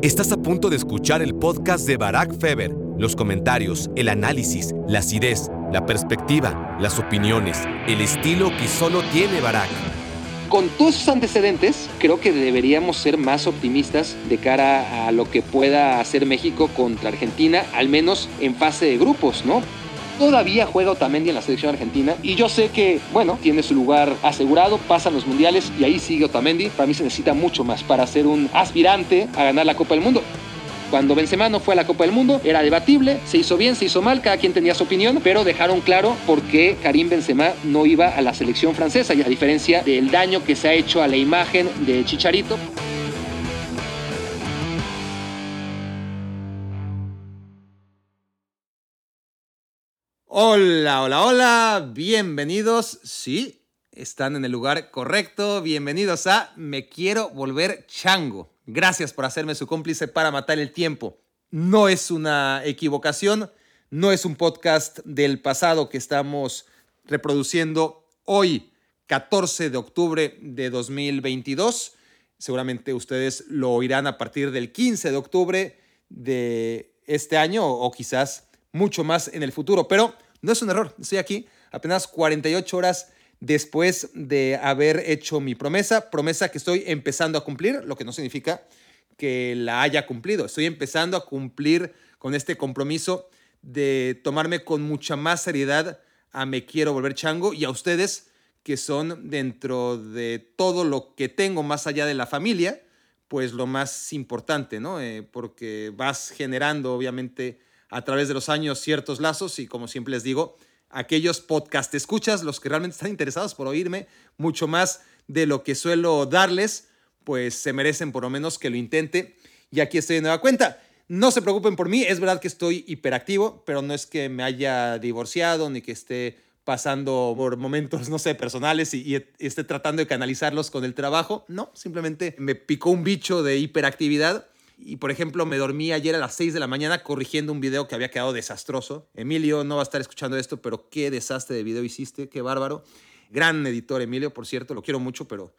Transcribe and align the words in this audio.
Estás 0.00 0.30
a 0.30 0.36
punto 0.36 0.70
de 0.70 0.76
escuchar 0.76 1.22
el 1.22 1.34
podcast 1.34 1.84
de 1.84 1.96
Barack 1.96 2.38
Feber. 2.38 2.70
Los 2.98 3.16
comentarios, 3.16 3.90
el 3.96 4.08
análisis, 4.08 4.72
la 4.86 5.00
acidez, 5.00 5.50
la 5.72 5.86
perspectiva, 5.86 6.78
las 6.80 7.00
opiniones, 7.00 7.58
el 7.88 8.00
estilo 8.00 8.50
que 8.56 8.68
solo 8.68 9.02
tiene 9.12 9.40
Barack. 9.40 9.68
Con 10.48 10.68
todos 10.68 10.94
esos 10.94 11.08
antecedentes, 11.08 11.90
creo 11.98 12.20
que 12.20 12.30
deberíamos 12.30 12.96
ser 12.96 13.18
más 13.18 13.48
optimistas 13.48 14.14
de 14.28 14.38
cara 14.38 15.08
a 15.08 15.10
lo 15.10 15.28
que 15.28 15.42
pueda 15.42 15.98
hacer 15.98 16.26
México 16.26 16.70
contra 16.76 17.08
Argentina, 17.08 17.64
al 17.74 17.88
menos 17.88 18.28
en 18.38 18.54
fase 18.54 18.86
de 18.86 18.98
grupos, 18.98 19.44
¿no? 19.44 19.62
Todavía 20.18 20.66
juega 20.66 20.90
Otamendi 20.90 21.28
en 21.28 21.36
la 21.36 21.42
selección 21.42 21.72
argentina 21.72 22.16
y 22.24 22.34
yo 22.34 22.48
sé 22.48 22.70
que, 22.70 22.98
bueno, 23.12 23.38
tiene 23.40 23.62
su 23.62 23.74
lugar 23.74 24.12
asegurado, 24.22 24.78
pasan 24.78 25.14
los 25.14 25.26
mundiales 25.26 25.70
y 25.78 25.84
ahí 25.84 26.00
sigue 26.00 26.24
Otamendi. 26.24 26.70
Para 26.70 26.88
mí 26.88 26.94
se 26.94 27.04
necesita 27.04 27.34
mucho 27.34 27.62
más 27.62 27.84
para 27.84 28.04
ser 28.06 28.26
un 28.26 28.50
aspirante 28.52 29.28
a 29.36 29.44
ganar 29.44 29.64
la 29.64 29.76
Copa 29.76 29.94
del 29.94 30.02
Mundo. 30.02 30.22
Cuando 30.90 31.14
Benzema 31.14 31.48
no 31.48 31.60
fue 31.60 31.74
a 31.74 31.76
la 31.76 31.86
Copa 31.86 32.04
del 32.04 32.12
Mundo, 32.12 32.40
era 32.42 32.62
debatible, 32.62 33.20
se 33.26 33.38
hizo 33.38 33.56
bien, 33.58 33.76
se 33.76 33.84
hizo 33.84 34.00
mal, 34.00 34.22
cada 34.22 34.38
quien 34.38 34.54
tenía 34.54 34.74
su 34.74 34.84
opinión, 34.84 35.20
pero 35.22 35.44
dejaron 35.44 35.82
claro 35.82 36.16
por 36.26 36.40
qué 36.42 36.78
Karim 36.82 37.10
Benzema 37.10 37.50
no 37.62 37.84
iba 37.84 38.08
a 38.08 38.22
la 38.22 38.32
selección 38.32 38.74
francesa, 38.74 39.12
y 39.12 39.20
a 39.20 39.28
diferencia 39.28 39.82
del 39.82 40.10
daño 40.10 40.42
que 40.42 40.56
se 40.56 40.68
ha 40.68 40.72
hecho 40.72 41.02
a 41.02 41.06
la 41.06 41.16
imagen 41.16 41.68
de 41.84 42.06
Chicharito. 42.06 42.56
Hola, 50.40 51.02
hola, 51.02 51.24
hola, 51.24 51.90
bienvenidos. 51.92 53.00
Sí, 53.02 53.64
están 53.90 54.36
en 54.36 54.44
el 54.44 54.52
lugar 54.52 54.92
correcto. 54.92 55.60
Bienvenidos 55.62 56.28
a 56.28 56.52
Me 56.54 56.88
Quiero 56.88 57.30
Volver 57.30 57.86
Chango. 57.88 58.48
Gracias 58.64 59.12
por 59.12 59.24
hacerme 59.24 59.56
su 59.56 59.66
cómplice 59.66 60.06
para 60.06 60.30
matar 60.30 60.60
el 60.60 60.72
tiempo. 60.72 61.18
No 61.50 61.88
es 61.88 62.12
una 62.12 62.62
equivocación, 62.64 63.50
no 63.90 64.12
es 64.12 64.24
un 64.24 64.36
podcast 64.36 65.00
del 65.00 65.42
pasado 65.42 65.88
que 65.88 65.98
estamos 65.98 66.66
reproduciendo 67.04 68.06
hoy, 68.24 68.70
14 69.08 69.70
de 69.70 69.76
octubre 69.76 70.38
de 70.40 70.70
2022. 70.70 71.94
Seguramente 72.38 72.94
ustedes 72.94 73.44
lo 73.48 73.72
oirán 73.72 74.06
a 74.06 74.16
partir 74.18 74.52
del 74.52 74.70
15 74.70 75.10
de 75.10 75.16
octubre 75.16 75.80
de 76.10 76.94
este 77.08 77.36
año 77.36 77.66
o 77.66 77.90
quizás 77.90 78.44
mucho 78.70 79.02
más 79.02 79.26
en 79.34 79.42
el 79.42 79.50
futuro. 79.50 79.88
Pero 79.88 80.14
no 80.42 80.52
es 80.52 80.62
un 80.62 80.70
error, 80.70 80.94
estoy 81.00 81.18
aquí 81.18 81.46
apenas 81.70 82.06
48 82.06 82.76
horas 82.76 83.08
después 83.40 84.10
de 84.14 84.58
haber 84.62 85.02
hecho 85.06 85.40
mi 85.40 85.54
promesa, 85.54 86.10
promesa 86.10 86.50
que 86.50 86.58
estoy 86.58 86.84
empezando 86.86 87.38
a 87.38 87.44
cumplir, 87.44 87.82
lo 87.84 87.96
que 87.96 88.04
no 88.04 88.12
significa 88.12 88.62
que 89.16 89.54
la 89.56 89.82
haya 89.82 90.06
cumplido. 90.06 90.46
Estoy 90.46 90.66
empezando 90.66 91.16
a 91.16 91.26
cumplir 91.26 91.92
con 92.18 92.34
este 92.34 92.56
compromiso 92.56 93.28
de 93.62 94.20
tomarme 94.22 94.64
con 94.64 94.82
mucha 94.82 95.16
más 95.16 95.42
seriedad 95.42 96.00
a 96.30 96.46
Me 96.46 96.64
Quiero 96.64 96.92
Volver 96.92 97.14
Chango 97.14 97.52
y 97.52 97.64
a 97.64 97.70
ustedes 97.70 98.30
que 98.62 98.76
son 98.76 99.30
dentro 99.30 99.96
de 99.96 100.38
todo 100.38 100.84
lo 100.84 101.14
que 101.14 101.28
tengo 101.28 101.62
más 101.62 101.86
allá 101.86 102.06
de 102.06 102.14
la 102.14 102.26
familia, 102.26 102.82
pues 103.28 103.52
lo 103.52 103.66
más 103.66 104.12
importante, 104.12 104.80
¿no? 104.80 105.00
Eh, 105.00 105.22
porque 105.22 105.92
vas 105.94 106.30
generando 106.30 106.94
obviamente 106.94 107.60
a 107.90 108.02
través 108.02 108.28
de 108.28 108.34
los 108.34 108.48
años 108.48 108.80
ciertos 108.80 109.20
lazos 109.20 109.58
y 109.58 109.66
como 109.66 109.88
siempre 109.88 110.12
les 110.12 110.22
digo, 110.22 110.56
aquellos 110.90 111.40
podcast 111.40 111.94
escuchas, 111.94 112.42
los 112.42 112.60
que 112.60 112.68
realmente 112.68 112.94
están 112.94 113.10
interesados 113.10 113.54
por 113.54 113.66
oírme 113.66 114.06
mucho 114.36 114.66
más 114.66 115.02
de 115.26 115.46
lo 115.46 115.62
que 115.62 115.74
suelo 115.74 116.26
darles, 116.26 116.88
pues 117.24 117.54
se 117.54 117.72
merecen 117.72 118.12
por 118.12 118.22
lo 118.22 118.30
menos 118.30 118.58
que 118.58 118.70
lo 118.70 118.76
intente. 118.76 119.36
Y 119.70 119.80
aquí 119.80 119.98
estoy 119.98 120.16
de 120.16 120.22
nueva 120.22 120.40
cuenta. 120.40 120.82
No 121.08 121.30
se 121.30 121.42
preocupen 121.42 121.76
por 121.76 121.88
mí, 121.88 122.02
es 122.02 122.20
verdad 122.20 122.40
que 122.40 122.48
estoy 122.48 122.84
hiperactivo, 122.86 123.62
pero 123.66 123.82
no 123.82 123.94
es 123.94 124.06
que 124.06 124.28
me 124.28 124.42
haya 124.42 124.98
divorciado 124.98 125.70
ni 125.70 125.80
que 125.80 125.92
esté 125.92 126.38
pasando 126.64 127.32
por 127.34 127.56
momentos, 127.56 128.10
no 128.10 128.18
sé, 128.18 128.34
personales 128.34 128.92
y, 128.92 129.16
y, 129.16 129.24
esté 129.38 129.64
tratando 129.64 130.00
de 130.00 130.06
canalizarlos 130.06 130.70
con 130.70 130.84
el 130.84 130.92
trabajo. 130.92 131.46
No, 131.48 131.70
simplemente 131.74 132.34
me 132.38 132.54
picó 132.54 132.90
un 132.90 133.04
bicho 133.04 133.42
de 133.42 133.56
hiperactividad 133.56 134.46
y 134.78 134.96
por 134.96 135.10
ejemplo, 135.10 135.44
me 135.44 135.56
dormí 135.56 135.92
ayer 135.92 136.14
a 136.14 136.18
las 136.18 136.34
6 136.34 136.54
de 136.54 136.60
la 136.60 136.68
mañana 136.68 137.02
corrigiendo 137.02 137.52
un 137.52 137.60
video 137.60 137.88
que 137.88 137.94
había 137.94 138.10
quedado 138.10 138.32
desastroso. 138.32 139.08
Emilio 139.14 139.64
no 139.64 139.76
va 139.76 139.82
a 139.82 139.84
estar 139.84 140.00
escuchando 140.00 140.36
esto, 140.36 140.62
pero 140.62 140.88
qué 140.88 141.10
desastre 141.10 141.56
de 141.56 141.64
video 141.64 141.82
hiciste, 141.82 142.28
qué 142.28 142.42
bárbaro. 142.42 142.84
Gran 143.30 143.66
editor, 143.66 144.00
Emilio, 144.00 144.32
por 144.32 144.46
cierto, 144.46 144.74
lo 144.74 144.82
quiero 144.82 145.00
mucho, 145.00 145.26
pero, 145.26 145.52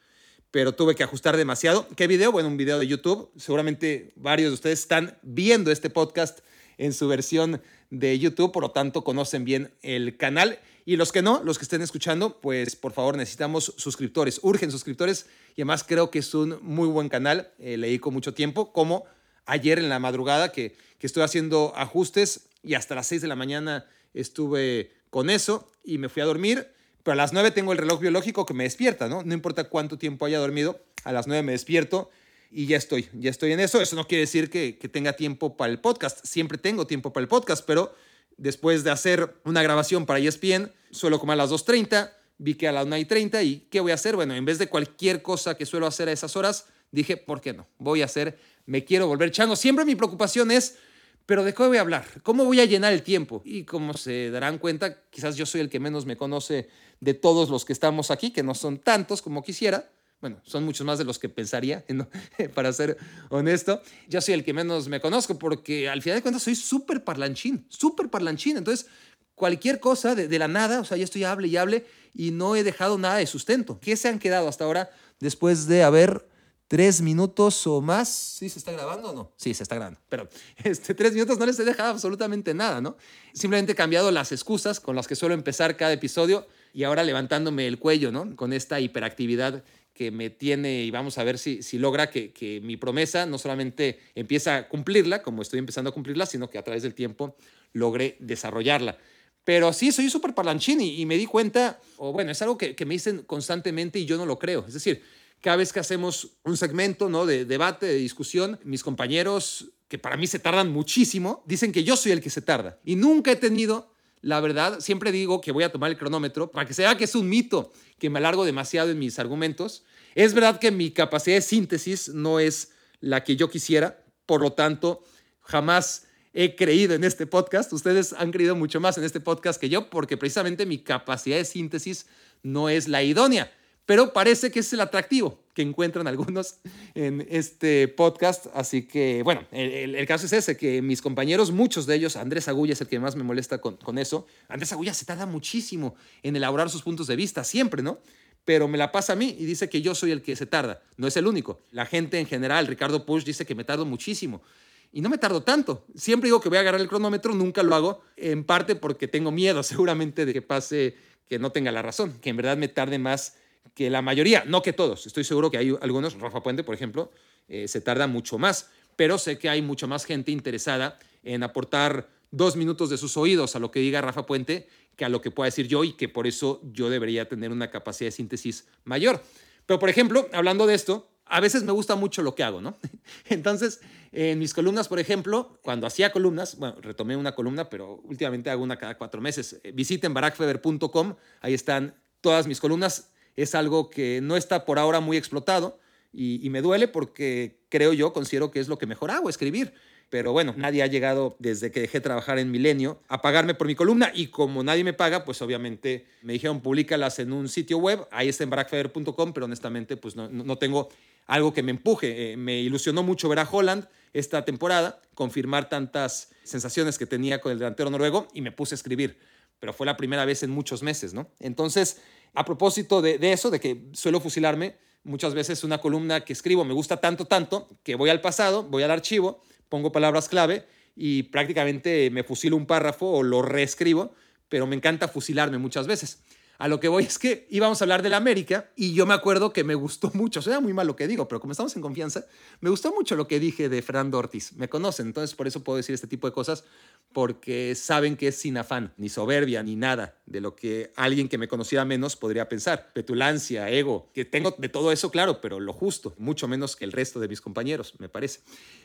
pero 0.51 0.73
tuve 0.73 0.95
que 0.95 1.03
ajustar 1.03 1.35
demasiado. 1.35 1.87
¿Qué 1.95 2.07
video? 2.07 2.31
Bueno, 2.31 2.47
un 2.47 2.57
video 2.57 2.79
de 2.79 2.87
YouTube. 2.87 3.29
Seguramente 3.35 4.13
varios 4.15 4.51
de 4.51 4.53
ustedes 4.55 4.79
están 4.79 5.17
viendo 5.21 5.69
este 5.69 5.89
podcast 5.89 6.39
en 6.77 6.93
su 6.93 7.07
versión 7.07 7.61
de 7.89 8.17
YouTube, 8.17 8.51
por 8.51 8.63
lo 8.63 8.71
tanto 8.71 9.03
conocen 9.03 9.43
bien 9.43 9.71
el 9.81 10.15
canal. 10.15 10.59
Y 10.85 10.95
los 10.95 11.11
que 11.11 11.21
no, 11.21 11.41
los 11.43 11.57
que 11.57 11.63
estén 11.63 11.81
escuchando, 11.81 12.39
pues 12.41 12.75
por 12.75 12.93
favor 12.93 13.17
necesitamos 13.17 13.73
suscriptores, 13.77 14.39
urgen 14.43 14.71
suscriptores. 14.71 15.27
Y 15.55 15.61
además 15.61 15.83
creo 15.87 16.09
que 16.09 16.19
es 16.19 16.33
un 16.33 16.59
muy 16.61 16.87
buen 16.87 17.09
canal, 17.09 17.51
eh, 17.59 17.77
leí 17.77 17.99
con 17.99 18.13
mucho 18.13 18.33
tiempo, 18.33 18.71
como 18.71 19.05
ayer 19.45 19.79
en 19.79 19.89
la 19.89 19.99
madrugada 19.99 20.51
que, 20.51 20.75
que 20.97 21.07
estoy 21.07 21.23
haciendo 21.23 21.73
ajustes 21.75 22.47
y 22.63 22.73
hasta 22.75 22.95
las 22.95 23.07
6 23.07 23.21
de 23.21 23.27
la 23.27 23.35
mañana 23.35 23.85
estuve 24.13 24.91
con 25.09 25.29
eso 25.29 25.69
y 25.83 25.97
me 25.97 26.09
fui 26.09 26.21
a 26.21 26.25
dormir. 26.25 26.67
Pero 27.03 27.13
a 27.13 27.15
las 27.15 27.33
9 27.33 27.51
tengo 27.51 27.71
el 27.71 27.77
reloj 27.77 27.99
biológico 27.99 28.45
que 28.45 28.53
me 28.53 28.65
despierta, 28.65 29.07
¿no? 29.07 29.23
No 29.23 29.33
importa 29.33 29.65
cuánto 29.65 29.97
tiempo 29.97 30.25
haya 30.25 30.39
dormido, 30.39 30.79
a 31.03 31.11
las 31.11 31.27
9 31.27 31.43
me 31.43 31.53
despierto 31.53 32.09
y 32.51 32.65
ya 32.65 32.77
estoy, 32.77 33.09
ya 33.13 33.29
estoy 33.29 33.51
en 33.53 33.59
eso. 33.59 33.81
Eso 33.81 33.95
no 33.95 34.05
quiere 34.05 34.21
decir 34.21 34.49
que, 34.49 34.77
que 34.77 34.89
tenga 34.89 35.13
tiempo 35.13 35.55
para 35.55 35.71
el 35.71 35.79
podcast, 35.79 36.25
siempre 36.25 36.57
tengo 36.57 36.87
tiempo 36.87 37.13
para 37.13 37.23
el 37.23 37.27
podcast, 37.27 37.65
pero 37.65 37.95
después 38.39 38.83
de 38.83 38.91
hacer 38.91 39.35
una 39.43 39.61
grabación 39.61 40.05
para 40.05 40.19
ESPN, 40.19 40.71
suelo 40.91 41.19
comer 41.19 41.33
a 41.33 41.43
las 41.43 41.51
2.30, 41.51 42.11
vi 42.37 42.55
que 42.55 42.67
a 42.67 42.71
las 42.71 42.87
1.30 42.87 43.45
y 43.45 43.67
¿qué 43.69 43.79
voy 43.79 43.91
a 43.91 43.95
hacer? 43.95 44.15
Bueno, 44.15 44.33
en 44.33 44.45
vez 44.45 44.57
de 44.57 44.67
cualquier 44.67 45.21
cosa 45.21 45.55
que 45.55 45.65
suelo 45.65 45.85
hacer 45.85 46.09
a 46.09 46.11
esas 46.11 46.35
horas, 46.35 46.65
dije, 46.91 47.17
¿por 47.17 47.41
qué 47.41 47.53
no? 47.53 47.67
Voy 47.77 48.01
a 48.01 48.05
hacer, 48.05 48.39
me 48.65 48.83
quiero 48.83 49.07
volver 49.07 49.31
chango. 49.31 49.55
Siempre 49.55 49.85
mi 49.85 49.95
preocupación 49.95 50.51
es, 50.51 50.77
pero 51.25 51.43
¿de 51.43 51.53
qué 51.53 51.63
voy 51.63 51.77
a 51.77 51.81
hablar? 51.81 52.05
¿Cómo 52.23 52.45
voy 52.45 52.59
a 52.59 52.65
llenar 52.65 52.93
el 52.93 53.03
tiempo? 53.03 53.41
Y 53.45 53.63
como 53.63 53.93
se 53.93 54.31
darán 54.31 54.57
cuenta, 54.57 55.03
quizás 55.09 55.35
yo 55.35 55.45
soy 55.45 55.61
el 55.61 55.69
que 55.69 55.79
menos 55.79 56.05
me 56.05 56.17
conoce 56.17 56.69
de 57.01 57.13
todos 57.13 57.49
los 57.49 57.65
que 57.65 57.73
estamos 57.73 58.09
aquí, 58.09 58.31
que 58.31 58.41
no 58.41 58.55
son 58.55 58.79
tantos 58.79 59.21
como 59.21 59.43
quisiera. 59.43 59.91
Bueno, 60.21 60.41
son 60.43 60.65
muchos 60.65 60.85
más 60.85 60.97
de 60.97 61.05
los 61.05 61.17
que 61.17 61.29
pensaría, 61.29 61.85
para 62.53 62.73
ser 62.73 62.97
honesto. 63.29 63.81
Yo 64.07 64.19
soy 64.19 64.33
el 64.33 64.43
que 64.43 64.53
menos 64.53 64.89
me 64.89 64.99
conozco 64.99 65.39
porque 65.39 65.87
al 65.87 66.01
final 66.01 66.17
de 66.17 66.21
cuentas 66.21 66.43
soy 66.43 66.55
súper 66.55 67.03
parlanchín, 67.03 67.65
súper 67.69 68.09
parlanchín. 68.09 68.57
Entonces, 68.57 68.87
cualquier 69.35 69.79
cosa 69.79 70.15
de, 70.15 70.39
la 70.39 70.49
nada, 70.49 70.81
o 70.81 70.85
sea, 70.85 70.97
ya 70.97 71.05
estoy 71.05 71.23
hable 71.23 71.47
y 71.47 71.55
hable 71.55 71.85
y 72.13 72.31
no 72.31 72.57
he 72.57 72.63
dejado 72.63 72.97
nada 72.97 73.15
de 73.15 73.27
sustento. 73.27 73.79
¿Qué 73.79 73.95
se 73.95 74.09
han 74.09 74.19
quedado 74.19 74.49
hasta 74.49 74.65
ahora 74.65 74.91
después 75.21 75.67
de 75.67 75.83
haber 75.83 76.27
tres 76.67 77.01
minutos 77.01 77.65
o 77.65 77.79
más? 77.79 78.09
¿Sí 78.09 78.49
se 78.49 78.59
está 78.59 78.73
grabando 78.73 79.11
o 79.11 79.15
no? 79.15 79.31
Sí, 79.37 79.53
se 79.53 79.63
está 79.63 79.75
grabando. 79.75 80.01
Pero 80.09 80.27
este, 80.63 80.93
tres 80.93 81.13
minutos 81.13 81.39
no 81.39 81.45
les 81.45 81.57
he 81.59 81.63
dejado 81.63 81.91
absolutamente 81.91 82.53
nada, 82.53 82.81
¿no? 82.81 82.97
Simplemente 83.33 83.71
he 83.71 83.75
cambiado 83.75 84.11
las 84.11 84.33
excusas 84.33 84.81
con 84.81 84.97
las 84.97 85.07
que 85.07 85.15
suelo 85.15 85.33
empezar 85.33 85.77
cada 85.77 85.93
episodio 85.93 86.45
y 86.73 86.83
ahora 86.83 87.03
levantándome 87.03 87.65
el 87.65 87.79
cuello, 87.79 88.11
¿no? 88.11 88.35
Con 88.35 88.51
esta 88.51 88.81
hiperactividad 88.81 89.63
que 89.93 90.11
me 90.11 90.29
tiene 90.29 90.83
y 90.83 90.91
vamos 90.91 91.17
a 91.17 91.23
ver 91.23 91.37
si, 91.37 91.61
si 91.61 91.77
logra 91.77 92.09
que, 92.09 92.31
que, 92.31 92.61
mi 92.61 92.77
promesa 92.77 93.25
no 93.25 93.37
solamente 93.37 93.99
empieza 94.15 94.57
a 94.57 94.67
cumplirla, 94.69 95.21
como 95.21 95.41
estoy 95.41 95.59
empezando 95.59 95.89
a 95.89 95.93
cumplirla, 95.93 96.25
sino 96.25 96.49
que 96.49 96.57
a 96.57 96.63
través 96.63 96.83
del 96.83 96.93
tiempo 96.93 97.35
logre 97.73 98.15
desarrollarla. 98.19 98.97
Pero 99.43 99.73
sí, 99.73 99.91
soy 99.91 100.09
súper 100.09 100.33
parlanchín 100.33 100.79
y, 100.81 101.01
y, 101.01 101.05
me 101.05 101.17
di 101.17 101.25
cuenta, 101.25 101.79
o 101.97 102.13
bueno, 102.13 102.31
es 102.31 102.41
algo 102.41 102.57
que, 102.57 102.75
que, 102.75 102.85
me 102.85 102.93
dicen 102.93 103.23
constantemente 103.23 103.99
y 103.99 104.05
yo 104.05 104.17
no 104.17 104.25
lo 104.25 104.37
creo. 104.37 104.65
Es 104.67 104.73
decir, 104.73 105.01
cada 105.41 105.55
vez 105.55 105.73
que 105.73 105.79
hacemos 105.79 106.37
un 106.43 106.57
segmento 106.57 107.09
¿no? 107.09 107.25
de 107.25 107.45
debate, 107.45 107.85
de 107.85 107.95
discusión, 107.95 108.59
mis 108.63 108.83
compañeros, 108.83 109.71
que 109.87 109.97
para 109.97 110.17
mí 110.17 110.27
se 110.27 110.39
tardan 110.39 110.71
muchísimo, 110.71 111.43
dicen 111.47 111.71
que 111.71 111.83
yo 111.83 111.95
soy 111.95 112.11
el 112.11 112.21
que 112.21 112.29
se 112.29 112.41
tarda. 112.41 112.79
Y 112.85 112.95
nunca 112.95 113.31
he 113.31 113.35
tenido 113.35 113.91
la 114.21 114.39
verdad, 114.41 114.79
siempre 114.79 115.11
digo 115.11 115.41
que 115.41 115.51
voy 115.51 115.63
a 115.63 115.71
tomar 115.71 115.91
el 115.91 115.97
cronómetro 115.97 116.51
para 116.51 116.67
que 116.67 116.73
se 116.73 116.81
vea 116.81 116.97
que 116.97 117.05
es 117.05 117.15
un 117.15 117.29
mito, 117.29 117.71
que 117.97 118.09
me 118.09 118.19
alargo 118.19 118.45
demasiado 118.45 118.89
en 118.89 118.99
mis 118.99 119.19
argumentos. 119.19 119.83
Es 120.15 120.33
verdad 120.33 120.59
que 120.59 120.71
mi 120.71 120.91
capacidad 120.91 121.37
de 121.37 121.41
síntesis 121.41 122.09
no 122.09 122.39
es 122.39 122.71
la 122.99 123.23
que 123.23 123.35
yo 123.35 123.49
quisiera, 123.49 124.03
por 124.25 124.41
lo 124.41 124.51
tanto, 124.51 125.03
jamás 125.41 126.07
he 126.33 126.55
creído 126.55 126.95
en 126.95 127.03
este 127.03 127.27
podcast. 127.27 127.71
Ustedes 127.71 128.13
han 128.13 128.31
creído 128.31 128.55
mucho 128.55 128.79
más 128.79 128.97
en 128.97 129.03
este 129.03 129.19
podcast 129.19 129.59
que 129.59 129.69
yo, 129.69 129.89
porque 129.89 130.17
precisamente 130.17 130.65
mi 130.65 130.79
capacidad 130.79 131.37
de 131.37 131.45
síntesis 131.45 132.05
no 132.43 132.69
es 132.69 132.87
la 132.87 133.03
idónea 133.03 133.51
pero 133.89 134.13
parece 134.13 134.51
que 134.51 134.59
es 134.59 134.71
el 134.71 134.81
atractivo 134.81 135.39
que 135.55 135.63
encuentran 135.63 136.05
algunos 136.05 136.57
en 136.93 137.25
este 137.27 137.87
podcast. 137.87 138.45
Así 138.53 138.83
que, 138.83 139.23
bueno, 139.23 139.47
el, 139.51 140.05
caso 140.05 140.27
es 140.27 140.33
ese, 140.33 140.55
que 140.55 140.83
mis 140.83 141.01
compañeros, 141.01 141.49
muchos 141.49 141.87
de 141.87 141.95
ellos, 141.95 142.15
Andrés 142.15 142.47
Agulla 142.47 142.73
es 142.73 142.81
el 142.81 142.87
que 142.87 142.99
más 142.99 143.15
me 143.15 143.23
molesta 143.23 143.57
con, 143.57 143.77
con 143.77 143.97
eso, 143.97 144.27
Andrés 144.47 144.71
Agulla 144.73 144.93
se 144.93 145.05
tarda 145.05 145.25
muchísimo 145.25 145.95
en 146.21 146.35
elaborar 146.35 146.69
sus 146.69 146.83
puntos 146.83 147.07
de 147.07 147.15
vista, 147.15 147.43
siempre, 147.43 147.81
¿no? 147.81 147.97
pero 148.45 148.67
me 148.67 148.77
la 148.77 148.91
pasa 148.91 149.13
a 149.13 149.15
mí 149.15 149.35
y 149.39 149.45
dice 149.45 149.69
que 149.69 149.81
yo 149.81 149.95
soy 149.95 150.11
el 150.11 150.21
que 150.21 150.35
se 150.35 150.45
tarda. 150.45 150.83
No 150.97 151.07
es 151.07 151.17
el 151.17 151.25
único. 151.25 151.63
La 151.71 151.87
gente 151.87 152.19
en 152.19 152.27
general, 152.27 152.67
Ricardo 152.67 153.07
Push, 153.07 153.23
dice 153.23 153.43
que 153.43 153.55
me 153.55 153.63
tardo 153.63 153.85
muchísimo. 153.87 154.43
Y 154.91 155.01
no 155.01 155.09
me 155.09 155.17
tardo 155.17 155.41
tanto. 155.41 155.83
Siempre 155.95 156.27
digo 156.27 156.41
que 156.41 156.49
voy 156.49 156.59
a 156.59 156.61
agarrar 156.61 156.81
el 156.81 156.87
cronómetro, 156.87 157.33
nunca 157.33 157.63
lo 157.63 157.73
hago, 157.73 158.03
en 158.17 158.43
parte 158.43 158.75
porque 158.75 159.07
tengo 159.07 159.31
miedo 159.31 159.63
seguramente 159.63 160.27
de 160.27 160.33
que 160.33 160.43
pase 160.43 160.95
que 161.27 161.39
no 161.39 161.51
tenga 161.51 161.71
la 161.71 161.81
razón, 161.81 162.19
que 162.21 162.29
en 162.29 162.37
verdad 162.37 162.55
me 162.55 162.67
tarde 162.67 162.99
más 162.99 163.35
que 163.73 163.89
la 163.89 164.01
mayoría, 164.01 164.43
no 164.45 164.61
que 164.61 164.73
todos. 164.73 165.07
Estoy 165.07 165.23
seguro 165.23 165.51
que 165.51 165.57
hay 165.57 165.75
algunos, 165.81 166.19
Rafa 166.19 166.43
Puente, 166.43 166.63
por 166.63 166.75
ejemplo, 166.75 167.11
eh, 167.47 167.67
se 167.67 167.81
tarda 167.81 168.07
mucho 168.07 168.37
más, 168.37 168.69
pero 168.95 169.17
sé 169.17 169.37
que 169.37 169.49
hay 169.49 169.61
mucha 169.61 169.87
más 169.87 170.05
gente 170.05 170.31
interesada 170.31 170.99
en 171.23 171.43
aportar 171.43 172.09
dos 172.31 172.55
minutos 172.55 172.89
de 172.89 172.97
sus 172.97 173.17
oídos 173.17 173.55
a 173.55 173.59
lo 173.59 173.71
que 173.71 173.79
diga 173.79 174.01
Rafa 174.01 174.25
Puente 174.25 174.67
que 174.99 175.05
a 175.05 175.09
lo 175.09 175.21
que 175.21 175.31
pueda 175.31 175.45
decir 175.45 175.67
yo 175.67 175.85
y 175.85 175.93
que 175.93 176.09
por 176.09 176.27
eso 176.27 176.61
yo 176.73 176.89
debería 176.89 177.27
tener 177.27 177.51
una 177.51 177.71
capacidad 177.71 178.09
de 178.09 178.11
síntesis 178.11 178.67
mayor. 178.83 179.23
Pero, 179.65 179.79
por 179.79 179.89
ejemplo, 179.89 180.27
hablando 180.33 180.67
de 180.67 180.75
esto, 180.75 181.09
a 181.25 181.39
veces 181.39 181.63
me 181.63 181.71
gusta 181.71 181.95
mucho 181.95 182.21
lo 182.21 182.35
que 182.35 182.43
hago, 182.43 182.59
¿no? 182.59 182.77
Entonces, 183.29 183.79
en 184.11 184.37
mis 184.39 184.53
columnas, 184.53 184.89
por 184.89 184.99
ejemplo, 184.99 185.57
cuando 185.61 185.87
hacía 185.87 186.11
columnas, 186.11 186.57
bueno, 186.57 186.75
retomé 186.81 187.15
una 187.15 187.33
columna, 187.33 187.69
pero 187.69 188.01
últimamente 188.03 188.49
hago 188.49 188.61
una 188.61 188.77
cada 188.77 188.97
cuatro 188.97 189.21
meses. 189.21 189.59
Eh, 189.63 189.71
visiten 189.71 190.13
barackfeber.com, 190.13 191.15
ahí 191.41 191.53
están 191.53 191.95
todas 192.19 192.45
mis 192.45 192.59
columnas. 192.59 193.11
Es 193.35 193.55
algo 193.55 193.89
que 193.89 194.19
no 194.21 194.37
está 194.37 194.65
por 194.65 194.79
ahora 194.79 194.99
muy 194.99 195.17
explotado 195.17 195.79
y, 196.11 196.45
y 196.45 196.49
me 196.49 196.61
duele 196.61 196.87
porque 196.87 197.59
creo 197.69 197.93
yo, 197.93 198.13
considero 198.13 198.51
que 198.51 198.59
es 198.59 198.67
lo 198.67 198.77
que 198.77 198.85
mejor 198.85 199.11
hago, 199.11 199.29
escribir. 199.29 199.73
Pero 200.09 200.31
bueno, 200.31 200.55
nadie 200.57 200.81
ha 200.81 200.87
llegado 200.87 201.35
desde 201.37 201.71
que 201.71 201.81
dejé 201.81 201.99
de 201.99 202.03
trabajar 202.03 202.39
en 202.39 202.49
Milenio 202.49 202.99
a 203.07 203.21
pagarme 203.21 203.53
por 203.53 203.67
mi 203.67 203.75
columna 203.75 204.11
y 204.13 204.27
como 204.27 204.63
nadie 204.63 204.83
me 204.83 204.93
paga, 204.93 205.23
pues 205.23 205.39
obviamente 205.41 206.07
me 206.23 206.33
dijeron 206.33 206.61
públicalas 206.61 207.19
en 207.19 207.31
un 207.31 207.47
sitio 207.47 207.77
web, 207.77 208.07
ahí 208.11 208.27
está 208.27 208.43
en 208.43 208.49
barackfeber.com, 208.49 209.33
pero 209.33 209.45
honestamente 209.45 209.97
pues 209.97 210.15
no, 210.15 210.27
no 210.27 210.57
tengo 210.57 210.89
algo 211.27 211.53
que 211.53 211.61
me 211.61 211.71
empuje. 211.71 212.31
Eh, 212.31 212.37
me 212.37 212.59
ilusionó 212.59 213.03
mucho 213.03 213.29
ver 213.29 213.39
a 213.39 213.47
Holland 213.49 213.87
esta 214.13 214.43
temporada, 214.43 214.99
confirmar 215.13 215.69
tantas 215.69 216.31
sensaciones 216.43 216.97
que 216.97 217.05
tenía 217.05 217.39
con 217.39 217.51
el 217.51 217.59
delantero 217.59 217.91
noruego 217.91 218.27
y 218.33 218.41
me 218.41 218.51
puse 218.51 218.73
a 218.73 218.77
escribir. 218.77 219.19
Pero 219.59 219.73
fue 219.73 219.85
la 219.85 219.97
primera 219.97 220.25
vez 220.25 220.43
en 220.43 220.51
muchos 220.51 220.83
meses, 220.83 221.13
¿no? 221.13 221.29
Entonces, 221.39 222.01
a 222.33 222.45
propósito 222.45 223.01
de, 223.01 223.17
de 223.17 223.33
eso, 223.33 223.49
de 223.49 223.59
que 223.59 223.89
suelo 223.93 224.19
fusilarme, 224.19 224.77
muchas 225.03 225.33
veces 225.33 225.63
una 225.63 225.79
columna 225.79 226.21
que 226.21 226.33
escribo 226.33 226.63
me 226.65 226.73
gusta 226.73 226.97
tanto, 226.97 227.25
tanto, 227.25 227.67
que 227.83 227.95
voy 227.95 228.09
al 228.09 228.21
pasado, 228.21 228.63
voy 228.63 228.83
al 228.83 228.91
archivo, 228.91 229.41
pongo 229.67 229.91
palabras 229.91 230.29
clave 230.29 230.65
y 230.95 231.23
prácticamente 231.23 232.09
me 232.11 232.23
fusilo 232.23 232.55
un 232.55 232.65
párrafo 232.65 233.07
o 233.07 233.23
lo 233.23 233.41
reescribo, 233.41 234.13
pero 234.49 234.67
me 234.67 234.75
encanta 234.75 235.07
fusilarme 235.07 235.57
muchas 235.57 235.87
veces. 235.87 236.23
A 236.59 236.67
lo 236.67 236.81
que 236.81 236.89
voy 236.89 237.05
es 237.05 237.17
que 237.17 237.47
íbamos 237.49 237.81
a 237.81 237.85
hablar 237.85 238.03
de 238.03 238.09
la 238.09 238.17
América 238.17 238.69
y 238.75 238.93
yo 238.93 239.05
me 239.05 239.13
acuerdo 239.13 239.53
que 239.53 239.63
me 239.63 239.75
gustó 239.75 240.11
mucho, 240.13 240.41
sea, 240.41 240.59
muy 240.59 240.73
mal 240.73 240.87
lo 240.87 240.95
que 240.97 241.07
digo, 241.07 241.25
pero 241.27 241.39
como 241.39 241.53
estamos 241.53 241.73
en 241.77 241.81
confianza, 241.81 242.25
me 242.59 242.69
gustó 242.69 242.93
mucho 242.93 243.15
lo 243.15 243.29
que 243.29 243.39
dije 243.39 243.69
de 243.69 243.81
Fernando 243.81 244.17
Ortiz. 244.17 244.51
Me 244.53 244.67
conocen, 244.67 245.07
entonces 245.07 245.35
por 245.35 245.47
eso 245.47 245.63
puedo 245.63 245.77
decir 245.77 245.95
este 245.95 246.07
tipo 246.07 246.27
de 246.27 246.33
cosas, 246.33 246.65
porque 247.13 247.75
saben 247.75 248.17
que 248.17 248.27
es 248.27 248.35
sin 248.35 248.57
afán, 248.57 248.93
ni 248.97 249.07
soberbia, 249.07 249.63
ni 249.63 249.77
nada 249.77 250.17
de 250.25 250.41
lo 250.41 250.55
que 250.55 250.91
alguien 250.97 251.29
que 251.29 251.37
me 251.37 251.47
conociera 251.47 251.85
menos 251.85 252.17
podría 252.17 252.49
pensar. 252.49 252.91
Petulancia, 252.93 253.69
ego, 253.69 254.11
que 254.13 254.25
tengo 254.25 254.53
de 254.57 254.67
todo 254.67 254.91
eso, 254.91 255.09
claro, 255.11 255.39
pero 255.39 255.61
lo 255.61 255.71
justo, 255.71 256.13
mucho 256.17 256.49
menos 256.49 256.75
que 256.75 256.83
el 256.83 256.91
resto 256.91 257.21
de 257.21 257.29
mis 257.29 257.39
compañeros, 257.39 257.95
me 257.99 258.09
parece. 258.09 258.41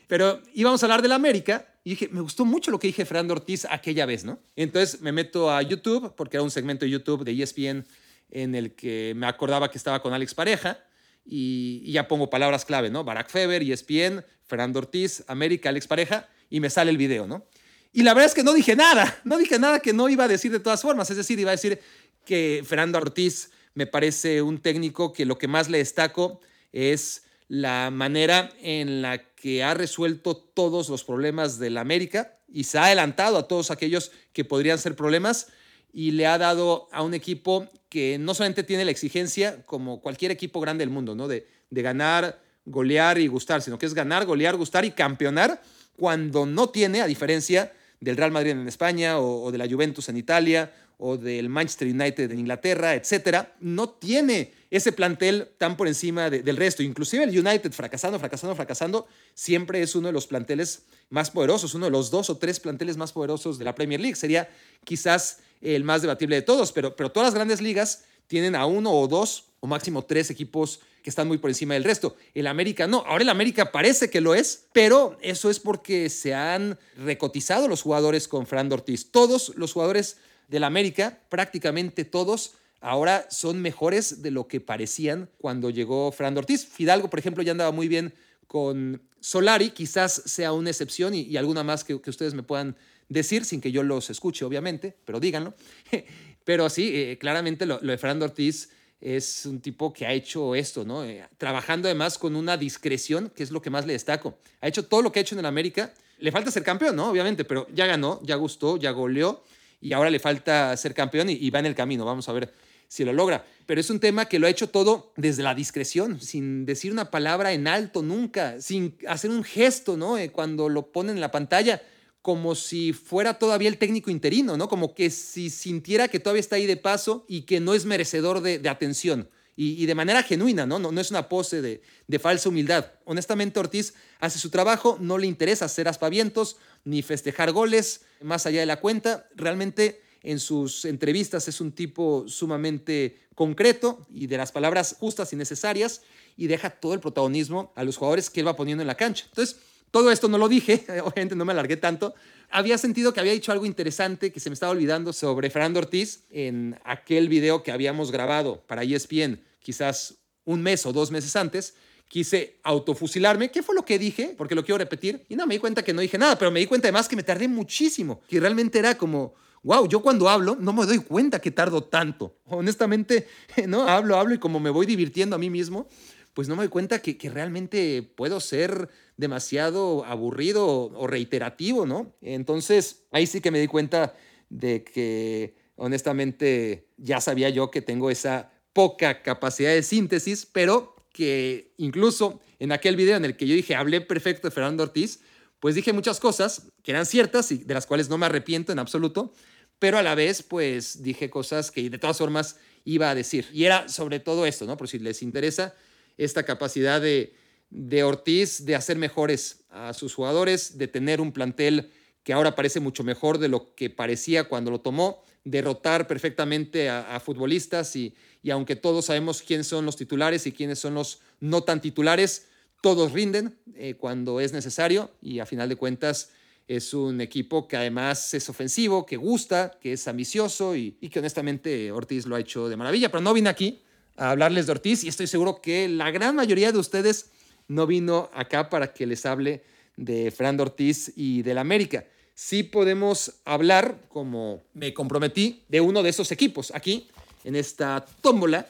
Pero 0.07 0.41
íbamos 0.53 0.81
a 0.81 0.85
hablar 0.85 1.01
de 1.01 1.09
la 1.09 1.15
América 1.15 1.75
y 1.83 1.91
dije, 1.91 2.09
me 2.11 2.21
gustó 2.21 2.45
mucho 2.45 2.71
lo 2.71 2.79
que 2.79 2.87
dije 2.87 3.05
Fernando 3.05 3.33
Ortiz 3.33 3.67
aquella 3.69 4.05
vez, 4.05 4.23
¿no? 4.23 4.39
Entonces 4.55 5.01
me 5.01 5.11
meto 5.11 5.51
a 5.51 5.61
YouTube, 5.61 6.13
porque 6.15 6.37
era 6.37 6.43
un 6.43 6.49
segmento 6.49 6.85
de 6.85 6.91
YouTube 6.91 7.23
de 7.23 7.31
ESPN 7.43 7.64
en 7.67 8.55
el 8.55 8.75
que 8.75 9.13
me 9.15 9.27
acordaba 9.27 9.69
que 9.71 9.77
estaba 9.77 10.01
con 10.01 10.13
Alex 10.13 10.33
Pareja 10.33 10.79
y, 11.25 11.91
ya 11.91 12.07
pongo 12.07 12.29
palabras 12.29 12.65
clave, 12.65 12.89
¿no? 12.89 13.03
Barack 13.03 13.29
Feber, 13.29 13.63
ESPN, 13.63 14.23
Fernando 14.45 14.79
Ortiz, 14.79 15.23
América, 15.27 15.69
Alex 15.69 15.87
Pareja 15.87 16.27
y 16.49 16.59
me 16.59 16.69
sale 16.69 16.91
el 16.91 16.97
video, 16.97 17.27
¿no? 17.27 17.45
Y 17.91 18.03
la 18.03 18.13
verdad 18.13 18.27
es 18.27 18.35
que 18.35 18.43
no 18.43 18.53
dije 18.53 18.75
nada, 18.75 19.19
no 19.23 19.37
dije 19.37 19.57
nada 19.57 19.79
que 19.79 19.93
no 19.93 20.09
iba 20.09 20.25
a 20.25 20.27
decir 20.27 20.51
de 20.51 20.59
todas 20.59 20.81
formas, 20.81 21.09
es 21.09 21.17
decir, 21.17 21.39
iba 21.39 21.51
a 21.51 21.55
decir 21.55 21.79
que 22.25 22.63
Fernando 22.65 22.97
Ortiz 22.97 23.51
me 23.73 23.87
parece 23.87 24.41
un 24.41 24.59
técnico 24.59 25.13
que 25.13 25.25
lo 25.25 25.37
que 25.37 25.47
más 25.47 25.69
le 25.69 25.79
destaco 25.79 26.39
es 26.71 27.23
la 27.47 27.91
manera 27.91 28.51
en 28.61 29.01
la 29.01 29.19
que 29.35 29.63
ha 29.63 29.73
resuelto 29.73 30.35
todos 30.35 30.89
los 30.89 31.03
problemas 31.03 31.59
de 31.59 31.69
la 31.69 31.81
América 31.81 32.37
y 32.47 32.63
se 32.63 32.77
ha 32.77 32.85
adelantado 32.85 33.37
a 33.37 33.47
todos 33.47 33.69
aquellos 33.69 34.11
que 34.33 34.45
podrían 34.45 34.79
ser 34.79 34.95
problemas 34.95 35.47
y 35.95 36.11
le 36.11 36.27
ha 36.27 36.37
dado 36.37 36.89
a 36.91 37.03
un 37.03 37.13
equipo 37.13 37.69
que 37.87 38.17
no 38.19 38.33
solamente 38.33 38.63
tiene 38.63 38.83
la 38.83 38.91
exigencia 38.91 39.63
como 39.65 40.01
cualquier 40.01 40.29
equipo 40.29 40.59
grande 40.59 40.81
del 40.81 40.89
mundo, 40.89 41.15
¿no? 41.15 41.29
De, 41.29 41.47
de 41.69 41.81
ganar, 41.81 42.41
golear 42.65 43.17
y 43.17 43.27
gustar, 43.27 43.61
sino 43.61 43.79
que 43.79 43.85
es 43.85 43.93
ganar, 43.93 44.25
golear, 44.25 44.57
gustar 44.57 44.83
y 44.83 44.91
campeonar 44.91 45.61
cuando 45.95 46.45
no 46.45 46.67
tiene, 46.67 46.99
a 46.99 47.07
diferencia 47.07 47.71
del 48.01 48.17
Real 48.17 48.31
Madrid 48.31 48.51
en 48.51 48.67
España 48.67 49.19
o, 49.19 49.43
o 49.43 49.51
de 49.53 49.57
la 49.57 49.69
Juventus 49.69 50.09
en 50.09 50.17
Italia 50.17 50.69
o 50.97 51.17
del 51.17 51.49
Manchester 51.49 51.87
United 51.87 52.31
en 52.31 52.39
Inglaterra, 52.39 52.95
etcétera, 52.95 53.55
no 53.59 53.89
tiene 53.89 54.53
ese 54.69 54.91
plantel 54.91 55.49
tan 55.57 55.77
por 55.77 55.87
encima 55.87 56.29
del 56.29 56.57
resto. 56.57 56.83
Inclusive 56.83 57.23
el 57.23 57.37
United 57.37 57.71
fracasando, 57.71 58.19
fracasando, 58.19 58.55
fracasando, 58.55 59.07
siempre 59.33 59.81
es 59.81 59.95
uno 59.95 60.07
de 60.07 60.13
los 60.13 60.27
planteles 60.27 60.83
más 61.09 61.31
poderosos, 61.31 61.73
uno 61.75 61.85
de 61.85 61.91
los 61.91 62.11
dos 62.11 62.29
o 62.29 62.37
tres 62.37 62.59
planteles 62.59 62.97
más 62.97 63.11
poderosos 63.11 63.57
de 63.57 63.65
la 63.65 63.75
Premier 63.75 63.99
League. 63.99 64.15
Sería 64.15 64.49
quizás 64.83 65.39
el 65.61 65.83
más 65.83 66.01
debatible 66.01 66.35
de 66.35 66.41
todos, 66.41 66.71
pero, 66.71 66.95
pero 66.95 67.11
todas 67.11 67.27
las 67.27 67.35
grandes 67.35 67.61
ligas 67.61 68.03
tienen 68.27 68.55
a 68.55 68.65
uno 68.65 68.91
o 68.91 69.07
dos 69.07 69.45
o 69.59 69.67
máximo 69.67 70.03
tres 70.03 70.29
equipos 70.29 70.79
que 71.01 71.09
están 71.09 71.27
muy 71.27 71.37
por 71.37 71.51
encima 71.51 71.75
del 71.75 71.83
resto. 71.83 72.15
El 72.33 72.47
América 72.47 72.87
no. 72.87 73.03
Ahora 73.05 73.23
el 73.23 73.29
América 73.29 73.71
parece 73.71 74.09
que 74.09 74.21
lo 74.21 74.33
es, 74.33 74.65
pero 74.73 75.17
eso 75.21 75.51
es 75.51 75.59
porque 75.59 76.09
se 76.09 76.33
han 76.33 76.79
recotizado 76.97 77.67
los 77.67 77.83
jugadores 77.83 78.27
con 78.27 78.47
Fran 78.47 78.71
Ortiz. 78.71 79.11
Todos 79.11 79.53
los 79.55 79.73
jugadores 79.73 80.17
del 80.47 80.63
América, 80.63 81.19
prácticamente 81.29 82.05
todos, 82.05 82.53
ahora 82.81 83.27
son 83.29 83.61
mejores 83.61 84.21
de 84.21 84.31
lo 84.31 84.47
que 84.47 84.61
parecían 84.61 85.29
cuando 85.39 85.69
llegó 85.69 86.11
Fernando 86.11 86.39
Ortiz. 86.39 86.65
Fidalgo, 86.65 87.09
por 87.09 87.19
ejemplo, 87.19 87.43
ya 87.43 87.51
andaba 87.51 87.71
muy 87.71 87.87
bien 87.87 88.13
con 88.47 89.01
Solari, 89.19 89.71
quizás 89.71 90.21
sea 90.25 90.53
una 90.53 90.69
excepción 90.69 91.15
y, 91.15 91.35
alguna 91.35 91.63
más 91.63 91.83
que, 91.83 91.95
ustedes 91.95 92.33
me 92.35 92.43
puedan 92.43 92.75
decir, 93.09 93.43
sin 93.43 93.59
que 93.59 93.71
yo 93.71 93.81
los 93.81 94.09
escuche, 94.09 94.45
obviamente, 94.45 94.95
pero 95.03 95.19
díganlo. 95.19 95.55
pero 96.43 96.69
sí, 96.69 96.91
eh, 96.93 97.17
claramente 97.17 97.65
lo, 97.65 97.79
de 97.79 97.97
Fernando 97.97 98.25
Ortiz 98.25 98.69
es 99.01 99.45
un 99.45 99.61
tipo 99.61 99.91
que 99.91 100.05
ha 100.05 100.13
hecho 100.13 100.55
esto, 100.55 100.85
¿no? 100.85 101.03
Eh, 101.03 101.27
trabajando 101.37 101.87
además 101.87 102.17
con 102.17 102.35
una 102.35 102.55
discreción, 102.55 103.31
que 103.35 103.43
es 103.43 103.51
lo 103.51 103.61
que 103.61 103.69
más 103.69 103.85
le 103.85 103.93
destaco. 103.93 104.37
Ha 104.61 104.67
hecho 104.67 104.85
todo 104.85 105.01
lo 105.01 105.11
que 105.11 105.19
ha 105.19 105.21
hecho 105.21 105.35
en 105.35 105.39
el 105.39 105.45
América. 105.45 105.93
Le 106.19 106.31
falta 106.31 106.51
ser 106.51 106.63
campeón, 106.63 106.95
¿no? 106.95 107.09
Obviamente, 107.09 107.45
pero 107.45 107.67
ya 107.73 107.87
ganó, 107.87 108.21
ya 108.23 108.35
gustó, 108.35 108.77
ya 108.77 108.91
goleó 108.91 109.43
y 109.85 109.93
ahora 109.93 110.09
le 110.09 110.17
falta 110.17 110.75
ser 110.77 110.95
campeón 110.95 111.29
y, 111.29 111.47
va 111.51 111.59
en 111.59 111.67
el 111.67 111.75
camino. 111.75 112.05
Vamos 112.05 112.27
a 112.27 112.33
ver 112.33 112.51
si 112.87 113.05
lo 113.05 113.13
logra. 113.13 113.45
Pero 113.67 113.79
es 113.79 113.91
un 113.91 113.99
tema 113.99 114.25
que 114.25 114.39
lo 114.39 114.47
ha 114.47 114.49
hecho 114.49 114.67
todo 114.67 115.13
desde 115.15 115.43
la 115.43 115.53
discreción, 115.53 116.19
sin 116.19 116.65
decir 116.65 116.91
una 116.91 117.11
palabra 117.11 117.53
en 117.53 117.67
alto 117.67 118.01
nunca, 118.01 118.59
sin 118.59 118.97
hacer 119.07 119.29
un 119.29 119.43
gesto, 119.43 119.95
¿no? 119.95 120.17
Eh, 120.17 120.31
cuando 120.31 120.69
lo 120.69 120.91
ponen 120.91 121.17
en 121.17 121.21
la 121.21 121.29
pantalla, 121.29 121.83
como 122.23 122.55
si 122.55 122.93
fuera 122.93 123.35
todavía 123.35 123.69
el 123.69 123.77
técnico 123.77 124.09
interino, 124.09 124.57
¿no? 124.57 124.67
Como 124.67 124.95
que 124.95 125.11
si 125.11 125.51
sintiera 125.51 126.07
que 126.07 126.19
todavía 126.19 126.39
está 126.39 126.55
ahí 126.55 126.65
de 126.65 126.77
paso 126.77 127.23
y 127.27 127.41
que 127.41 127.59
no 127.59 127.75
es 127.75 127.85
merecedor 127.85 128.41
de 128.41 128.67
atención 128.67 129.29
y, 129.57 129.85
de 129.85 129.95
manera 129.95 130.21
genuina, 130.21 130.65
¿no? 130.65 130.79
¿no? 130.79 130.99
Es 130.99 131.11
una 131.11 131.29
pose 131.29 131.61
de, 131.61 131.81
de, 132.07 132.19
falsa 132.19 132.49
humildad. 132.49 132.91
Honestamente, 133.05 133.59
Ortiz 133.59 133.93
hace 134.19 134.37
su 134.37 134.49
trabajo, 134.49 134.97
no 134.99 135.17
le 135.17 135.27
interesa 135.27 135.65
hacer 135.65 135.87
aspavientos 135.87 136.57
ni 136.85 137.01
festejar 137.01 137.51
goles 137.51 138.01
más 138.21 138.45
allá 138.45 138.61
de 138.61 138.65
la 138.65 138.79
cuenta. 138.79 139.27
Realmente 139.35 140.01
en 140.23 140.39
sus 140.39 140.85
entrevistas 140.85 141.47
es 141.47 141.59
un 141.59 141.71
tipo 141.71 142.25
sumamente 142.27 143.19
concreto 143.35 144.05
y 144.09 144.27
de 144.27 144.37
las 144.37 144.51
palabras 144.51 144.95
justas 144.99 145.33
y 145.33 145.35
necesarias 145.35 146.01
y 146.37 146.47
deja 146.47 146.69
todo 146.69 146.93
el 146.93 146.99
protagonismo 146.99 147.73
a 147.75 147.83
los 147.83 147.97
jugadores 147.97 148.29
que 148.29 148.39
él 148.39 148.47
va 148.47 148.55
poniendo 148.55 148.81
en 148.81 148.87
la 148.87 148.95
cancha. 148.95 149.25
Entonces, 149.27 149.57
todo 149.91 150.11
esto 150.11 150.27
no 150.27 150.37
lo 150.37 150.47
dije, 150.47 150.85
obviamente 151.03 151.35
no 151.35 151.45
me 151.45 151.51
alargué 151.51 151.77
tanto, 151.77 152.15
había 152.49 152.77
sentido 152.77 153.13
que 153.13 153.19
había 153.19 153.33
dicho 153.33 153.51
algo 153.51 153.65
interesante 153.65 154.31
que 154.31 154.39
se 154.39 154.49
me 154.49 154.53
estaba 154.53 154.71
olvidando 154.71 155.13
sobre 155.13 155.49
Fernando 155.49 155.79
Ortiz 155.79 156.23
en 156.29 156.79
aquel 156.83 157.27
video 157.27 157.63
que 157.63 157.71
habíamos 157.71 158.11
grabado 158.11 158.63
para 158.67 158.83
ESPN, 158.83 159.41
quizás 159.59 160.15
un 160.43 160.61
mes 160.61 160.85
o 160.85 160.93
dos 160.93 161.11
meses 161.11 161.35
antes. 161.35 161.75
Quise 162.07 162.59
autofusilarme. 162.63 163.51
¿Qué 163.51 163.63
fue 163.63 163.75
lo 163.75 163.83
que 163.83 163.99
dije? 163.99 164.35
Porque 164.37 164.55
lo 164.55 164.63
quiero 164.63 164.77
repetir. 164.77 165.25
Y 165.27 165.35
no, 165.35 165.47
me 165.47 165.55
di 165.55 165.59
cuenta 165.59 165.83
que 165.83 165.93
no 165.93 166.01
dije 166.01 166.17
nada, 166.17 166.37
pero 166.37 166.51
me 166.51 166.59
di 166.59 166.65
cuenta 166.65 166.87
además 166.87 167.07
que 167.07 167.15
me 167.15 167.23
tardé 167.23 167.47
muchísimo. 167.47 168.21
Que 168.27 168.39
realmente 168.39 168.79
era 168.79 168.97
como, 168.97 169.33
wow, 169.63 169.87
yo 169.87 170.01
cuando 170.01 170.29
hablo 170.29 170.55
no 170.59 170.71
me 170.73 170.85
doy 170.85 170.99
cuenta 170.99 171.39
que 171.39 171.51
tardo 171.51 171.83
tanto. 171.83 172.37
Honestamente, 172.45 173.27
¿no? 173.67 173.87
Hablo, 173.87 174.17
hablo 174.17 174.33
y 174.33 174.39
como 174.39 174.59
me 174.59 174.69
voy 174.69 174.85
divirtiendo 174.85 175.35
a 175.35 175.39
mí 175.39 175.49
mismo, 175.49 175.87
pues 176.33 176.47
no 176.47 176.55
me 176.55 176.63
doy 176.63 176.69
cuenta 176.69 177.01
que, 177.01 177.17
que 177.17 177.29
realmente 177.29 178.03
puedo 178.03 178.39
ser 178.39 178.89
demasiado 179.17 180.05
aburrido 180.05 180.65
o 180.67 181.07
reiterativo, 181.07 181.85
¿no? 181.85 182.13
Entonces, 182.21 183.05
ahí 183.11 183.25
sí 183.25 183.41
que 183.41 183.51
me 183.51 183.59
di 183.59 183.67
cuenta 183.67 184.13
de 184.49 184.83
que 184.83 185.55
honestamente 185.75 186.87
ya 186.97 187.21
sabía 187.21 187.49
yo 187.49 187.71
que 187.71 187.81
tengo 187.81 188.11
esa 188.11 188.51
poca 188.73 189.21
capacidad 189.21 189.71
de 189.71 189.83
síntesis, 189.83 190.45
pero 190.45 190.94
que 191.15 191.71
incluso 191.77 192.41
en 192.59 192.73
aquel 192.73 192.97
video 192.97 193.15
en 193.15 193.23
el 193.23 193.37
que 193.37 193.47
yo 193.47 193.55
dije, 193.55 193.73
hablé 193.73 194.01
perfecto 194.01 194.49
de 194.49 194.51
Fernando 194.51 194.83
Ortiz, 194.83 195.21
pues 195.61 195.73
dije 195.73 195.93
muchas 195.93 196.19
cosas 196.19 196.67
que 196.83 196.91
eran 196.91 197.05
ciertas 197.05 197.53
y 197.53 197.59
de 197.59 197.73
las 197.73 197.85
cuales 197.85 198.09
no 198.09 198.17
me 198.17 198.25
arrepiento 198.25 198.73
en 198.73 198.79
absoluto, 198.79 199.33
pero 199.79 199.97
a 199.97 200.03
la 200.03 200.13
vez 200.13 200.43
pues 200.43 201.03
dije 201.03 201.29
cosas 201.29 201.71
que 201.71 201.89
de 201.89 201.97
todas 201.97 202.17
formas 202.17 202.57
iba 202.83 203.09
a 203.09 203.15
decir. 203.15 203.47
Y 203.53 203.63
era 203.63 203.87
sobre 203.87 204.19
todo 204.19 204.45
esto, 204.45 204.65
¿no? 204.65 204.75
Por 204.75 204.89
si 204.89 204.99
les 204.99 205.21
interesa, 205.21 205.73
esta 206.17 206.43
capacidad 206.43 206.99
de, 206.99 207.33
de 207.69 208.03
Ortiz 208.03 208.65
de 208.65 208.75
hacer 208.75 208.97
mejores 208.97 209.63
a 209.69 209.93
sus 209.93 210.13
jugadores, 210.13 210.77
de 210.77 210.89
tener 210.89 211.21
un 211.21 211.31
plantel 211.31 211.91
que 212.23 212.33
ahora 212.33 212.55
parece 212.55 212.81
mucho 212.81 213.05
mejor 213.05 213.37
de 213.37 213.47
lo 213.47 213.73
que 213.73 213.89
parecía 213.89 214.49
cuando 214.49 214.69
lo 214.69 214.81
tomó, 214.81 215.23
derrotar 215.45 216.07
perfectamente 216.07 216.89
a, 216.89 217.19
futbolistas 217.19 217.95
y, 217.95 218.13
y, 218.45 218.51
aunque 218.51 218.75
todos 218.75 219.05
sabemos 219.05 219.41
quiénes 219.41 219.65
son 219.65 219.87
los 219.87 219.95
titulares 219.95 220.45
y 220.45 220.51
quiénes 220.51 220.77
son 220.77 220.93
los 220.93 221.19
no 221.39 221.63
tan 221.63 221.81
titulares, 221.81 222.45
todos 222.79 223.11
rinden 223.11 223.57
eh, 223.73 223.95
cuando 223.95 224.39
es 224.39 224.53
necesario 224.53 225.09
y 225.19 225.39
a 225.39 225.47
final 225.47 225.67
de 225.67 225.75
cuentas 225.75 226.29
es 226.67 226.93
un 226.93 227.21
equipo 227.21 227.67
que 227.67 227.75
además 227.75 228.35
es 228.35 228.47
ofensivo, 228.47 229.03
que 229.03 229.17
gusta, 229.17 229.71
que 229.81 229.93
es 229.93 230.07
ambicioso 230.07 230.75
y, 230.75 230.95
y 231.01 231.09
que 231.09 231.17
honestamente 231.17 231.91
Ortiz 231.91 232.27
lo 232.27 232.35
ha 232.35 232.39
hecho 232.39 232.69
de 232.69 232.77
maravilla. 232.77 233.09
Pero 233.09 233.21
no 233.21 233.33
vine 233.33 233.49
aquí 233.49 233.81
a 234.15 234.29
hablarles 234.29 234.67
de 234.67 234.73
Ortiz 234.73 235.03
y 235.03 235.07
estoy 235.07 235.25
seguro 235.25 235.59
que 235.59 235.89
la 235.89 236.11
gran 236.11 236.35
mayoría 236.35 236.71
de 236.71 236.77
ustedes 236.77 237.31
no 237.67 237.87
vino 237.87 238.29
acá 238.31 238.69
para 238.69 238.93
que 238.93 239.07
les 239.07 239.25
hable 239.25 239.63
de 239.97 240.29
Fernando 240.29 240.61
Ortiz 240.61 241.11
y 241.15 241.41
del 241.41 241.57
América 241.57 242.05
sí 242.35 242.63
podemos 242.63 243.39
hablar, 243.45 243.97
como 244.09 244.61
me 244.73 244.93
comprometí, 244.93 245.63
de 245.69 245.81
uno 245.81 246.03
de 246.03 246.09
esos 246.09 246.31
equipos. 246.31 246.71
Aquí, 246.75 247.07
en 247.45 247.55
esta 247.55 248.03
tómbola, 248.21 248.67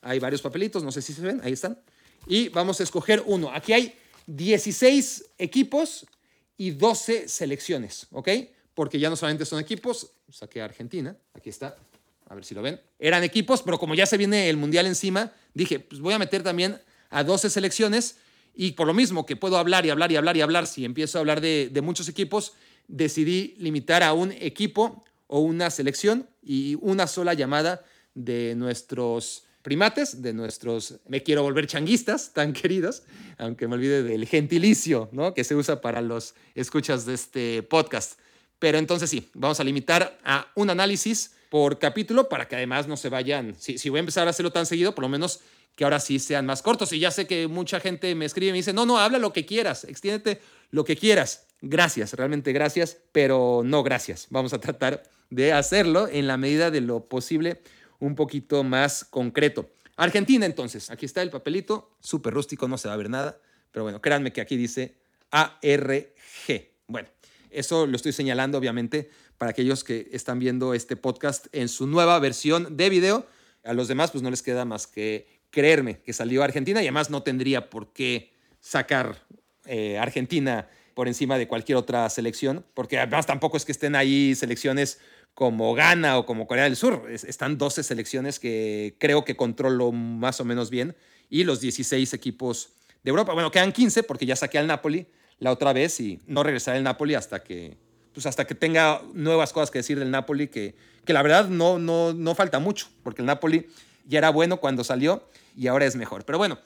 hay 0.00 0.18
varios 0.18 0.42
papelitos, 0.42 0.82
no 0.82 0.90
sé 0.90 1.02
si 1.02 1.12
se 1.12 1.20
ven, 1.20 1.40
ahí 1.44 1.52
están. 1.52 1.78
Y 2.26 2.48
vamos 2.48 2.80
a 2.80 2.82
escoger 2.82 3.22
uno. 3.26 3.50
Aquí 3.52 3.74
hay 3.74 3.94
16 4.26 5.26
equipos 5.38 6.06
y 6.56 6.70
12 6.70 7.28
selecciones, 7.28 8.06
¿ok? 8.10 8.28
Porque 8.72 8.98
ya 8.98 9.10
no 9.10 9.16
solamente 9.16 9.44
son 9.44 9.60
equipos, 9.60 10.10
saqué 10.30 10.62
a 10.62 10.64
Argentina, 10.64 11.14
aquí 11.34 11.50
está, 11.50 11.76
a 12.26 12.34
ver 12.34 12.44
si 12.44 12.54
lo 12.54 12.62
ven. 12.62 12.80
Eran 12.98 13.22
equipos, 13.24 13.62
pero 13.62 13.78
como 13.78 13.94
ya 13.94 14.06
se 14.06 14.16
viene 14.16 14.48
el 14.48 14.56
Mundial 14.56 14.86
encima, 14.86 15.32
dije, 15.52 15.78
pues 15.80 16.00
voy 16.00 16.14
a 16.14 16.18
meter 16.18 16.42
también 16.42 16.80
a 17.10 17.24
12 17.24 17.50
selecciones 17.50 18.16
y 18.54 18.72
por 18.72 18.86
lo 18.86 18.94
mismo 18.94 19.26
que 19.26 19.36
puedo 19.36 19.58
hablar 19.58 19.84
y 19.84 19.90
hablar 19.90 20.10
y 20.10 20.16
hablar 20.16 20.36
y 20.38 20.40
hablar, 20.40 20.66
si 20.66 20.86
empiezo 20.86 21.18
a 21.18 21.20
hablar 21.20 21.42
de, 21.42 21.68
de 21.70 21.80
muchos 21.82 22.08
equipos, 22.08 22.54
decidí 22.88 23.54
limitar 23.58 24.02
a 24.02 24.14
un 24.14 24.32
equipo 24.32 25.04
o 25.26 25.40
una 25.40 25.68
selección 25.68 26.26
y 26.42 26.76
una 26.80 27.06
sola 27.06 27.34
llamada 27.34 27.84
de 28.14 28.54
nuestros 28.56 29.44
primates, 29.62 30.20
de 30.20 30.34
nuestros 30.34 31.00
me 31.08 31.22
quiero 31.22 31.42
volver 31.42 31.66
changuistas 31.66 32.32
tan 32.34 32.52
queridos, 32.52 33.02
aunque 33.38 33.66
me 33.66 33.74
olvide 33.74 34.02
del 34.02 34.26
gentilicio 34.26 35.08
¿no? 35.12 35.32
que 35.32 35.42
se 35.42 35.54
usa 35.54 35.80
para 35.80 36.02
los 36.02 36.34
escuchas 36.54 37.06
de 37.06 37.14
este 37.14 37.62
podcast. 37.62 38.18
Pero 38.58 38.78
entonces 38.78 39.10
sí, 39.10 39.30
vamos 39.34 39.60
a 39.60 39.64
limitar 39.64 40.18
a 40.24 40.50
un 40.54 40.70
análisis 40.70 41.34
por 41.48 41.78
capítulo 41.78 42.28
para 42.28 42.46
que 42.46 42.56
además 42.56 42.86
no 42.86 42.96
se 42.96 43.08
vayan, 43.08 43.54
si, 43.58 43.78
si 43.78 43.88
voy 43.88 43.98
a 43.98 44.00
empezar 44.00 44.26
a 44.26 44.30
hacerlo 44.30 44.52
tan 44.52 44.66
seguido, 44.66 44.94
por 44.94 45.02
lo 45.02 45.08
menos 45.08 45.40
que 45.76 45.84
ahora 45.84 46.00
sí 46.00 46.18
sean 46.18 46.46
más 46.46 46.62
cortos. 46.62 46.92
Y 46.92 46.98
ya 46.98 47.10
sé 47.10 47.26
que 47.26 47.48
mucha 47.48 47.80
gente 47.80 48.14
me 48.14 48.24
escribe 48.24 48.50
y 48.50 48.52
me 48.52 48.58
dice, 48.58 48.72
no, 48.72 48.86
no, 48.86 48.98
habla 48.98 49.18
lo 49.18 49.32
que 49.32 49.46
quieras, 49.46 49.84
extiéndete 49.84 50.40
lo 50.70 50.84
que 50.84 50.96
quieras. 50.96 51.46
Gracias, 51.62 52.12
realmente 52.12 52.52
gracias, 52.52 52.98
pero 53.12 53.62
no 53.64 53.82
gracias. 53.82 54.26
Vamos 54.30 54.52
a 54.52 54.60
tratar 54.60 55.02
de 55.30 55.52
hacerlo 55.52 56.08
en 56.08 56.26
la 56.26 56.36
medida 56.36 56.70
de 56.70 56.80
lo 56.80 57.08
posible 57.08 57.62
un 57.98 58.14
poquito 58.14 58.64
más 58.64 59.04
concreto. 59.04 59.70
Argentina 59.96 60.46
entonces, 60.46 60.90
aquí 60.90 61.06
está 61.06 61.22
el 61.22 61.30
papelito, 61.30 61.96
súper 62.00 62.34
rústico, 62.34 62.66
no 62.68 62.78
se 62.78 62.88
va 62.88 62.94
a 62.94 62.96
ver 62.96 63.10
nada, 63.10 63.40
pero 63.70 63.84
bueno, 63.84 64.00
créanme 64.00 64.32
que 64.32 64.40
aquí 64.40 64.56
dice 64.56 64.96
ARG. 65.30 66.12
Bueno, 66.86 67.08
eso 67.50 67.86
lo 67.86 67.96
estoy 67.96 68.12
señalando 68.12 68.58
obviamente 68.58 69.10
para 69.38 69.50
aquellos 69.50 69.84
que 69.84 70.08
están 70.12 70.38
viendo 70.38 70.74
este 70.74 70.96
podcast 70.96 71.46
en 71.52 71.68
su 71.68 71.86
nueva 71.86 72.18
versión 72.18 72.76
de 72.76 72.88
video. 72.88 73.26
A 73.64 73.72
los 73.72 73.88
demás 73.88 74.10
pues 74.10 74.22
no 74.22 74.30
les 74.30 74.42
queda 74.42 74.64
más 74.64 74.86
que 74.86 75.26
creerme 75.50 76.00
que 76.00 76.12
salió 76.12 76.42
Argentina 76.42 76.82
y 76.82 76.86
además 76.86 77.10
no 77.10 77.22
tendría 77.22 77.70
por 77.70 77.92
qué 77.92 78.32
sacar 78.60 79.24
eh, 79.66 79.98
Argentina 79.98 80.68
por 80.94 81.08
encima 81.08 81.38
de 81.38 81.48
cualquier 81.48 81.76
otra 81.76 82.08
selección, 82.08 82.64
porque 82.74 82.98
además 82.98 83.26
tampoco 83.26 83.56
es 83.56 83.64
que 83.64 83.72
estén 83.72 83.96
ahí 83.96 84.34
selecciones 84.34 84.98
como 85.34 85.74
Ghana 85.74 86.18
o 86.18 86.26
como 86.26 86.46
Corea 86.46 86.64
del 86.64 86.76
Sur. 86.76 87.08
están 87.10 87.58
12 87.58 87.82
selecciones 87.82 88.38
que 88.38 88.94
creo 88.98 89.24
que 89.24 89.36
controlo 89.36 89.92
más 89.92 90.40
o 90.40 90.44
menos 90.44 90.70
bien 90.70 90.94
y 91.28 91.44
los 91.44 91.60
16 91.60 92.14
equipos 92.14 92.70
de 93.02 93.10
Europa. 93.10 93.32
Bueno, 93.32 93.50
quedan 93.50 93.72
15 93.72 94.04
porque 94.04 94.26
ya 94.26 94.36
saqué 94.36 94.58
al 94.58 94.66
Napoli 94.66 95.06
la 95.40 95.50
otra 95.50 95.72
vez 95.72 95.98
y 96.00 96.20
no 96.26 96.42
regresaré 96.42 96.78
al 96.78 96.84
Napoli 96.84 97.14
hasta 97.14 97.42
que, 97.42 97.76
pues 98.12 98.26
hasta 98.26 98.46
que 98.46 98.54
tenga 98.54 99.02
nuevas 99.12 99.52
cosas 99.52 99.70
que 99.70 99.80
decir 99.80 99.98
del 99.98 100.10
Napoli, 100.10 100.48
que, 100.48 100.74
que 101.04 101.12
la 101.12 101.22
verdad 101.22 101.48
no, 101.48 101.78
no, 101.78 102.12
no 102.12 102.34
falta 102.34 102.60
mucho, 102.60 102.86
porque 103.02 103.22
el 103.22 103.26
Napoli 103.26 103.66
ya 104.06 104.18
era 104.18 104.30
bueno 104.30 104.58
cuando 104.58 104.84
salió 104.84 105.28
y 105.56 105.66
ahora 105.66 105.84
es 105.86 105.96
mejor. 105.96 106.24
Pero 106.24 106.38
bueno, 106.38 106.58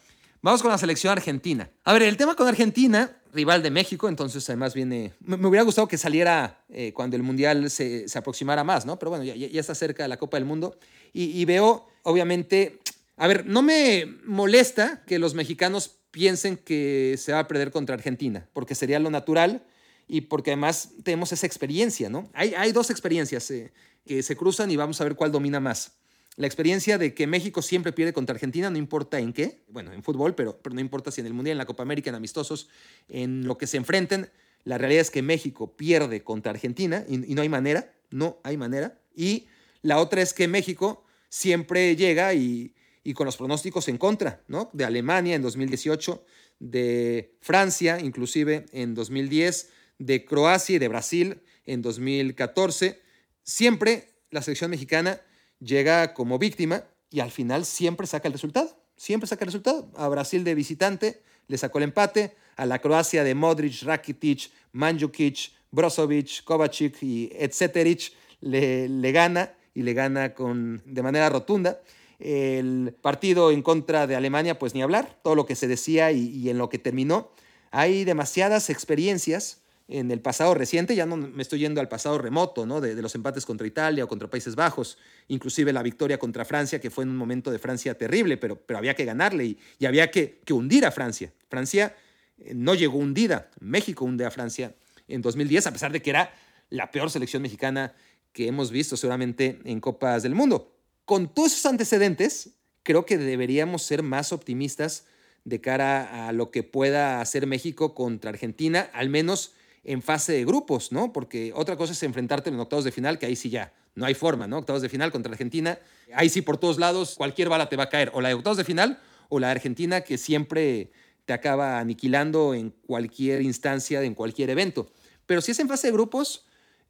vamos 0.43 0.63
con 0.63 0.71
la 0.71 0.79
selección 0.79 1.13
argentina. 1.13 1.71
A 1.85 1.93
ver, 1.93 2.03
el 2.03 2.17
tema 2.17 2.35
con 2.35 2.47
Argentina, 2.47 3.17
rival 3.33 3.63
de 3.63 3.71
México, 3.71 4.09
entonces 4.09 4.49
además 4.49 4.75
viene... 4.75 5.13
Me, 5.21 5.47
hubiera 5.47 5.65
gustado 5.65 5.89
que 5.89 5.99
saliera 5.99 6.65
eh, 6.69 6.93
cuando 6.93 7.17
el 7.17 7.23
Mundial 7.23 7.71
se, 7.71 8.07
aproximara 8.15 8.65
más, 8.65 8.87
¿no? 8.87 8.99
Pero 8.99 9.11
bueno, 9.11 9.25
ya, 9.25 9.35
ya, 9.35 9.61
está 9.61 9.75
cerca 9.75 10.03
de 10.03 10.09
la 10.09 10.17
Copa 10.17 10.37
del 10.37 10.45
Mundo. 10.45 10.79
Y, 11.13 11.45
veo, 11.47 11.89
obviamente, 12.03 12.81
a 13.17 13.27
ver, 13.27 13.47
no 13.47 13.63
me 13.63 14.07
molesta 14.25 15.03
que 15.07 15.19
los 15.19 15.35
mexicanos 15.35 15.97
piensen 16.11 16.57
que 16.57 17.17
se 17.19 17.33
va 17.33 17.41
a 17.41 17.49
perder 17.49 17.71
contra 17.71 17.95
Argentina, 17.95 18.47
porque 18.53 18.75
sería 18.75 18.99
lo 18.99 19.11
natural 19.11 19.65
y 20.07 20.23
porque 20.23 20.53
además 20.53 20.91
tenemos 21.03 21.33
esa 21.33 21.47
experiencia, 21.47 22.09
¿no? 22.09 22.31
Hay, 22.35 22.55
hay 22.55 22.73
dos 22.73 22.91
experiencias 22.91 23.51
eh, 23.51 23.73
que 24.07 24.23
se 24.23 24.37
cruzan 24.37 24.71
y 24.71 24.77
vamos 24.77 25.01
a 25.01 25.05
ver 25.05 25.17
cuál 25.17 25.33
domina 25.33 25.61
más 25.61 25.99
la 26.39 26.47
experiencia 26.47 26.99
de 26.99 27.15
que 27.15 27.27
México 27.27 27.63
siempre 27.63 27.93
pierde 27.93 28.13
contra 28.13 28.33
Argentina, 28.33 28.71
no 28.71 28.79
importa 28.79 29.19
en 29.19 29.33
qué, 29.33 29.65
bueno, 29.69 29.93
en 29.93 30.05
fútbol, 30.05 30.37
pero, 30.37 30.57
pero 30.63 30.73
no 30.73 30.81
importa 30.81 31.11
si 31.11 31.21
en 31.21 31.27
el 31.27 31.35
Mundial, 31.35 31.55
en 31.55 31.59
la 31.59 31.67
Copa 31.67 31.83
América, 31.83 32.11
en 32.11 32.15
amistosos, 32.15 32.69
en 33.09 33.45
lo 33.45 33.59
que 33.59 33.67
se 33.67 33.77
enfrenten, 33.77 34.31
la 34.63 34.79
realidad 34.79 35.01
es 35.01 35.11
que 35.11 35.21
México 35.21 35.77
pierde 35.77 36.23
contra 36.23 36.53
Argentina 36.53 37.05
y, 37.09 37.17
no 37.17 37.43
hay 37.43 37.49
manera, 37.49 37.93
no 38.11 38.39
hay 38.45 38.57
manera. 38.57 39.01
Y 39.17 39.49
la 39.83 39.99
otra 39.99 40.23
es 40.23 40.33
que 40.33 40.47
México 40.47 41.05
siempre 41.29 41.97
llega 41.97 42.33
y, 42.35 42.73
y 43.03 43.15
con 43.15 43.25
los 43.25 43.37
pronósticos 43.37 43.89
en 43.89 43.99
contra, 43.99 44.45
¿no? 44.47 44.71
De 44.73 44.85
Alemania 44.85 45.35
en 45.35 45.43
2018, 45.43 46.25
de 46.61 47.35
Francia 47.41 47.99
inclusive 47.99 48.67
en 48.71 48.95
2010, 48.95 49.71
de 49.99 50.25
Croacia 50.25 50.77
y 50.77 50.79
de 50.79 50.87
Brasil 50.87 51.43
en 51.67 51.83
2014. 51.83 53.01
Siempre 53.43 54.13
la 54.31 54.41
selección 54.41 54.71
mexicana 54.71 55.21
llega 55.61 56.15
como 56.15 56.39
víctima 56.39 56.85
y 57.11 57.21
al 57.21 57.31
final 57.31 57.65
siempre 57.65 58.07
saca 58.07 58.29
el 58.29 58.33
resultado. 58.33 58.77
Siempre 58.97 59.29
saca 59.29 59.45
el 59.45 59.49
resultado. 59.49 59.91
A 59.97 60.09
Brasil 60.09 60.45
de 60.45 60.55
visitante 60.55 61.23
le 61.47 61.59
sacó 61.59 61.79
el 61.79 61.85
empate. 61.85 62.37
A 62.57 62.67
la 62.67 62.81
Croacia 62.81 63.23
de 63.23 63.35
Modric, 63.35 63.83
Rakitic, 63.85 64.51
Mandzukic, 64.73 65.53
Brozovic, 65.71 66.43
Kovacic 66.45 67.03
y 67.03 67.31
le, 68.41 68.89
le 68.89 69.13
gana 69.13 69.55
y 69.75 69.83
le 69.83 69.95
gana 69.95 70.35
con, 70.35 70.83
de 70.85 71.03
manera 71.03 71.29
rotunda. 71.29 71.81
El 72.19 72.97
partido 73.01 73.53
en 73.53 73.63
contra 73.63 74.09
de 74.09 74.17
Alemania, 74.17 74.59
pues 74.59 74.75
ni 74.75 74.83
hablar, 74.83 75.19
todo 75.23 75.37
lo 75.37 75.47
que 75.47 75.55
se 75.55 75.69
decía 75.69 76.11
y 76.11 76.51
en 76.51 76.59
lo 76.59 76.69
que 76.69 76.79
terminó. 76.79 77.31
Hay 77.71 78.05
demasiadas 78.05 78.71
experiencias 78.71 79.63
en 79.89 80.11
el 80.11 80.21
pasado 80.21 80.53
reciente, 80.53 80.95
ya 80.95 81.07
no 81.07 81.17
me 81.17 81.43
estoy 81.43 81.61
yendo 81.61 81.81
al 81.81 81.89
pasado 81.89 82.19
remoto, 82.19 82.67
¿no? 82.67 82.83
De, 82.83 82.95
los 83.01 83.15
empates 83.15 83.47
contra 83.47 83.67
Italia 83.67 84.05
o 84.05 84.09
contra 84.09 84.29
Países 84.29 84.55
Bajos, 84.55 84.99
inclusive 85.29 85.73
la 85.73 85.83
victoria 85.83 86.19
contra 86.19 86.45
Francia, 86.45 86.79
que 86.79 86.91
fue 86.91 87.05
en 87.05 87.11
un 87.11 87.17
momento 87.17 87.51
de 87.51 87.59
Francia 87.59 87.97
terrible, 87.97 88.37
pero, 88.37 88.61
pero 88.61 88.79
había 88.79 88.95
que 88.95 89.07
ganarle 89.07 89.57
y, 89.79 89.87
había 89.87 90.11
que, 90.11 90.41
hundir 90.51 90.85
a 90.85 90.91
Francia. 90.91 91.33
Francia 91.49 91.97
eh, 92.39 92.53
no 92.55 92.75
llegó 92.75 92.99
hundida, 92.99 93.51
México 93.61 94.05
hunde 94.05 94.27
a 94.27 94.31
Francia 94.31 94.75
en 95.09 95.23
2010, 95.23 95.67
a 95.67 95.73
pesar 95.73 95.91
de 95.91 96.03
que 96.03 96.11
era 96.11 96.35
la 96.69 96.91
peor 96.91 97.11
selección 97.11 97.41
mexicana 97.41 97.95
que 98.33 98.47
hemos 98.47 98.71
visto 98.71 98.95
seguramente 98.99 99.59
en 99.65 99.81
Copas 99.81 100.23
del 100.23 100.35
Mundo. 100.35 100.77
Con 101.07 101.33
todos 101.33 101.53
esos 101.53 101.65
antecedentes, 101.65 102.51
creo 102.83 103.07
que 103.07 103.17
deberíamos 103.17 103.85
ser 103.85 104.03
más 104.03 104.35
optimistas 104.35 105.07
de 105.45 105.63
cara 105.63 106.29
a 106.29 106.33
lo 106.33 106.51
que 106.51 106.63
pueda 106.63 107.23
hacer 107.23 107.47
México 107.47 107.95
contra 107.95 108.29
Argentina, 108.29 108.91
al 108.93 109.09
menos 109.09 109.55
en 109.85 110.03
fase 110.03 110.33
de 110.33 110.45
grupos, 110.45 110.93
¿no? 110.93 111.13
Porque 111.13 111.53
otra 111.55 111.77
cosa 111.77 111.93
es 111.93 112.03
enfrentarte 112.03 112.51
en 112.51 112.59
octavos 112.59 112.85
de 112.85 112.93
final, 112.93 113.19
que 113.19 113.27
ahí 113.27 113.37
sí 113.37 113.51
ya 113.51 113.73
no 113.95 114.07
hay 114.07 114.15
forma, 114.15 114.47
¿no? 114.47 114.59
Octavos 114.59 114.83
de 114.83 114.89
final 114.89 115.11
contra 115.11 115.33
Argentina, 115.33 115.79
ahí 116.15 116.29
sí 116.29 116.43
por 116.43 116.57
todos 116.57 116.79
lados 116.79 117.15
cualquier 117.17 117.49
bala 117.49 117.69
te 117.69 117.77
va 117.77 117.85
a 117.85 117.89
caer, 117.89 118.11
o 118.15 118.21
la 118.21 118.29
de 118.29 118.35
octavos 118.35 118.57
de 118.57 118.65
final 118.65 119.01
o 119.29 119.39
la 119.39 119.49
de 119.49 119.53
Argentina 119.53 120.03
que 120.03 120.19
siempre 120.19 120.91
te 121.25 121.33
acaba 121.33 121.79
aniquilando 121.79 122.55
en 122.55 122.71
cualquier 122.71 123.43
instancia, 123.43 124.03
en 124.03 124.15
cualquier 124.15 124.51
evento. 124.51 124.91
Pero 125.27 125.43
si 125.43 125.53
es 125.53 125.59
en 125.59 125.69
fase 125.69 125.89
de 125.89 125.93
grupos, 125.93 126.47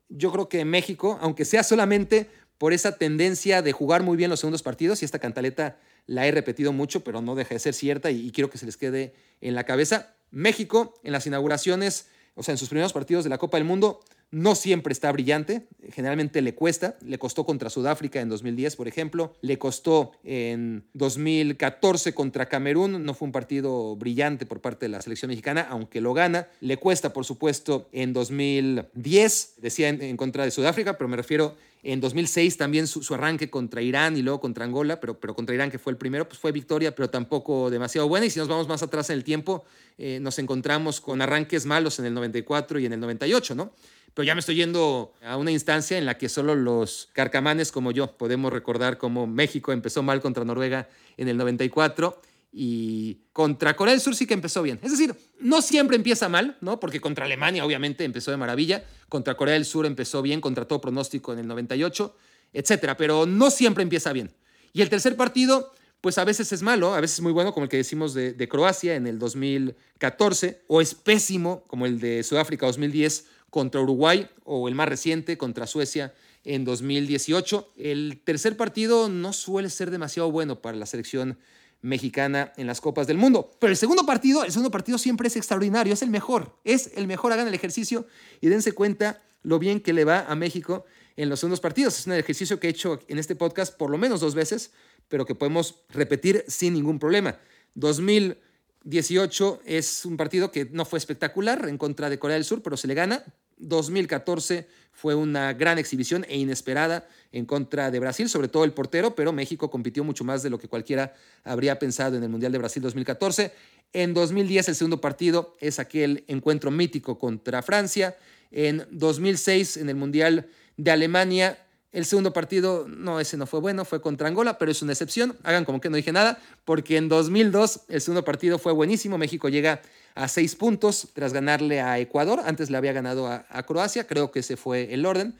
yo 0.08 0.30
creo 0.30 0.48
que 0.48 0.64
México, 0.64 1.18
aunque 1.20 1.44
sea 1.44 1.64
solamente 1.64 2.30
por 2.56 2.72
esa 2.72 2.96
tendencia 2.96 3.62
de 3.62 3.72
jugar 3.72 4.02
muy 4.02 4.16
bien 4.16 4.30
los 4.30 4.40
segundos 4.40 4.62
partidos, 4.62 5.02
y 5.02 5.04
esta 5.04 5.18
cantaleta 5.18 5.78
la 6.06 6.26
he 6.26 6.30
repetido 6.30 6.72
mucho, 6.72 7.02
pero 7.02 7.20
no 7.20 7.34
deja 7.34 7.54
de 7.54 7.58
ser 7.58 7.74
cierta 7.74 8.10
y, 8.10 8.26
y 8.26 8.30
quiero 8.30 8.50
que 8.50 8.58
se 8.58 8.66
les 8.66 8.76
quede 8.76 9.14
en 9.40 9.54
la 9.54 9.64
cabeza. 9.64 10.14
México 10.30 10.94
en 11.02 11.12
las 11.12 11.26
inauguraciones, 11.26 12.08
o 12.38 12.42
sea, 12.44 12.52
en 12.52 12.58
sus 12.58 12.68
primeros 12.68 12.92
partidos 12.92 13.24
de 13.24 13.30
la 13.30 13.38
Copa 13.38 13.56
del 13.56 13.66
Mundo, 13.66 14.00
no 14.30 14.54
siempre 14.54 14.92
está 14.92 15.10
brillante, 15.10 15.66
generalmente 15.90 16.40
le 16.40 16.54
cuesta, 16.54 16.96
le 17.04 17.18
costó 17.18 17.44
contra 17.44 17.68
Sudáfrica 17.68 18.20
en 18.20 18.28
2010, 18.28 18.76
por 18.76 18.86
ejemplo, 18.86 19.34
le 19.40 19.58
costó 19.58 20.12
en 20.22 20.84
2014 20.92 22.14
contra 22.14 22.48
Camerún, 22.48 23.04
no 23.04 23.14
fue 23.14 23.26
un 23.26 23.32
partido 23.32 23.96
brillante 23.96 24.46
por 24.46 24.60
parte 24.60 24.86
de 24.86 24.90
la 24.90 25.02
selección 25.02 25.30
mexicana, 25.30 25.66
aunque 25.68 26.00
lo 26.00 26.14
gana, 26.14 26.46
le 26.60 26.76
cuesta, 26.76 27.12
por 27.12 27.24
supuesto, 27.24 27.88
en 27.90 28.12
2010, 28.12 29.54
decía 29.56 29.88
en, 29.88 30.16
contra 30.16 30.44
de 30.44 30.52
Sudáfrica, 30.52 30.96
pero 30.96 31.08
me 31.08 31.16
refiero 31.16 31.56
en 31.82 32.00
2006 32.00 32.56
también 32.56 32.86
su, 32.86 33.14
arranque 33.14 33.50
contra 33.50 33.82
Irán 33.82 34.16
y 34.16 34.22
luego 34.22 34.40
contra 34.40 34.64
Angola, 34.64 35.00
pero, 35.00 35.18
pero 35.18 35.34
contra 35.34 35.54
Irán, 35.54 35.70
que 35.70 35.78
fue 35.78 35.92
el 35.92 35.96
primero, 35.96 36.28
pues 36.28 36.38
fue 36.38 36.52
victoria, 36.52 36.94
pero 36.94 37.08
tampoco 37.08 37.70
demasiado 37.70 38.08
buena. 38.08 38.26
Y 38.26 38.30
si 38.30 38.38
nos 38.38 38.48
vamos 38.48 38.68
más 38.68 38.82
atrás 38.82 39.10
en 39.10 39.16
el 39.16 39.24
tiempo, 39.24 39.64
eh, 39.96 40.18
nos 40.20 40.38
encontramos 40.38 41.00
con 41.00 41.22
arranques 41.22 41.66
malos 41.66 41.98
en 41.98 42.06
el 42.06 42.14
94 42.14 42.78
y 42.80 42.86
en 42.86 42.92
el 42.94 43.00
98, 43.00 43.54
¿no? 43.54 43.72
Pero 44.14 44.26
ya 44.26 44.34
me 44.34 44.40
estoy 44.40 44.56
yendo 44.56 45.12
a 45.22 45.36
una 45.36 45.52
instancia 45.52 45.96
en 45.96 46.04
la 46.04 46.18
que 46.18 46.28
solo 46.28 46.56
los 46.56 47.08
carcamanes 47.12 47.70
como 47.70 47.92
yo 47.92 48.16
podemos 48.16 48.52
recordar 48.52 48.98
cómo 48.98 49.28
México 49.28 49.70
empezó 49.70 50.02
mal 50.02 50.20
contra 50.20 50.44
Noruega 50.44 50.88
en 51.16 51.28
el 51.28 51.36
94 51.36 52.20
y 52.50 53.22
contra 53.32 53.76
Corea 53.76 53.92
del 53.92 54.00
Sur 54.00 54.14
sí 54.14 54.26
que 54.26 54.34
empezó 54.34 54.62
bien. 54.62 54.78
Es 54.82 54.90
decir, 54.90 55.14
no 55.40 55.62
siempre 55.62 55.96
empieza 55.96 56.28
mal, 56.28 56.56
¿no? 56.60 56.80
Porque 56.80 57.00
contra 57.00 57.26
Alemania 57.26 57.64
obviamente 57.64 58.04
empezó 58.04 58.30
de 58.30 58.36
maravilla, 58.36 58.84
contra 59.08 59.36
Corea 59.36 59.54
del 59.54 59.64
Sur 59.64 59.86
empezó 59.86 60.22
bien, 60.22 60.40
contra 60.40 60.66
todo 60.66 60.80
pronóstico 60.80 61.32
en 61.32 61.40
el 61.40 61.46
98, 61.46 62.16
etcétera, 62.52 62.96
pero 62.96 63.26
no 63.26 63.50
siempre 63.50 63.82
empieza 63.82 64.12
bien. 64.12 64.32
Y 64.72 64.82
el 64.82 64.88
tercer 64.88 65.16
partido, 65.16 65.72
pues 66.00 66.18
a 66.18 66.24
veces 66.24 66.52
es 66.52 66.62
malo, 66.62 66.94
a 66.94 67.00
veces 67.00 67.18
es 67.18 67.22
muy 67.22 67.32
bueno, 67.32 67.52
como 67.52 67.64
el 67.64 67.70
que 67.70 67.76
decimos 67.76 68.14
de, 68.14 68.48
Croacia 68.48 68.94
en 68.94 69.06
el 69.06 69.18
2014, 69.18 70.62
o 70.66 70.80
es 70.80 70.94
pésimo, 70.94 71.64
como 71.66 71.86
el 71.86 72.00
de 72.00 72.22
Sudáfrica 72.22 72.66
2010 72.66 73.26
contra 73.50 73.80
Uruguay 73.80 74.28
o 74.44 74.68
el 74.68 74.74
más 74.74 74.88
reciente 74.88 75.38
contra 75.38 75.66
Suecia 75.66 76.14
en 76.44 76.64
2018. 76.64 77.72
El 77.76 78.20
tercer 78.24 78.56
partido 78.56 79.08
no 79.08 79.32
suele 79.32 79.70
ser 79.70 79.90
demasiado 79.90 80.30
bueno 80.30 80.60
para 80.60 80.76
la 80.76 80.86
selección 80.86 81.38
mexicana 81.80 82.52
en 82.56 82.66
las 82.66 82.80
Copas 82.80 83.06
del 83.06 83.18
Mundo. 83.18 83.50
Pero 83.60 83.70
el 83.70 83.76
segundo 83.76 84.04
partido, 84.04 84.44
el 84.44 84.50
segundo 84.50 84.70
partido 84.70 84.98
siempre 84.98 85.28
es 85.28 85.36
extraordinario, 85.36 85.92
es 85.92 86.02
el 86.02 86.10
mejor, 86.10 86.56
es 86.64 86.92
el 86.96 87.06
mejor, 87.06 87.32
hagan 87.32 87.48
el 87.48 87.54
ejercicio 87.54 88.06
y 88.40 88.48
dense 88.48 88.72
cuenta 88.72 89.22
lo 89.42 89.58
bien 89.58 89.80
que 89.80 89.92
le 89.92 90.04
va 90.04 90.20
a 90.28 90.34
México 90.34 90.84
en 91.16 91.28
los 91.28 91.40
segundos 91.40 91.60
partidos. 91.60 91.98
Es 91.98 92.06
un 92.06 92.14
ejercicio 92.14 92.58
que 92.60 92.68
he 92.68 92.70
hecho 92.70 93.00
en 93.08 93.18
este 93.18 93.36
podcast 93.36 93.76
por 93.76 93.90
lo 93.90 93.98
menos 93.98 94.20
dos 94.20 94.34
veces, 94.34 94.72
pero 95.08 95.26
que 95.26 95.34
podemos 95.34 95.84
repetir 95.90 96.44
sin 96.48 96.74
ningún 96.74 96.98
problema. 96.98 97.38
2000 97.74 98.38
18 98.84 99.62
es 99.66 100.04
un 100.04 100.16
partido 100.16 100.50
que 100.50 100.64
no 100.66 100.84
fue 100.84 100.98
espectacular 100.98 101.68
en 101.68 101.78
contra 101.78 102.08
de 102.08 102.18
Corea 102.18 102.34
del 102.34 102.44
Sur, 102.44 102.62
pero 102.62 102.76
se 102.76 102.88
le 102.88 102.94
gana. 102.94 103.24
2014 103.58 104.66
fue 104.92 105.14
una 105.14 105.52
gran 105.52 105.78
exhibición 105.78 106.26
e 106.28 106.38
inesperada 106.38 107.08
en 107.30 107.46
contra 107.46 107.90
de 107.90 108.00
Brasil, 108.00 108.28
sobre 108.28 108.48
todo 108.48 108.64
el 108.64 108.72
portero, 108.72 109.14
pero 109.14 109.32
México 109.32 109.70
compitió 109.70 110.02
mucho 110.02 110.24
más 110.24 110.42
de 110.42 110.50
lo 110.50 110.58
que 110.58 110.68
cualquiera 110.68 111.14
habría 111.44 111.78
pensado 111.78 112.16
en 112.16 112.22
el 112.22 112.28
Mundial 112.28 112.50
de 112.52 112.58
Brasil 112.58 112.82
2014. 112.82 113.52
En 113.92 114.12
2010 114.12 114.68
el 114.68 114.74
segundo 114.74 115.00
partido 115.00 115.54
es 115.60 115.78
aquel 115.78 116.24
encuentro 116.26 116.70
mítico 116.70 117.18
contra 117.18 117.62
Francia. 117.62 118.16
En 118.50 118.86
2006 118.90 119.76
en 119.76 119.88
el 119.88 119.94
Mundial 119.94 120.48
de 120.76 120.90
Alemania 120.90 121.58
el 121.90 122.04
segundo 122.04 122.34
partido, 122.34 122.86
no, 122.86 123.18
ese 123.18 123.38
no 123.38 123.46
fue 123.46 123.60
bueno, 123.60 123.84
fue 123.86 124.02
contra 124.02 124.28
Angola, 124.28 124.58
pero 124.58 124.70
es 124.70 124.82
una 124.82 124.92
excepción. 124.92 125.38
Hagan 125.42 125.64
como 125.64 125.80
que 125.80 125.88
no 125.88 125.96
dije 125.96 126.12
nada, 126.12 126.38
porque 126.66 126.98
en 126.98 127.08
2002 127.08 127.80
el 127.88 128.00
segundo 128.02 128.24
partido 128.24 128.58
fue 128.58 128.72
buenísimo. 128.72 129.16
México 129.16 129.48
llega 129.48 129.80
a 130.18 130.26
seis 130.26 130.56
puntos 130.56 131.08
tras 131.14 131.32
ganarle 131.32 131.80
a 131.80 131.98
Ecuador. 132.00 132.42
Antes 132.44 132.70
le 132.70 132.76
había 132.76 132.92
ganado 132.92 133.28
a, 133.28 133.62
Croacia, 133.62 134.06
creo 134.06 134.32
que 134.32 134.40
ese 134.40 134.56
fue 134.56 134.92
el 134.92 135.06
orden 135.06 135.34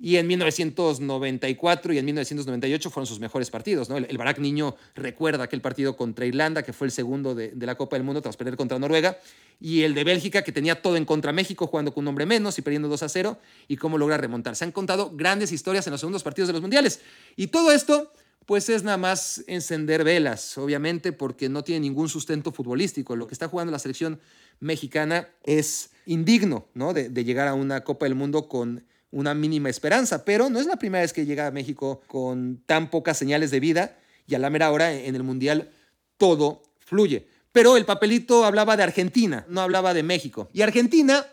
y 0.00 0.16
en 0.16 0.26
1994 0.26 1.92
y 1.92 1.98
en 1.98 2.04
1998 2.06 2.90
fueron 2.90 3.06
sus 3.06 3.20
mejores 3.20 3.50
partidos. 3.50 3.90
¿no? 3.90 3.98
El, 3.98 4.06
el 4.08 4.18
Barak 4.18 4.38
Niño 4.38 4.74
recuerda 4.94 5.44
aquel 5.44 5.60
partido 5.60 5.96
contra 5.96 6.24
Irlanda, 6.24 6.62
que 6.62 6.72
fue 6.72 6.86
el 6.86 6.92
segundo 6.92 7.34
de, 7.34 7.50
de, 7.50 7.66
la 7.66 7.76
Copa 7.76 7.96
del 7.96 8.04
Mundo 8.04 8.22
tras 8.22 8.36
perder 8.36 8.56
contra 8.56 8.78
Noruega, 8.78 9.18
y 9.60 9.82
el 9.82 9.94
de 9.94 10.02
Bélgica, 10.02 10.42
que 10.42 10.50
tenía 10.50 10.80
todo 10.80 10.96
en 10.96 11.04
contra 11.04 11.30
México, 11.32 11.66
jugando 11.66 11.92
con 11.92 12.02
un 12.02 12.08
hombre 12.08 12.26
menos 12.26 12.58
y 12.58 12.62
perdiendo 12.62 12.88
2 12.88 13.02
a 13.02 13.08
0, 13.08 13.38
y 13.68 13.76
cómo 13.76 13.96
logra 13.98 14.16
remontar. 14.16 14.56
Se 14.56 14.64
han 14.64 14.72
contado 14.72 15.12
grandes 15.14 15.52
historias 15.52 15.86
en 15.86 15.92
los 15.92 16.00
segundos 16.00 16.22
partidos 16.22 16.48
de 16.48 16.54
los 16.54 16.62
mundiales. 16.62 17.00
Y 17.36 17.48
todo 17.48 17.70
esto, 17.70 18.10
pues 18.46 18.68
es 18.68 18.82
nada 18.82 18.96
más 18.96 19.44
encender 19.46 20.04
velas, 20.04 20.58
obviamente, 20.58 21.12
porque 21.12 21.48
no 21.48 21.62
tiene 21.62 21.80
ningún 21.80 22.08
sustento 22.08 22.52
futbolístico. 22.52 23.16
Lo 23.16 23.26
que 23.26 23.34
está 23.34 23.48
jugando 23.48 23.70
la 23.70 23.78
selección 23.78 24.20
mexicana 24.60 25.28
es 25.44 25.90
indigno 26.06 26.66
¿no? 26.74 26.92
de, 26.92 27.10
llegar 27.24 27.48
a 27.48 27.54
una 27.54 27.82
Copa 27.84 28.06
del 28.06 28.14
Mundo 28.14 28.48
con 28.48 28.84
una 29.10 29.34
mínima 29.34 29.68
esperanza, 29.68 30.24
pero 30.24 30.48
no 30.48 30.58
es 30.58 30.66
la 30.66 30.76
primera 30.76 31.02
vez 31.02 31.12
que 31.12 31.26
llega 31.26 31.46
a 31.46 31.50
México 31.50 32.02
con 32.06 32.62
tan 32.66 32.90
pocas 32.90 33.18
señales 33.18 33.50
de 33.50 33.60
vida 33.60 33.98
y 34.26 34.34
a 34.34 34.38
la 34.38 34.50
mera 34.50 34.70
hora 34.70 34.92
en 34.92 35.14
el 35.14 35.22
Mundial 35.22 35.70
todo 36.16 36.62
fluye. 36.78 37.26
Pero 37.52 37.76
el 37.76 37.84
papelito 37.84 38.44
hablaba 38.44 38.76
de 38.76 38.82
Argentina, 38.82 39.44
no 39.48 39.60
hablaba 39.60 39.92
de 39.92 40.02
México. 40.02 40.48
Y 40.54 40.62
Argentina, 40.62 41.26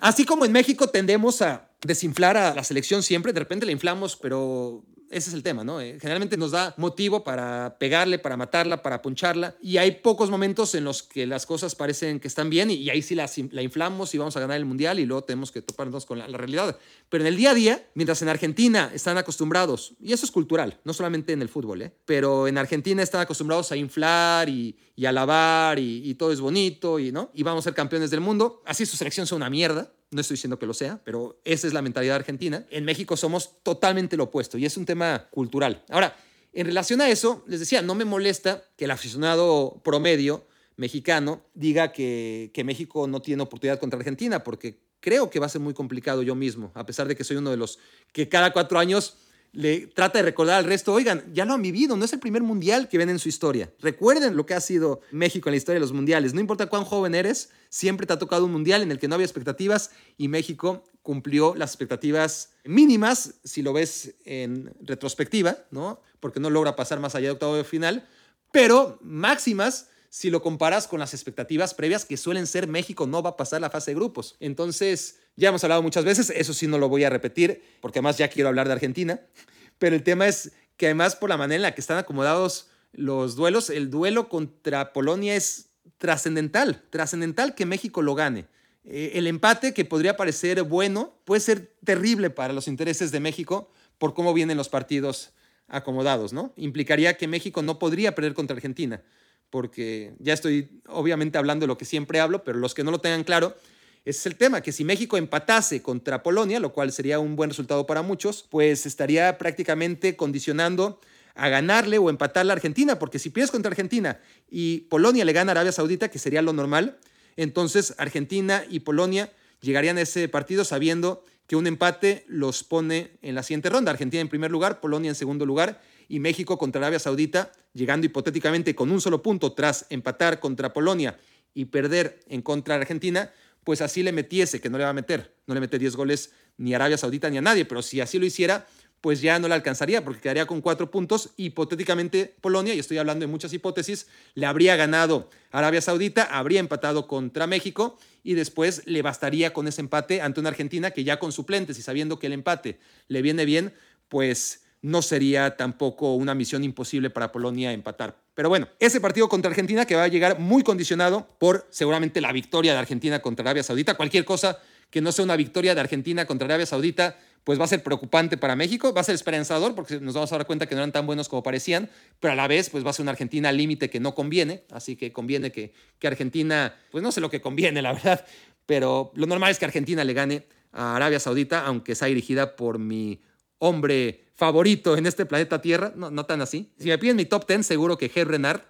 así 0.00 0.24
como 0.24 0.44
en 0.44 0.52
México 0.52 0.88
tendemos 0.88 1.42
a 1.42 1.68
desinflar 1.82 2.36
a 2.36 2.54
la 2.54 2.62
selección 2.62 3.02
siempre, 3.02 3.32
de 3.32 3.40
repente 3.40 3.66
la 3.66 3.72
inflamos, 3.72 4.16
pero 4.16 4.84
ese 5.10 5.30
es 5.30 5.34
el 5.34 5.42
tema, 5.42 5.64
¿no? 5.64 5.80
Eh, 5.80 5.98
generalmente 6.00 6.36
nos 6.36 6.50
da 6.50 6.74
motivo 6.76 7.22
para 7.24 7.76
pegarle, 7.78 8.18
para 8.18 8.36
matarla, 8.36 8.82
para 8.82 9.02
puncharla. 9.02 9.56
Y 9.60 9.76
hay 9.76 9.92
pocos 9.92 10.30
momentos 10.30 10.74
en 10.74 10.84
los 10.84 11.02
que 11.02 11.26
las 11.26 11.46
cosas 11.46 11.74
parecen 11.74 12.20
que 12.20 12.28
están 12.28 12.50
bien 12.50 12.70
y, 12.70 12.90
ahí 12.90 13.02
sí 13.02 13.14
la, 13.14 13.30
la, 13.50 13.62
inflamos 13.62 14.14
y 14.14 14.18
vamos 14.18 14.36
a 14.36 14.40
ganar 14.40 14.56
el 14.56 14.64
mundial 14.64 14.98
y 14.98 15.06
luego 15.06 15.24
tenemos 15.24 15.52
que 15.52 15.62
toparnos 15.62 16.06
con 16.06 16.18
la, 16.18 16.26
realidad. 16.26 16.78
Pero 17.08 17.24
en 17.24 17.28
el 17.28 17.36
día 17.36 17.50
a 17.50 17.54
día, 17.54 17.88
mientras 17.94 18.22
en 18.22 18.28
Argentina 18.28 18.90
están 18.94 19.18
acostumbrados, 19.18 19.94
y 20.00 20.12
eso 20.12 20.26
es 20.26 20.32
cultural, 20.32 20.80
no 20.84 20.92
solamente 20.92 21.32
en 21.32 21.42
el 21.42 21.48
fútbol, 21.48 21.82
¿eh? 21.82 21.92
pero 22.04 22.48
en 22.48 22.58
Argentina 22.58 23.02
están 23.02 23.20
acostumbrados 23.20 23.72
a 23.72 23.76
inflar 23.76 24.48
y, 24.48 24.76
y 24.94 25.06
alabar 25.06 25.78
y, 25.78 26.08
y 26.08 26.14
todo 26.14 26.32
es 26.32 26.40
bonito 26.40 26.98
y, 26.98 27.12
¿no? 27.12 27.30
y 27.34 27.42
vamos 27.42 27.62
a 27.62 27.64
ser 27.64 27.74
campeones 27.74 28.10
del 28.10 28.20
mundo. 28.20 28.62
Así 28.66 28.86
su 28.86 28.96
selección 28.96 29.26
son 29.26 29.36
una 29.36 29.50
mierda 29.50 29.92
no 30.10 30.20
estoy 30.20 30.36
diciendo 30.36 30.58
que 30.58 30.66
lo 30.66 30.74
sea, 30.74 31.00
pero 31.04 31.40
esa 31.44 31.66
es 31.66 31.72
la 31.72 31.82
mentalidad 31.82 32.16
argentina. 32.16 32.66
En 32.70 32.84
México 32.84 33.16
somos 33.16 33.62
totalmente 33.62 34.16
lo 34.16 34.24
opuesto 34.24 34.58
y 34.58 34.64
es 34.64 34.76
un 34.76 34.86
tema 34.86 35.28
cultural. 35.30 35.84
Ahora, 35.90 36.16
en 36.52 36.66
relación 36.66 37.00
a 37.00 37.08
eso, 37.08 37.44
les 37.46 37.60
decía, 37.60 37.82
no 37.82 37.94
me 37.94 38.04
molesta 38.04 38.64
que 38.76 38.86
el 38.86 38.90
aficionado 38.90 39.80
promedio 39.84 40.46
mexicano 40.76 41.42
diga 41.54 41.92
que, 41.92 42.50
que 42.54 42.64
México 42.64 43.06
no 43.06 43.20
tiene 43.20 43.42
oportunidad 43.42 43.78
contra 43.78 43.98
Argentina, 43.98 44.42
porque 44.44 44.80
creo 45.00 45.30
que 45.30 45.38
va 45.38 45.46
a 45.46 45.50
ser 45.50 45.60
muy 45.60 45.74
complicado 45.74 46.22
yo 46.22 46.34
mismo, 46.34 46.70
a 46.74 46.86
pesar 46.86 47.08
de 47.08 47.16
que 47.16 47.24
soy 47.24 47.36
uno 47.36 47.50
de 47.50 47.56
los 47.56 47.78
que 48.12 48.28
cada 48.28 48.52
cuatro 48.52 48.78
años 48.78 49.18
le 49.56 49.86
trata 49.86 50.18
de 50.18 50.24
recordar 50.24 50.58
al 50.58 50.64
resto, 50.64 50.92
oigan, 50.92 51.24
ya 51.32 51.46
lo 51.46 51.54
han 51.54 51.62
vivido, 51.62 51.96
no 51.96 52.04
es 52.04 52.12
el 52.12 52.20
primer 52.20 52.42
mundial 52.42 52.90
que 52.90 52.98
ven 52.98 53.08
en 53.08 53.18
su 53.18 53.30
historia. 53.30 53.72
Recuerden 53.80 54.36
lo 54.36 54.44
que 54.44 54.52
ha 54.52 54.60
sido 54.60 55.00
México 55.10 55.48
en 55.48 55.54
la 55.54 55.56
historia 55.56 55.76
de 55.76 55.80
los 55.80 55.94
mundiales. 55.94 56.34
No 56.34 56.40
importa 56.40 56.66
cuán 56.66 56.84
joven 56.84 57.14
eres, 57.14 57.48
siempre 57.70 58.06
te 58.06 58.12
ha 58.12 58.18
tocado 58.18 58.44
un 58.44 58.52
mundial 58.52 58.82
en 58.82 58.90
el 58.90 58.98
que 58.98 59.08
no 59.08 59.14
había 59.14 59.24
expectativas 59.24 59.92
y 60.18 60.28
México 60.28 60.84
cumplió 61.00 61.54
las 61.54 61.70
expectativas 61.70 62.50
mínimas, 62.64 63.36
si 63.44 63.62
lo 63.62 63.72
ves 63.72 64.16
en 64.26 64.74
retrospectiva, 64.82 65.56
¿no? 65.70 66.02
Porque 66.20 66.38
no 66.38 66.50
logra 66.50 66.76
pasar 66.76 67.00
más 67.00 67.14
allá 67.14 67.28
de 67.28 67.32
octavo 67.32 67.56
de 67.56 67.64
final, 67.64 68.06
pero 68.52 68.98
máximas 69.00 69.88
si 70.10 70.28
lo 70.28 70.42
comparas 70.42 70.86
con 70.86 71.00
las 71.00 71.14
expectativas 71.14 71.72
previas 71.72 72.04
que 72.04 72.18
suelen 72.18 72.46
ser 72.46 72.68
México 72.68 73.06
no 73.06 73.22
va 73.22 73.30
a 73.30 73.36
pasar 73.36 73.62
la 73.62 73.70
fase 73.70 73.92
de 73.92 73.96
grupos. 73.96 74.36
Entonces, 74.38 75.18
ya 75.36 75.50
hemos 75.50 75.62
hablado 75.64 75.82
muchas 75.82 76.04
veces, 76.04 76.30
eso 76.30 76.54
sí 76.54 76.66
no 76.66 76.78
lo 76.78 76.88
voy 76.88 77.04
a 77.04 77.10
repetir, 77.10 77.62
porque 77.80 77.98
además 77.98 78.18
ya 78.18 78.28
quiero 78.28 78.48
hablar 78.48 78.66
de 78.66 78.72
Argentina, 78.72 79.20
pero 79.78 79.94
el 79.94 80.02
tema 80.02 80.26
es 80.26 80.52
que 80.76 80.86
además 80.86 81.16
por 81.16 81.30
la 81.30 81.36
manera 81.36 81.56
en 81.56 81.62
la 81.62 81.74
que 81.74 81.80
están 81.80 81.98
acomodados 81.98 82.68
los 82.92 83.36
duelos, 83.36 83.70
el 83.70 83.90
duelo 83.90 84.28
contra 84.28 84.92
Polonia 84.92 85.36
es 85.36 85.70
trascendental, 85.98 86.82
trascendental 86.90 87.54
que 87.54 87.66
México 87.66 88.02
lo 88.02 88.14
gane. 88.14 88.46
Eh, 88.84 89.12
el 89.14 89.26
empate 89.26 89.74
que 89.74 89.84
podría 89.84 90.16
parecer 90.16 90.62
bueno 90.62 91.14
puede 91.24 91.40
ser 91.40 91.74
terrible 91.84 92.30
para 92.30 92.52
los 92.52 92.68
intereses 92.68 93.10
de 93.10 93.20
México 93.20 93.70
por 93.98 94.14
cómo 94.14 94.32
vienen 94.32 94.56
los 94.56 94.68
partidos 94.68 95.32
acomodados, 95.68 96.32
¿no? 96.32 96.52
Implicaría 96.56 97.16
que 97.16 97.26
México 97.26 97.62
no 97.62 97.78
podría 97.78 98.14
perder 98.14 98.34
contra 98.34 98.54
Argentina 98.54 99.02
porque 99.50 100.14
ya 100.18 100.32
estoy 100.32 100.80
obviamente 100.86 101.38
hablando 101.38 101.64
de 101.64 101.68
lo 101.68 101.78
que 101.78 101.84
siempre 101.84 102.20
hablo, 102.20 102.44
pero 102.44 102.58
los 102.58 102.74
que 102.74 102.84
no 102.84 102.90
lo 102.90 103.00
tengan 103.00 103.24
claro, 103.24 103.56
ese 104.06 104.20
es 104.20 104.26
el 104.26 104.36
tema, 104.36 104.60
que 104.60 104.70
si 104.70 104.84
México 104.84 105.16
empatase 105.16 105.82
contra 105.82 106.22
Polonia, 106.22 106.60
lo 106.60 106.72
cual 106.72 106.92
sería 106.92 107.18
un 107.18 107.34
buen 107.34 107.50
resultado 107.50 107.86
para 107.86 108.02
muchos, 108.02 108.46
pues 108.48 108.86
estaría 108.86 109.36
prácticamente 109.36 110.14
condicionando 110.14 111.00
a 111.34 111.48
ganarle 111.48 111.98
o 111.98 112.08
empatarle 112.08 112.52
a 112.52 112.54
Argentina, 112.54 113.00
porque 113.00 113.18
si 113.18 113.30
pierdes 113.30 113.50
contra 113.50 113.68
Argentina 113.68 114.20
y 114.48 114.82
Polonia 114.82 115.24
le 115.24 115.32
gana 115.32 115.50
a 115.50 115.54
Arabia 115.54 115.72
Saudita, 115.72 116.08
que 116.08 116.20
sería 116.20 116.40
lo 116.40 116.52
normal, 116.52 116.98
entonces 117.36 117.94
Argentina 117.98 118.64
y 118.70 118.80
Polonia 118.80 119.32
llegarían 119.60 119.98
a 119.98 120.02
ese 120.02 120.28
partido 120.28 120.64
sabiendo 120.64 121.24
que 121.48 121.56
un 121.56 121.66
empate 121.66 122.24
los 122.28 122.62
pone 122.62 123.10
en 123.22 123.34
la 123.34 123.42
siguiente 123.42 123.70
ronda. 123.70 123.90
Argentina 123.90 124.20
en 124.20 124.28
primer 124.28 124.52
lugar, 124.52 124.78
Polonia 124.78 125.08
en 125.08 125.16
segundo 125.16 125.44
lugar, 125.44 125.82
y 126.08 126.20
México 126.20 126.58
contra 126.58 126.80
Arabia 126.80 127.00
Saudita, 127.00 127.50
llegando 127.72 128.06
hipotéticamente 128.06 128.76
con 128.76 128.92
un 128.92 129.00
solo 129.00 129.20
punto 129.20 129.52
tras 129.52 129.86
empatar 129.90 130.38
contra 130.38 130.72
Polonia 130.72 131.18
y 131.54 131.64
perder 131.64 132.20
en 132.28 132.42
contra 132.42 132.76
de 132.76 132.82
Argentina, 132.82 133.32
pues 133.66 133.80
así 133.80 134.04
le 134.04 134.12
metiese, 134.12 134.60
que 134.60 134.70
no 134.70 134.78
le 134.78 134.84
va 134.84 134.90
a 134.90 134.92
meter, 134.92 135.34
no 135.48 135.52
le 135.52 135.58
mete 135.58 135.76
10 135.76 135.96
goles 135.96 136.30
ni 136.56 136.72
a 136.72 136.76
Arabia 136.76 136.96
Saudita 136.96 137.28
ni 137.30 137.38
a 137.38 137.40
nadie, 137.40 137.64
pero 137.64 137.82
si 137.82 138.00
así 138.00 138.16
lo 138.16 138.24
hiciera, 138.24 138.64
pues 139.00 139.20
ya 139.20 139.40
no 139.40 139.48
le 139.48 139.54
alcanzaría 139.54 140.04
porque 140.04 140.20
quedaría 140.20 140.46
con 140.46 140.60
cuatro 140.60 140.88
puntos. 140.88 141.30
Hipotéticamente 141.36 142.36
Polonia, 142.40 142.74
y 142.74 142.78
estoy 142.78 142.98
hablando 142.98 143.24
de 143.24 143.26
muchas 143.26 143.52
hipótesis, 143.52 144.06
le 144.34 144.46
habría 144.46 144.76
ganado 144.76 145.30
Arabia 145.50 145.80
Saudita, 145.80 146.22
habría 146.22 146.60
empatado 146.60 147.08
contra 147.08 147.48
México 147.48 147.98
y 148.22 148.34
después 148.34 148.82
le 148.86 149.02
bastaría 149.02 149.52
con 149.52 149.66
ese 149.66 149.80
empate 149.80 150.22
ante 150.22 150.38
una 150.38 150.50
Argentina 150.50 150.92
que 150.92 151.02
ya 151.02 151.18
con 151.18 151.32
suplentes 151.32 151.76
y 151.76 151.82
sabiendo 151.82 152.20
que 152.20 152.28
el 152.28 152.34
empate 152.34 152.78
le 153.08 153.20
viene 153.20 153.44
bien, 153.44 153.74
pues 154.08 154.62
no 154.80 155.02
sería 155.02 155.56
tampoco 155.56 156.14
una 156.14 156.36
misión 156.36 156.62
imposible 156.62 157.10
para 157.10 157.32
Polonia 157.32 157.72
empatar. 157.72 158.25
Pero 158.36 158.50
bueno, 158.50 158.68
ese 158.80 159.00
partido 159.00 159.30
contra 159.30 159.48
Argentina 159.48 159.86
que 159.86 159.96
va 159.96 160.04
a 160.04 160.08
llegar 160.08 160.38
muy 160.38 160.62
condicionado 160.62 161.26
por 161.38 161.66
seguramente 161.70 162.20
la 162.20 162.32
victoria 162.32 162.74
de 162.74 162.78
Argentina 162.78 163.20
contra 163.20 163.44
Arabia 163.44 163.62
Saudita. 163.62 163.94
Cualquier 163.94 164.26
cosa 164.26 164.58
que 164.90 165.00
no 165.00 165.10
sea 165.10 165.24
una 165.24 165.36
victoria 165.36 165.74
de 165.74 165.80
Argentina 165.80 166.26
contra 166.26 166.44
Arabia 166.44 166.66
Saudita, 166.66 167.16
pues 167.44 167.58
va 167.58 167.64
a 167.64 167.68
ser 167.68 167.82
preocupante 167.82 168.36
para 168.36 168.54
México, 168.54 168.92
va 168.92 169.00
a 169.00 169.04
ser 169.04 169.14
esperanzador 169.14 169.74
porque 169.74 170.00
nos 170.00 170.12
vamos 170.12 170.30
a 170.32 170.36
dar 170.36 170.46
cuenta 170.46 170.66
que 170.66 170.74
no 170.74 170.82
eran 170.82 170.92
tan 170.92 171.06
buenos 171.06 171.30
como 171.30 171.42
parecían, 171.42 171.88
pero 172.20 172.32
a 172.32 172.36
la 172.36 172.46
vez 172.46 172.68
pues 172.68 172.84
va 172.84 172.90
a 172.90 172.92
ser 172.92 173.04
una 173.04 173.12
Argentina 173.12 173.48
al 173.48 173.56
límite 173.56 173.88
que 173.88 174.00
no 174.00 174.14
conviene, 174.14 174.64
así 174.70 174.96
que 174.96 175.14
conviene 175.14 175.50
que, 175.50 175.72
que 175.98 176.06
Argentina, 176.06 176.76
pues 176.90 177.02
no 177.02 177.12
sé 177.12 177.22
lo 177.22 177.30
que 177.30 177.40
conviene, 177.40 177.80
la 177.80 177.94
verdad, 177.94 178.26
pero 178.66 179.12
lo 179.14 179.26
normal 179.26 179.50
es 179.50 179.58
que 179.58 179.64
Argentina 179.64 180.04
le 180.04 180.12
gane 180.12 180.46
a 180.72 180.94
Arabia 180.94 181.20
Saudita, 181.20 181.64
aunque 181.64 181.94
sea 181.94 182.08
dirigida 182.08 182.54
por 182.54 182.78
mi 182.78 183.22
hombre 183.58 184.25
favorito 184.36 184.96
en 184.96 185.06
este 185.06 185.26
planeta 185.26 185.60
Tierra, 185.60 185.92
no, 185.96 186.26
tan 186.26 186.42
así. 186.42 186.70
Si 186.78 186.88
me 186.88 186.98
piden 186.98 187.16
mi 187.16 187.24
top 187.24 187.46
10, 187.48 187.66
seguro 187.66 187.96
que 187.96 188.08
Ger 188.08 188.28
Renard, 188.28 188.60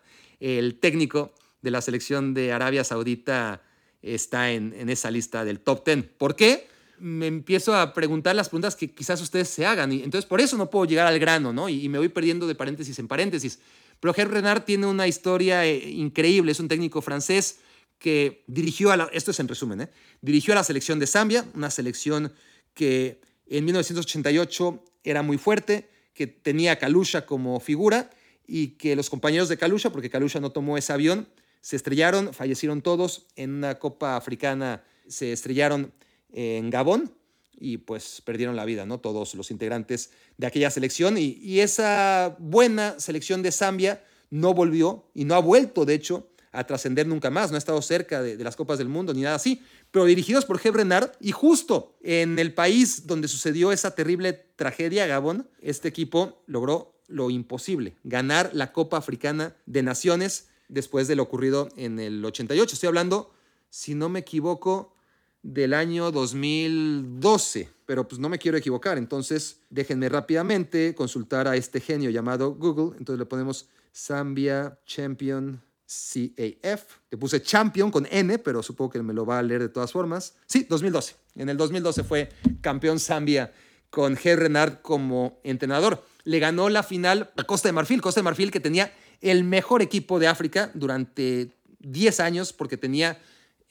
el 0.41 0.79
técnico 0.79 1.35
de 1.61 1.71
la 1.73 1.81
selección 1.81 2.35
de 2.35 2.53
Arabia 2.53 2.85
Saudita, 2.85 3.63
está 4.01 4.53
en, 4.53 4.73
en 4.79 4.89
esa 4.89 5.11
lista 5.11 5.45
del 5.45 5.61
top 5.61 5.85
10. 5.85 6.05
¿Por 6.17 6.37
qué? 6.37 6.69
Me 6.99 7.27
empiezo 7.27 7.75
a 7.75 7.93
preguntar 7.93 8.37
las 8.37 8.49
preguntas 8.49 8.77
que 8.77 8.91
quizás 8.93 9.21
ustedes 9.21 9.49
se 9.49 9.67
hagan 9.67 9.93
y 9.93 10.03
entonces 10.03 10.25
por 10.25 10.41
eso 10.41 10.57
no 10.57 10.71
puedo 10.71 10.87
llegar 10.87 11.07
al 11.07 11.19
grano, 11.19 11.53
¿no? 11.53 11.69
Y, 11.69 11.89
me 11.89 11.99
voy 11.99 12.09
perdiendo 12.09 12.47
de 12.47 12.55
paréntesis 12.55 12.99
en 13.01 13.09
paréntesis. 13.09 13.59
Pero 13.99 14.15
Ger 14.15 14.31
Renard 14.31 14.63
tiene 14.63 14.87
una 14.87 15.09
historia 15.09 15.67
eh, 15.67 15.91
increíble, 15.91 16.53
es 16.53 16.61
un 16.61 16.69
técnico 16.69 17.03
francés 17.03 17.59
que 17.99 18.45
dirigió 18.47 18.93
a 18.93 18.97
la, 18.97 19.09
esto 19.13 19.31
es 19.33 19.41
en 19.41 19.49
resumen, 19.49 19.81
¿eh? 19.83 19.91
dirigió 20.21 20.53
a 20.53 20.57
la 20.57 20.65
selección 20.65 20.99
de 20.99 21.07
Zambia, 21.07 21.47
una 21.55 21.71
selección 21.71 22.33
que 22.75 23.21
en 23.49 23.65
1988 23.65 24.85
era 25.05 25.23
muy 25.23 25.39
fuerte, 25.39 25.89
que 26.15 26.27
tenía 26.27 26.73
a 26.73 26.77
Kalusha 26.77 27.27
como 27.27 27.61
figura 27.61 28.11
y 28.47 28.69
que 28.79 28.97
los 28.97 29.11
compañeros 29.11 29.49
de 29.49 29.57
Kalusha, 29.57 29.91
porque 29.91 30.11
Kalusha 30.11 30.41
no 30.41 30.51
tomó 30.51 30.79
ese 30.79 30.93
avión, 30.93 31.29
se 31.61 31.77
estrellaron, 31.77 32.33
fallecieron 32.33 32.83
todos 32.83 33.27
en 33.37 33.55
una 33.55 33.79
Copa 33.79 34.17
Africana, 34.17 34.85
se 35.09 35.33
estrellaron 35.33 35.93
en 36.33 36.71
Gabón 36.71 37.13
y 37.59 37.79
pues 37.79 38.23
perdieron 38.25 38.57
la 38.57 38.65
vida, 38.65 38.87
¿no? 38.87 38.99
Todos 38.99 39.35
los 39.35 39.51
integrantes 39.51 40.11
de 40.37 40.47
aquella 40.47 40.71
selección 40.71 41.19
y, 41.19 41.39
y 41.41 41.61
esa 41.61 42.37
buena 42.39 42.99
selección 43.01 43.43
de 43.43 43.53
Zambia 43.53 44.05
no 44.31 44.55
volvió 44.55 45.09
y 45.15 45.25
no 45.25 45.35
ha 45.35 45.41
vuelto, 45.41 45.85
de 45.85 45.95
hecho, 45.95 46.29
a 46.57 46.67
trascender 46.67 47.07
nunca 47.07 47.31
más, 47.31 47.51
no 47.51 47.57
ha 47.57 47.59
estado 47.59 47.81
cerca 47.83 48.23
de, 48.23 48.43
las 48.43 48.57
Copas 48.57 48.79
del 48.79 48.89
Mundo 48.89 49.13
ni 49.13 49.23
nada 49.23 49.37
así, 49.37 49.63
pero 49.91 50.07
dirigidos 50.07 50.47
por 50.47 50.59
Jeb 50.59 50.75
Renard 50.75 51.11
y 51.21 51.33
justo 51.33 51.97
en 52.03 52.39
el 52.39 52.55
país 52.55 53.07
donde 53.07 53.29
sucedió 53.29 53.73
esa 53.73 53.95
terrible 53.95 54.33
tragedia, 54.57 55.07
Gabón, 55.07 55.49
este 55.61 55.89
equipo 55.89 56.43
logró 56.47 56.99
lo 57.09 57.31
imposible, 57.31 57.97
ganar 58.05 58.51
la 58.55 58.73
Copa 58.73 58.97
Africana 58.97 59.55
de 59.67 59.83
Naciones 59.83 60.49
después 60.69 61.09
de 61.09 61.17
lo 61.17 61.23
ocurrido 61.25 61.69
en 61.77 62.01
el 62.01 62.25
88. 62.25 62.75
Estoy 62.75 62.89
hablando, 62.89 63.33
si 63.69 63.95
no 63.95 64.09
me 64.09 64.21
equivoco, 64.21 64.95
del 65.43 65.75
año 65.75 66.11
2012, 66.11 67.69
pero 67.85 68.09
pues 68.09 68.19
no 68.19 68.29
me 68.29 68.39
quiero 68.39 68.57
equivocar, 68.57 68.99
entonces 68.99 69.61
déjenme 69.71 70.09
rápidamente 70.09 70.95
consultar 70.95 71.47
a 71.47 71.55
este 71.55 71.81
genio 71.81 72.11
llamado 72.11 72.55
Google, 72.55 72.97
entonces 72.99 73.19
le 73.21 73.27
ponemos 73.27 73.69
Zambia 73.95 74.79
Champion 74.87 75.63
CAF. 75.87 76.83
Le 77.11 77.19
puse 77.19 77.41
Champion 77.43 77.91
con 77.91 78.07
N, 78.11 78.39
pero 78.39 78.63
supongo 78.63 78.91
que 78.91 79.03
me 79.03 79.15
lo 79.15 79.25
va 79.25 79.39
a 79.39 79.43
leer 79.43 79.63
de 79.63 79.69
todas 79.69 79.93
formas. 79.93 80.35
Sí, 80.47 80.67
2012. 80.69 81.15
En 81.37 81.49
el 81.49 81.57
2012 81.57 82.05
fue 82.05 82.29
campeón 82.61 82.99
Zambia 82.99 83.53
con 83.91 84.17
G. 84.17 84.37
Renard 84.37 84.81
como 84.83 85.41
entrenador. 85.45 86.05
Le 86.25 86.39
ganó 86.39 86.69
la 86.69 86.83
final 86.83 87.31
a 87.37 87.45
Costa 87.45 87.69
de 87.69 87.73
Marfil. 87.73 88.03
Costa 88.03 88.21
de 88.21 88.25
Marfil 88.25 88.51
que 88.51 88.61
tenía 88.61 88.93
el 89.21 89.45
mejor 89.45 89.81
equipo 89.83 90.19
de 90.19 90.27
África 90.27 90.71
durante 90.75 91.53
10 91.81 92.21
años 92.21 92.53
porque 92.53 92.77
tenía 92.77 93.19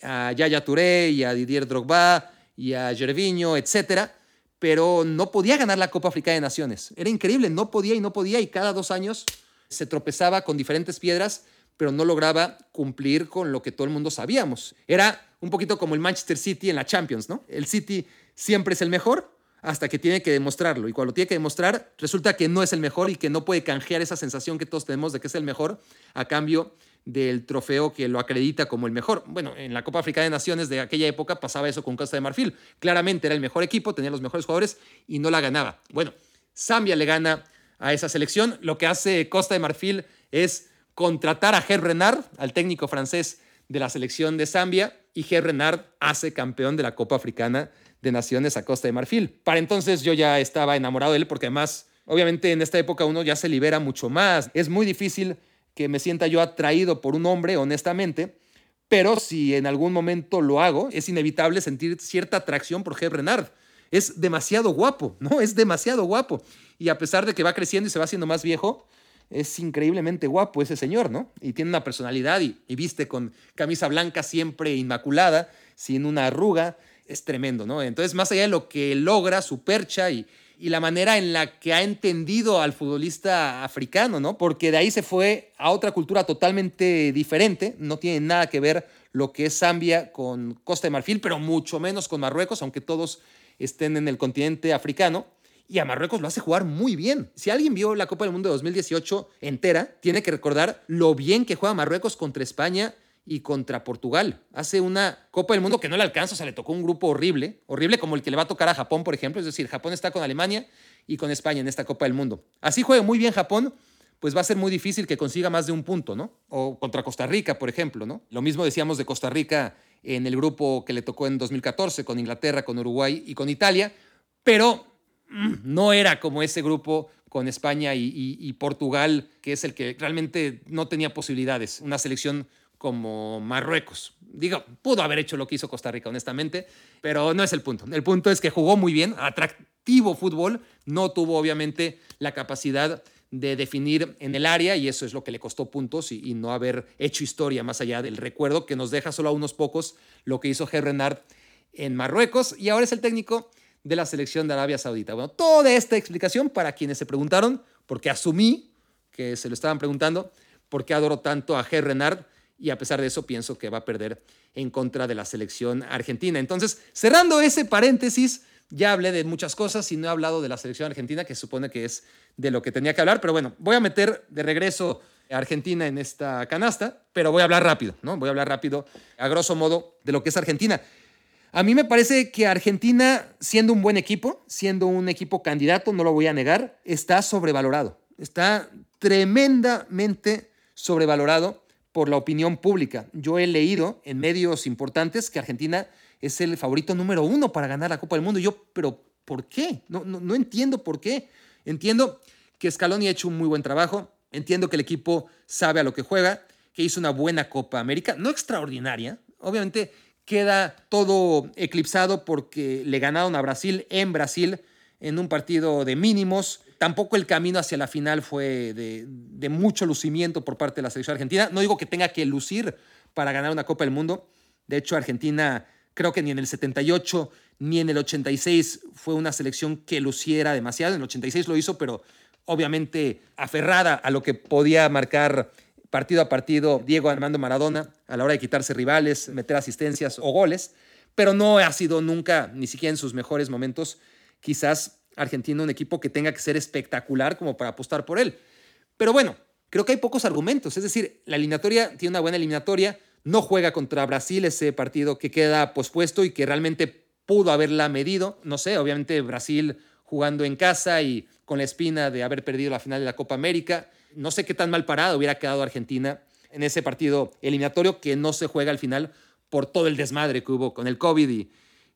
a 0.02 0.32
Yaya 0.32 0.64
Touré 0.64 1.10
y 1.10 1.24
a 1.24 1.34
Didier 1.34 1.68
Drogba 1.68 2.32
y 2.56 2.74
a 2.74 2.96
Gervinho, 2.96 3.58
etcétera, 3.58 4.16
pero 4.60 5.04
no 5.06 5.32
podía 5.32 5.58
ganar 5.58 5.78
la 5.78 5.92
Copa 5.92 6.08
Africana 6.08 6.36
de 6.36 6.42
Naciones. 6.42 6.94
Era 6.96 7.10
increíble, 7.10 7.50
no 7.50 7.70
podía 7.70 7.96
y 7.96 8.00
no 8.00 8.14
podía 8.14 8.40
y 8.40 8.48
cada 8.48 8.74
dos 8.74 8.92
años 8.92 9.26
se 9.68 9.86
tropezaba 9.86 10.42
con 10.42 10.58
diferentes 10.58 11.00
piedras 11.00 11.44
pero 11.78 11.92
no 11.92 12.06
lograba 12.06 12.58
cumplir 12.72 13.28
con 13.28 13.52
lo 13.52 13.62
que 13.62 13.72
todo 13.72 13.86
el 13.86 13.94
mundo 13.94 14.12
sabíamos. 14.12 14.76
Era 14.88 15.30
un 15.42 15.50
poquito 15.50 15.78
como 15.78 15.94
el 15.96 16.02
Manchester 16.02 16.38
City 16.38 16.70
en 16.70 16.76
la 16.76 16.86
Champions, 16.86 17.30
¿no? 17.30 17.44
El 17.48 17.66
City 17.66 18.08
siempre 18.34 18.74
es 18.74 18.82
el 18.82 18.90
mejor 18.90 19.32
hasta 19.62 19.90
que 19.90 19.98
tiene 19.98 20.22
que 20.22 20.32
demostrarlo. 20.32 20.88
Y 20.88 20.94
cuando 20.94 21.14
tiene 21.14 21.28
que 21.28 21.36
demostrar, 21.36 21.92
resulta 21.98 22.36
que 22.36 22.48
no 22.48 22.62
es 22.62 22.72
el 22.72 22.80
mejor 22.80 23.10
y 23.10 23.16
que 23.16 23.30
no 23.30 23.46
puede 23.46 23.64
canjear 23.64 24.02
esa 24.02 24.16
sensación 24.16 24.58
que 24.58 24.66
todos 24.66 24.86
tenemos 24.86 25.12
de 25.12 25.20
que 25.20 25.28
es 25.28 25.36
el 25.36 25.44
mejor 25.44 25.82
a 26.14 26.26
cambio 26.26 26.76
del 27.04 27.46
trofeo 27.46 27.94
que 27.94 28.08
lo 28.08 28.20
acredita 28.20 28.68
como 28.68 28.88
el 28.88 28.94
mejor. 28.94 29.24
Bueno, 29.28 29.56
en 29.56 29.74
la 29.74 29.84
Copa 29.84 30.00
Africana 30.00 30.26
de 30.26 30.30
Naciones 30.32 30.70
de 30.70 30.80
aquella 30.80 31.08
época 31.08 31.40
pasaba 31.40 31.70
eso 31.70 31.84
con 31.84 31.96
Costa 31.96 32.18
de 32.18 32.22
Marfil. 32.22 32.56
Claramente 32.80 33.28
era 33.28 33.36
el 33.36 33.42
mejor 33.42 33.64
equipo, 33.64 33.94
tenía 33.94 34.12
los 34.12 34.22
mejores 34.22 34.46
jugadores 34.46 34.78
y 35.08 35.20
no 35.20 35.30
la 35.30 35.42
ganaba. 35.42 35.82
Bueno, 35.92 36.14
Zambia 36.56 36.96
le 36.96 37.06
gana 37.06 37.44
a 37.80 37.94
esa 37.94 38.10
selección. 38.10 38.58
Lo 38.62 38.78
que 38.78 38.88
hace 38.88 39.30
Costa 39.30 39.54
de 39.56 39.60
Marfil 39.60 40.06
es 40.32 40.70
contratar 40.96 41.54
a 41.56 41.62
Ger 41.62 41.82
Renard, 41.82 42.24
al 42.38 42.54
técnico 42.54 42.88
francés 42.88 43.42
de 43.68 43.80
la 43.80 43.90
selección 43.90 44.38
de 44.38 44.48
Zambia, 44.48 44.98
y 45.14 45.24
Ger 45.24 45.44
Renard 45.44 45.82
hace 46.00 46.34
campeón 46.34 46.78
de 46.78 46.84
la 46.84 46.96
Copa 46.96 47.16
Africana 47.16 47.70
de 48.02 48.12
Naciones 48.12 48.58
a 48.58 48.66
Costa 48.66 48.88
de 48.88 48.94
Marfil. 48.94 49.30
Para 49.44 49.60
entonces 49.60 50.02
yo 50.02 50.14
ya 50.14 50.40
estaba 50.40 50.76
enamorado 50.76 51.12
de 51.12 51.20
él 51.20 51.28
porque 51.28 51.48
además, 51.48 51.88
obviamente 52.06 52.52
en 52.52 52.62
esta 52.62 52.80
época 52.80 53.06
uno 53.06 53.24
ya 53.24 53.36
se 53.36 53.50
libera 53.50 53.80
mucho 53.80 54.10
más. 54.10 54.50
Es 54.54 54.70
muy 54.70 54.86
difícil 54.86 55.38
que 55.74 55.88
me 55.90 56.00
sienta 56.00 56.28
yo 56.28 56.42
atraído 56.42 57.02
por 57.02 57.16
un 57.16 57.26
hombre, 57.26 57.58
honestamente, 57.58 58.38
pero 58.88 59.20
si 59.20 59.56
en 59.56 59.68
algún 59.68 59.92
momento 59.92 60.42
lo 60.42 60.62
hago, 60.62 60.90
es 60.92 61.10
inevitable 61.10 61.60
sentir 61.62 62.00
cierta 62.00 62.38
atracción 62.38 62.84
por 62.84 62.96
Ger 62.96 63.12
Renard. 63.12 63.48
Es 63.92 64.22
demasiado 64.22 64.70
guapo, 64.70 65.16
¿no? 65.20 65.42
Es 65.42 65.56
demasiado 65.56 66.04
guapo. 66.04 66.42
Y 66.78 66.90
a 66.90 66.98
pesar 66.98 67.26
de 67.26 67.34
que 67.34 67.44
va 67.44 67.54
creciendo 67.54 67.88
y 67.88 67.90
se 67.90 68.00
va 68.00 68.06
haciendo 68.06 68.28
más 68.28 68.44
viejo, 68.44 68.88
es 69.30 69.60
increíblemente 69.60 70.28
guapo 70.28 70.62
ese 70.62 70.76
señor, 70.76 71.10
¿no? 71.10 71.32
Y 71.42 71.54
tiene 71.54 71.70
una 71.70 71.84
personalidad 71.84 72.42
y, 72.42 72.58
viste 72.76 73.08
con 73.08 73.34
camisa 73.56 73.88
blanca 73.88 74.24
siempre 74.24 74.76
inmaculada, 74.76 75.50
sin 75.76 76.06
una 76.06 76.28
arruga, 76.28 76.78
es 77.08 77.24
tremendo, 77.24 77.66
¿no? 77.66 77.82
Entonces, 77.82 78.14
más 78.14 78.32
allá 78.32 78.44
de 78.44 78.48
lo 78.48 78.68
que 78.68 78.96
logra, 78.96 79.42
su 79.42 79.64
percha 79.64 80.10
y, 80.10 80.26
y 80.58 80.70
la 80.70 80.80
manera 80.80 81.18
en 81.18 81.34
la 81.34 81.60
que 81.60 81.74
ha 81.74 81.84
entendido 81.84 82.62
al 82.62 82.74
futbolista 82.74 83.64
africano, 83.64 84.20
¿no? 84.20 84.38
Porque 84.38 84.72
de 84.72 84.78
ahí 84.78 84.92
se 84.92 85.04
fue 85.04 85.52
a 85.58 85.72
otra 85.72 85.92
cultura 85.92 86.24
totalmente 86.24 87.12
diferente, 87.12 87.76
no 87.78 87.98
tiene 87.98 88.26
nada 88.26 88.48
que 88.48 88.60
ver 88.60 88.88
lo 89.12 89.32
que 89.32 89.46
es 89.46 89.60
Zambia 89.60 90.12
con 90.12 90.60
Costa 90.64 90.88
de 90.88 90.92
Marfil, 90.92 91.22
pero 91.22 91.40
mucho 91.40 91.80
menos 91.80 92.08
con 92.08 92.22
Marruecos, 92.22 92.62
aunque 92.62 92.82
todos 92.82 93.22
estén 93.60 93.98
en 93.98 94.08
el 94.08 94.18
continente 94.18 94.74
africano 94.74 95.26
y 95.68 95.80
a 95.80 95.86
Marruecos 95.86 96.22
lo 96.22 96.28
hace 96.28 96.40
jugar 96.40 96.64
muy 96.64 96.96
bien. 96.96 97.32
Si 97.36 97.50
alguien 97.50 97.74
vio 97.74 97.96
la 97.96 98.08
Copa 98.08 98.26
del 98.26 98.32
Mundo 98.32 98.50
de 98.50 98.54
2018 98.54 99.30
entera, 99.42 99.96
tiene 100.00 100.22
que 100.22 100.32
recordar 100.32 100.84
lo 100.88 101.16
bien 101.16 101.46
que 101.46 101.56
juega 101.56 101.74
Marruecos 101.74 102.16
contra 102.16 102.44
España 102.44 102.96
y 103.26 103.40
contra 103.40 103.84
Portugal. 103.84 104.42
Hace 104.54 104.80
una 104.80 105.28
Copa 105.32 105.54
del 105.56 105.62
Mundo 105.62 105.80
que 105.80 105.90
no 105.90 105.98
le 105.98 106.04
alcanza, 106.04 106.36
o 106.36 106.38
sea, 106.38 106.46
le 106.46 106.54
tocó 106.54 106.74
un 106.74 106.84
grupo 106.84 107.08
horrible, 107.08 107.62
horrible 107.66 107.98
como 107.98 108.16
el 108.16 108.22
que 108.22 108.30
le 108.30 108.38
va 108.38 108.44
a 108.44 108.48
tocar 108.48 108.70
a 108.70 108.76
Japón, 108.76 109.04
por 109.04 109.16
ejemplo. 109.16 109.40
Es 109.40 109.46
decir, 109.46 109.68
Japón 109.68 109.94
está 109.94 110.12
con 110.12 110.22
Alemania 110.22 110.68
y 111.08 111.18
con 111.18 111.32
España 111.32 111.60
en 111.60 111.68
esta 111.68 111.84
Copa 111.84 112.06
del 112.06 112.14
Mundo. 112.14 112.44
Así 112.62 112.84
juega 112.84 113.02
muy 113.02 113.18
bien 113.18 113.34
Japón, 113.34 113.74
pues 114.20 114.36
va 114.36 114.42
a 114.42 114.44
ser 114.44 114.58
muy 114.58 114.72
difícil 114.72 115.08
que 115.08 115.18
consiga 115.18 115.50
más 115.50 115.66
de 115.66 115.72
un 115.72 115.84
punto, 115.84 116.16
¿no? 116.16 116.32
O 116.50 116.80
contra 116.80 117.04
Costa 117.04 117.26
Rica, 117.26 117.58
por 117.58 117.70
ejemplo, 117.70 118.06
¿no? 118.06 118.22
Lo 118.30 118.42
mismo 118.42 118.64
decíamos 118.64 118.98
de 118.98 119.06
Costa 119.06 119.30
Rica 119.30 119.76
en 120.04 120.28
el 120.28 120.36
grupo 120.36 120.86
que 120.86 120.94
le 120.94 121.02
tocó 121.02 121.26
en 121.26 121.40
2014 121.40 122.06
con 122.06 122.20
Inglaterra, 122.20 122.64
con 122.64 122.78
Uruguay 122.78 123.24
y 123.26 123.34
con 123.34 123.50
Italia, 123.50 123.92
pero 124.44 124.95
no 125.30 125.94
era 125.94 126.20
como 126.20 126.44
ese 126.44 126.62
grupo 126.62 127.10
con 127.30 127.48
España 127.48 127.94
y, 127.96 128.54
Portugal, 128.54 129.30
que 129.42 129.52
es 129.52 129.64
el 129.64 129.74
que 129.74 129.96
realmente 130.00 130.62
no 130.68 130.88
tenía 130.88 131.14
posibilidades. 131.14 131.82
Una 131.82 131.98
selección 131.98 132.48
como 132.78 133.42
Marruecos. 133.42 134.14
Digo, 134.22 134.64
pudo 134.82 135.02
haber 135.02 135.20
hecho 135.20 135.38
lo 135.38 135.48
que 135.48 135.56
hizo 135.56 135.70
Costa 135.70 135.92
Rica, 135.92 136.10
honestamente, 136.10 136.68
pero 137.02 137.34
no 137.34 137.44
es 137.44 137.52
el 137.54 137.62
punto. 137.62 137.86
El 137.92 138.04
punto 138.04 138.32
es 138.32 138.40
que 138.40 138.50
jugó 138.50 138.78
muy 138.78 138.94
bien, 138.94 139.16
atractivo 139.18 140.16
fútbol, 140.16 140.62
no 140.86 141.12
tuvo 141.12 141.38
obviamente 141.38 142.00
la 142.20 142.34
capacidad 142.34 143.04
de 143.32 143.56
definir 143.56 144.16
en 144.20 144.36
el 144.36 144.46
área 144.46 144.76
y 144.76 144.88
eso 144.88 145.06
es 145.06 145.14
lo 145.14 145.24
que 145.24 145.32
le 145.32 145.40
costó 145.40 145.70
puntos 145.70 146.12
y, 146.12 146.34
no 146.34 146.54
haber 146.54 146.88
hecho 146.98 147.24
historia 147.24 147.64
más 147.64 147.82
allá 147.82 148.02
del 148.02 148.18
recuerdo 148.18 148.66
que 148.66 148.76
nos 148.76 148.92
deja 148.92 149.12
solo 149.12 149.30
a 149.30 149.34
unos 149.34 149.54
pocos 149.54 149.96
lo 150.24 150.40
que 150.40 150.48
hizo 150.48 150.68
G. 150.68 150.82
Renard 150.82 151.20
en 151.74 151.96
Marruecos 151.96 152.56
y 152.58 152.70
ahora 152.70 152.86
es 152.86 152.92
el 152.92 153.02
técnico 153.02 153.52
de 153.86 153.96
la 153.96 154.06
selección 154.06 154.48
de 154.48 154.56
Arabia 154.56 154.80
Saudita. 154.80 155.14
Bueno, 155.14 155.30
toda 155.30 155.72
esta 155.72 155.96
explicación 155.96 156.50
para 156.50 156.74
quienes 156.74 156.98
se 156.98 157.06
preguntaron, 157.06 157.62
porque 157.86 158.10
asumí 158.10 158.72
que 159.12 159.38
se 159.38 159.48
lo 159.48 159.54
estaban 159.54 159.78
preguntando, 159.78 160.32
por 160.70 160.84
qué 160.86 160.96
adoro 160.96 161.20
tanto 161.20 161.56
a 161.56 161.64
G. 161.64 161.82
Renard 161.82 162.26
y 162.58 162.72
a 162.72 162.78
pesar 162.80 163.00
de 163.00 163.08
eso 163.08 163.28
pienso 163.28 163.58
que 163.60 163.70
va 163.70 163.78
a 163.78 163.86
perder 163.86 164.24
en 164.56 164.72
contra 164.72 165.06
de 165.06 165.14
la 165.14 165.24
selección 165.24 165.84
argentina. 165.84 166.40
Entonces, 166.40 166.82
cerrando 166.94 167.40
ese 167.42 167.64
paréntesis, 167.64 168.42
ya 168.70 168.92
hablé 168.92 169.12
de 169.12 169.24
muchas 169.24 169.56
cosas 169.56 169.92
y 169.92 169.98
no 169.98 170.08
he 170.08 170.10
hablado 170.10 170.42
de 170.42 170.50
la 170.50 170.58
selección 170.58 170.90
argentina, 170.90 171.24
que 171.24 171.36
supone 171.36 171.70
que 171.70 171.86
es 171.86 172.04
de 172.38 172.50
lo 172.50 172.64
que 172.64 172.72
tenía 172.72 172.96
que 172.96 173.02
hablar, 173.02 173.22
pero 173.22 173.34
bueno, 173.34 173.54
voy 173.60 173.76
a 173.76 173.80
meter 173.80 174.26
de 174.30 174.42
regreso 174.42 175.02
a 175.30 175.38
Argentina 175.38 175.86
en 175.86 176.00
esta 176.00 176.48
canasta, 176.48 177.04
pero 177.14 177.32
voy 177.32 177.42
a 177.42 177.44
hablar 177.44 177.64
rápido, 177.64 177.94
¿no? 178.02 178.18
Voy 178.18 178.28
a 178.28 178.32
hablar 178.32 178.50
rápido, 178.50 178.88
a 179.18 179.28
grosso 179.28 179.56
modo, 179.56 180.00
de 180.04 180.12
lo 180.12 180.24
que 180.24 180.30
es 180.30 180.38
Argentina. 180.38 180.82
A 181.56 181.64
mí 181.64 181.74
me 181.74 181.86
parece 181.86 182.32
que 182.32 182.48
Argentina, 182.48 183.34
siendo 183.40 183.72
un 183.72 183.82
buen 183.82 183.96
equipo, 183.96 184.44
siendo 184.46 184.88
un 184.88 185.08
equipo 185.08 185.42
candidato, 185.42 185.94
no 185.94 186.04
lo 186.04 186.12
voy 186.12 186.28
a 186.28 186.34
negar, 186.34 186.82
está 186.84 187.22
sobrevalorado. 187.22 187.98
Está 188.18 188.70
tremendamente 189.00 190.52
sobrevalorado 190.74 191.64
por 191.94 192.10
la 192.10 192.18
opinión 192.18 192.58
pública. 192.58 193.08
Yo 193.14 193.40
he 193.40 193.48
leído 193.48 194.02
en 194.04 194.20
medios 194.20 194.68
importantes 194.68 195.30
que 195.30 195.40
Argentina 195.40 195.88
es 196.20 196.42
el 196.42 196.58
favorito 196.58 196.94
número 196.94 197.24
uno 197.24 197.54
para 197.54 197.68
ganar 197.68 197.90
la 197.90 198.02
Copa 198.02 198.18
del 198.18 198.26
Mundo. 198.26 198.42
yo, 198.42 198.66
pero 198.74 199.02
¿por 199.24 199.46
qué? 199.46 199.82
No, 199.88 200.04
no, 200.04 200.36
entiendo 200.36 200.84
por 200.84 201.00
qué. 201.00 201.30
Entiendo 201.64 202.20
que 202.60 202.70
Scaloni 202.70 203.08
ha 203.08 203.12
hecho 203.12 203.30
un 203.30 203.38
muy 203.38 203.48
buen 203.48 203.64
trabajo. 203.64 204.12
Entiendo 204.34 204.70
que 204.70 204.76
el 204.76 204.82
equipo 204.82 205.28
sabe 205.46 205.80
a 205.80 205.84
lo 205.84 205.94
que 205.94 206.02
juega, 206.02 206.46
que 206.74 206.84
hizo 206.84 207.00
una 207.00 207.12
buena 207.12 207.48
Copa 207.48 207.80
América, 207.80 208.14
no 208.18 208.30
extraordinaria. 208.30 209.20
Obviamente 209.40 209.94
queda 210.26 210.76
todo 210.90 211.52
eclipsado 211.56 212.26
porque 212.26 212.84
le 212.86 213.00
ganaron 213.00 213.36
a 213.36 213.42
Brasil 213.42 213.86
en 213.90 214.12
Brasil 214.12 214.60
en 215.00 215.20
un 215.20 215.28
partido 215.28 215.86
de 215.86 215.96
mínimos. 215.96 216.62
Tampoco 216.78 217.16
el 217.16 217.26
camino 217.26 217.60
hacia 217.60 217.78
la 217.78 217.88
final 217.88 218.22
fue 218.22 218.74
de, 218.74 219.50
mucho 219.50 219.86
lucimiento 219.86 220.44
por 220.44 220.58
parte 220.58 220.78
de 220.78 220.84
la 220.84 220.90
selección 220.90 221.16
argentina. 221.16 221.50
No 221.52 221.62
digo 221.62 221.78
que 221.78 221.86
tenga 221.86 222.10
que 222.10 222.26
lucir 222.26 222.76
para 223.14 223.32
ganar 223.32 223.52
una 223.52 223.64
Copa 223.64 223.84
del 223.84 223.92
Mundo. 223.92 224.28
De 224.68 224.78
hecho, 224.78 224.96
Argentina 224.96 225.68
creo 225.94 226.12
que 226.12 226.24
ni 226.24 226.32
en 226.32 226.40
el 226.40 226.48
78 226.48 227.32
ni 227.60 227.80
en 227.80 227.90
el 227.90 227.98
86 227.98 228.82
fue 228.94 229.14
una 229.14 229.32
selección 229.32 229.78
que 229.78 230.02
luciera 230.02 230.54
demasiado. 230.54 230.96
En 230.96 231.02
el 231.02 231.06
86 231.06 231.48
lo 231.48 231.56
hizo, 231.56 231.78
pero 231.78 232.04
obviamente 232.46 233.22
aferrada 233.38 233.94
a 233.94 234.12
lo 234.12 234.22
que 234.22 234.34
podía 234.34 234.90
marcar 234.90 235.52
partido 235.96 236.22
a 236.22 236.28
partido 236.28 236.84
Diego 236.86 237.08
Armando 237.08 237.40
Maradona 237.40 237.90
a 238.08 238.18
la 238.18 238.26
hora 238.26 238.34
de 238.34 238.40
quitarse 238.40 238.74
rivales, 238.74 239.30
meter 239.30 239.56
asistencias 239.56 240.20
o 240.20 240.30
goles, 240.30 240.74
pero 241.16 241.34
no 241.34 241.58
ha 241.58 241.72
sido 241.72 242.02
nunca, 242.02 242.52
ni 242.54 242.68
siquiera 242.68 242.90
en 242.90 242.98
sus 242.98 243.14
mejores 243.14 243.50
momentos, 243.50 243.98
quizás 244.42 245.00
Argentina 245.16 245.64
un 245.64 245.70
equipo 245.70 246.02
que 246.02 246.10
tenga 246.10 246.34
que 246.34 246.40
ser 246.40 246.58
espectacular 246.58 247.38
como 247.38 247.56
para 247.56 247.70
apostar 247.70 248.04
por 248.04 248.20
él. 248.20 248.38
Pero 248.98 249.14
bueno, 249.14 249.38
creo 249.70 249.86
que 249.86 249.94
hay 249.94 249.98
pocos 249.98 250.26
argumentos, 250.26 250.76
es 250.76 250.84
decir, 250.84 251.22
la 251.24 251.38
eliminatoria 251.38 251.96
tiene 251.96 252.10
una 252.10 252.20
buena 252.20 252.36
eliminatoria, 252.36 253.00
no 253.24 253.42
juega 253.42 253.72
contra 253.72 254.06
Brasil 254.06 254.44
ese 254.44 254.74
partido 254.74 255.18
que 255.18 255.32
queda 255.32 255.74
pospuesto 255.74 256.26
y 256.26 256.32
que 256.32 256.46
realmente 256.46 257.06
pudo 257.26 257.54
haberla 257.54 257.88
medido, 257.88 258.38
no 258.44 258.58
sé, 258.58 258.78
obviamente 258.78 259.22
Brasil 259.22 259.78
jugando 260.04 260.44
en 260.44 260.58
casa 260.58 261.02
y 261.02 261.30
con 261.46 261.58
la 261.58 261.64
espina 261.64 262.12
de 262.12 262.24
haber 262.24 262.44
perdido 262.44 262.72
la 262.72 262.82
final 262.82 263.00
de 263.00 263.06
la 263.06 263.16
Copa 263.16 263.36
América, 263.36 263.90
no 264.16 264.32
sé 264.32 264.46
qué 264.46 264.54
tan 264.54 264.70
mal 264.70 264.86
parado 264.86 265.18
hubiera 265.18 265.36
quedado 265.36 265.62
Argentina 265.62 266.22
en 266.52 266.64
ese 266.64 266.82
partido 266.82 267.32
eliminatorio 267.42 268.00
que 268.00 268.16
no 268.16 268.34
se 268.34 268.48
juega 268.48 268.72
al 268.72 268.80
final 268.80 269.14
por 269.50 269.66
todo 269.66 269.88
el 269.88 269.98
desmadre 269.98 270.44
que 270.44 270.52
hubo 270.52 270.74
con 270.74 270.88
el 270.88 270.98
COVID 270.98 271.48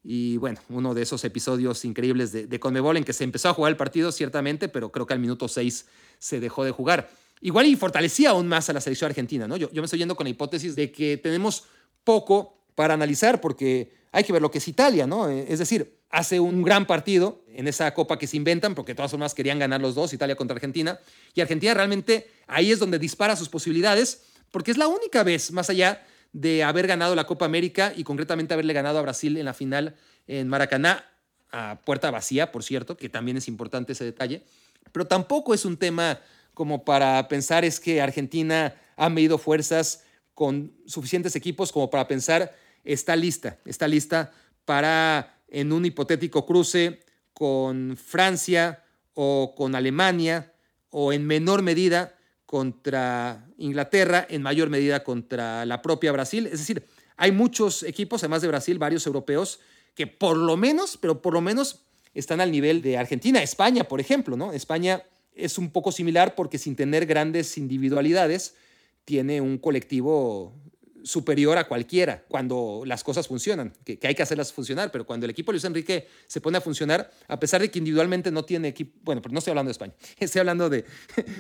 y, 0.02 0.38
bueno, 0.38 0.60
uno 0.70 0.94
de 0.94 1.02
esos 1.02 1.24
episodios 1.26 1.84
increíbles 1.84 2.32
de, 2.32 2.48
de 2.48 2.60
Conmebol 2.60 2.98
en 2.98 3.04
que 3.04 3.14
se 3.14 3.24
empezó 3.24 3.50
a 3.50 3.54
jugar 3.54 3.72
el 3.72 3.78
partido, 3.78 4.12
ciertamente, 4.12 4.70
pero 4.70 4.92
creo 4.92 5.06
que 5.06 5.14
al 5.14 5.20
minuto 5.20 5.48
6 5.48 5.86
se 6.18 6.40
dejó 6.40 6.64
de 6.64 6.72
jugar. 6.72 7.10
Igual 7.42 7.66
y 7.68 7.76
fortalecía 7.76 8.32
aún 8.32 8.48
más 8.48 8.70
a 8.70 8.74
la 8.74 8.82
selección 8.82 9.10
argentina, 9.10 9.48
¿no? 9.48 9.58
Yo, 9.58 9.70
yo 9.72 9.82
me 9.82 9.86
estoy 9.86 10.00
yendo 10.00 10.16
con 10.16 10.26
la 10.26 10.30
hipótesis 10.30 10.76
de 10.76 10.92
que 10.92 11.18
tenemos 11.18 11.66
poco 12.04 12.58
para 12.76 12.94
analizar 12.94 13.42
porque 13.42 13.92
hay 14.12 14.24
que 14.24 14.34
ver 14.34 14.42
lo 14.42 14.52
que 14.52 14.60
es 14.60 14.68
Italia, 14.68 15.06
¿no? 15.06 15.30
Es 15.30 15.60
decir, 15.60 16.00
hace 16.10 16.40
un 16.40 16.64
gran 16.64 16.88
partido 16.88 17.44
en 17.60 17.68
esa 17.68 17.94
copa 17.94 18.18
que 18.18 18.26
se 18.26 18.38
inventan, 18.38 18.74
porque 18.74 18.96
todas 18.96 19.12
formas 19.12 19.34
querían 19.34 19.60
ganar 19.60 19.82
los 19.82 19.94
dos, 19.94 20.14
Italia 20.14 20.38
contra 20.38 20.56
Argentina, 20.56 20.98
y 21.34 21.42
Argentina 21.42 21.74
realmente 21.74 22.32
ahí 22.48 22.72
es 22.72 22.80
donde 22.80 22.98
dispara 23.00 23.36
sus 23.36 23.50
posibilidades, 23.50 24.24
porque 24.50 24.72
es 24.72 24.78
la 24.78 24.88
única 24.88 25.24
vez, 25.24 25.52
más 25.52 25.70
allá 25.70 26.06
de 26.32 26.64
haber 26.64 26.88
ganado 26.88 27.16
la 27.16 27.26
Copa 27.26 27.44
América 27.44 27.92
y 27.94 28.06
concretamente 28.06 28.54
haberle 28.54 28.72
ganado 28.72 28.98
a 28.98 29.02
Brasil 29.02 29.36
en 29.36 29.44
la 29.44 29.54
final 29.54 29.98
en 30.26 30.48
Maracaná, 30.48 31.04
a 31.52 31.82
puerta 31.84 32.10
vacía, 32.12 32.54
por 32.54 32.64
cierto, 32.64 32.96
que 32.96 33.10
también 33.10 33.36
es 33.36 33.50
importante 33.50 33.92
ese 33.92 34.06
detalle, 34.06 34.46
pero 34.94 35.06
tampoco 35.06 35.54
es 35.54 35.66
un 35.66 35.76
tema 35.76 36.22
como 36.54 36.86
para 36.86 37.28
pensar 37.28 37.66
es 37.66 37.82
que 37.82 38.00
Argentina 38.00 38.74
ha 38.96 39.10
medido 39.10 39.38
fuerzas 39.38 40.06
con 40.34 40.72
suficientes 40.86 41.36
equipos 41.36 41.74
como 41.74 41.90
para 41.90 42.08
pensar 42.08 42.56
está 42.86 43.18
lista, 43.18 43.58
está 43.66 43.86
lista 43.86 44.32
para 44.64 45.42
en 45.50 45.74
un 45.74 45.84
hipotético 45.84 46.46
cruce 46.46 47.02
con 47.40 47.96
Francia 47.96 48.84
o 49.14 49.56
con 49.56 49.74
Alemania 49.74 50.52
o 50.90 51.14
en 51.14 51.26
menor 51.26 51.62
medida 51.62 52.18
contra 52.46 53.48
Inglaterra, 53.58 54.28
en 54.30 54.42
mayor 54.42 54.70
medida 54.70 55.06
contra 55.06 55.66
la 55.66 55.82
propia 55.82 56.12
Brasil. 56.12 56.48
Es 56.48 56.60
decir, 56.60 56.86
hay 57.16 57.32
muchos 57.32 57.84
equipos, 57.84 58.22
además 58.24 58.42
de 58.42 58.50
Brasil, 58.50 58.78
varios 58.78 59.08
europeos, 59.08 59.62
que 59.96 60.06
por 60.06 60.36
lo 60.36 60.58
menos, 60.58 60.98
pero 60.98 61.22
por 61.22 61.34
lo 61.34 61.40
menos 61.40 61.86
están 62.14 62.42
al 62.42 62.52
nivel 62.52 62.82
de 62.82 62.98
Argentina, 62.98 63.42
España, 63.42 63.86
por 63.86 64.02
ejemplo, 64.02 64.36
¿no? 64.36 64.52
España 64.52 65.04
es 65.34 65.58
un 65.58 65.72
poco 65.72 65.94
similar 65.94 66.36
porque 66.36 66.58
sin 66.58 66.76
tener 66.76 67.06
grandes 67.06 67.58
individualidades, 67.58 68.54
tiene 69.06 69.40
un 69.40 69.60
colectivo 69.60 70.54
superior 71.04 71.58
a 71.58 71.68
cualquiera 71.68 72.24
cuando 72.28 72.84
las 72.86 73.04
cosas 73.04 73.28
funcionan, 73.28 73.74
que, 73.84 74.00
hay 74.04 74.16
que 74.16 74.24
hacerlas 74.24 74.54
funcionar, 74.54 74.92
pero 74.92 75.06
cuando 75.06 75.26
el 75.26 75.30
equipo 75.32 75.52
de 75.52 75.56
Luis 75.56 75.64
Enrique 75.66 76.08
se 76.28 76.42
pone 76.42 76.58
a 76.58 76.62
funcionar, 76.62 77.12
a 77.28 77.40
pesar 77.40 77.62
de 77.62 77.70
que 77.70 77.80
individualmente 77.80 78.32
no 78.32 78.44
tiene 78.44 78.70
equipo, 78.70 78.98
bueno, 79.04 79.22
pero 79.22 79.34
no 79.34 79.40
estoy 79.40 79.52
hablando 79.52 79.70
de 79.70 79.74
España, 79.74 79.94
estoy 80.20 80.40
hablando 80.40 80.70
de, 80.70 80.86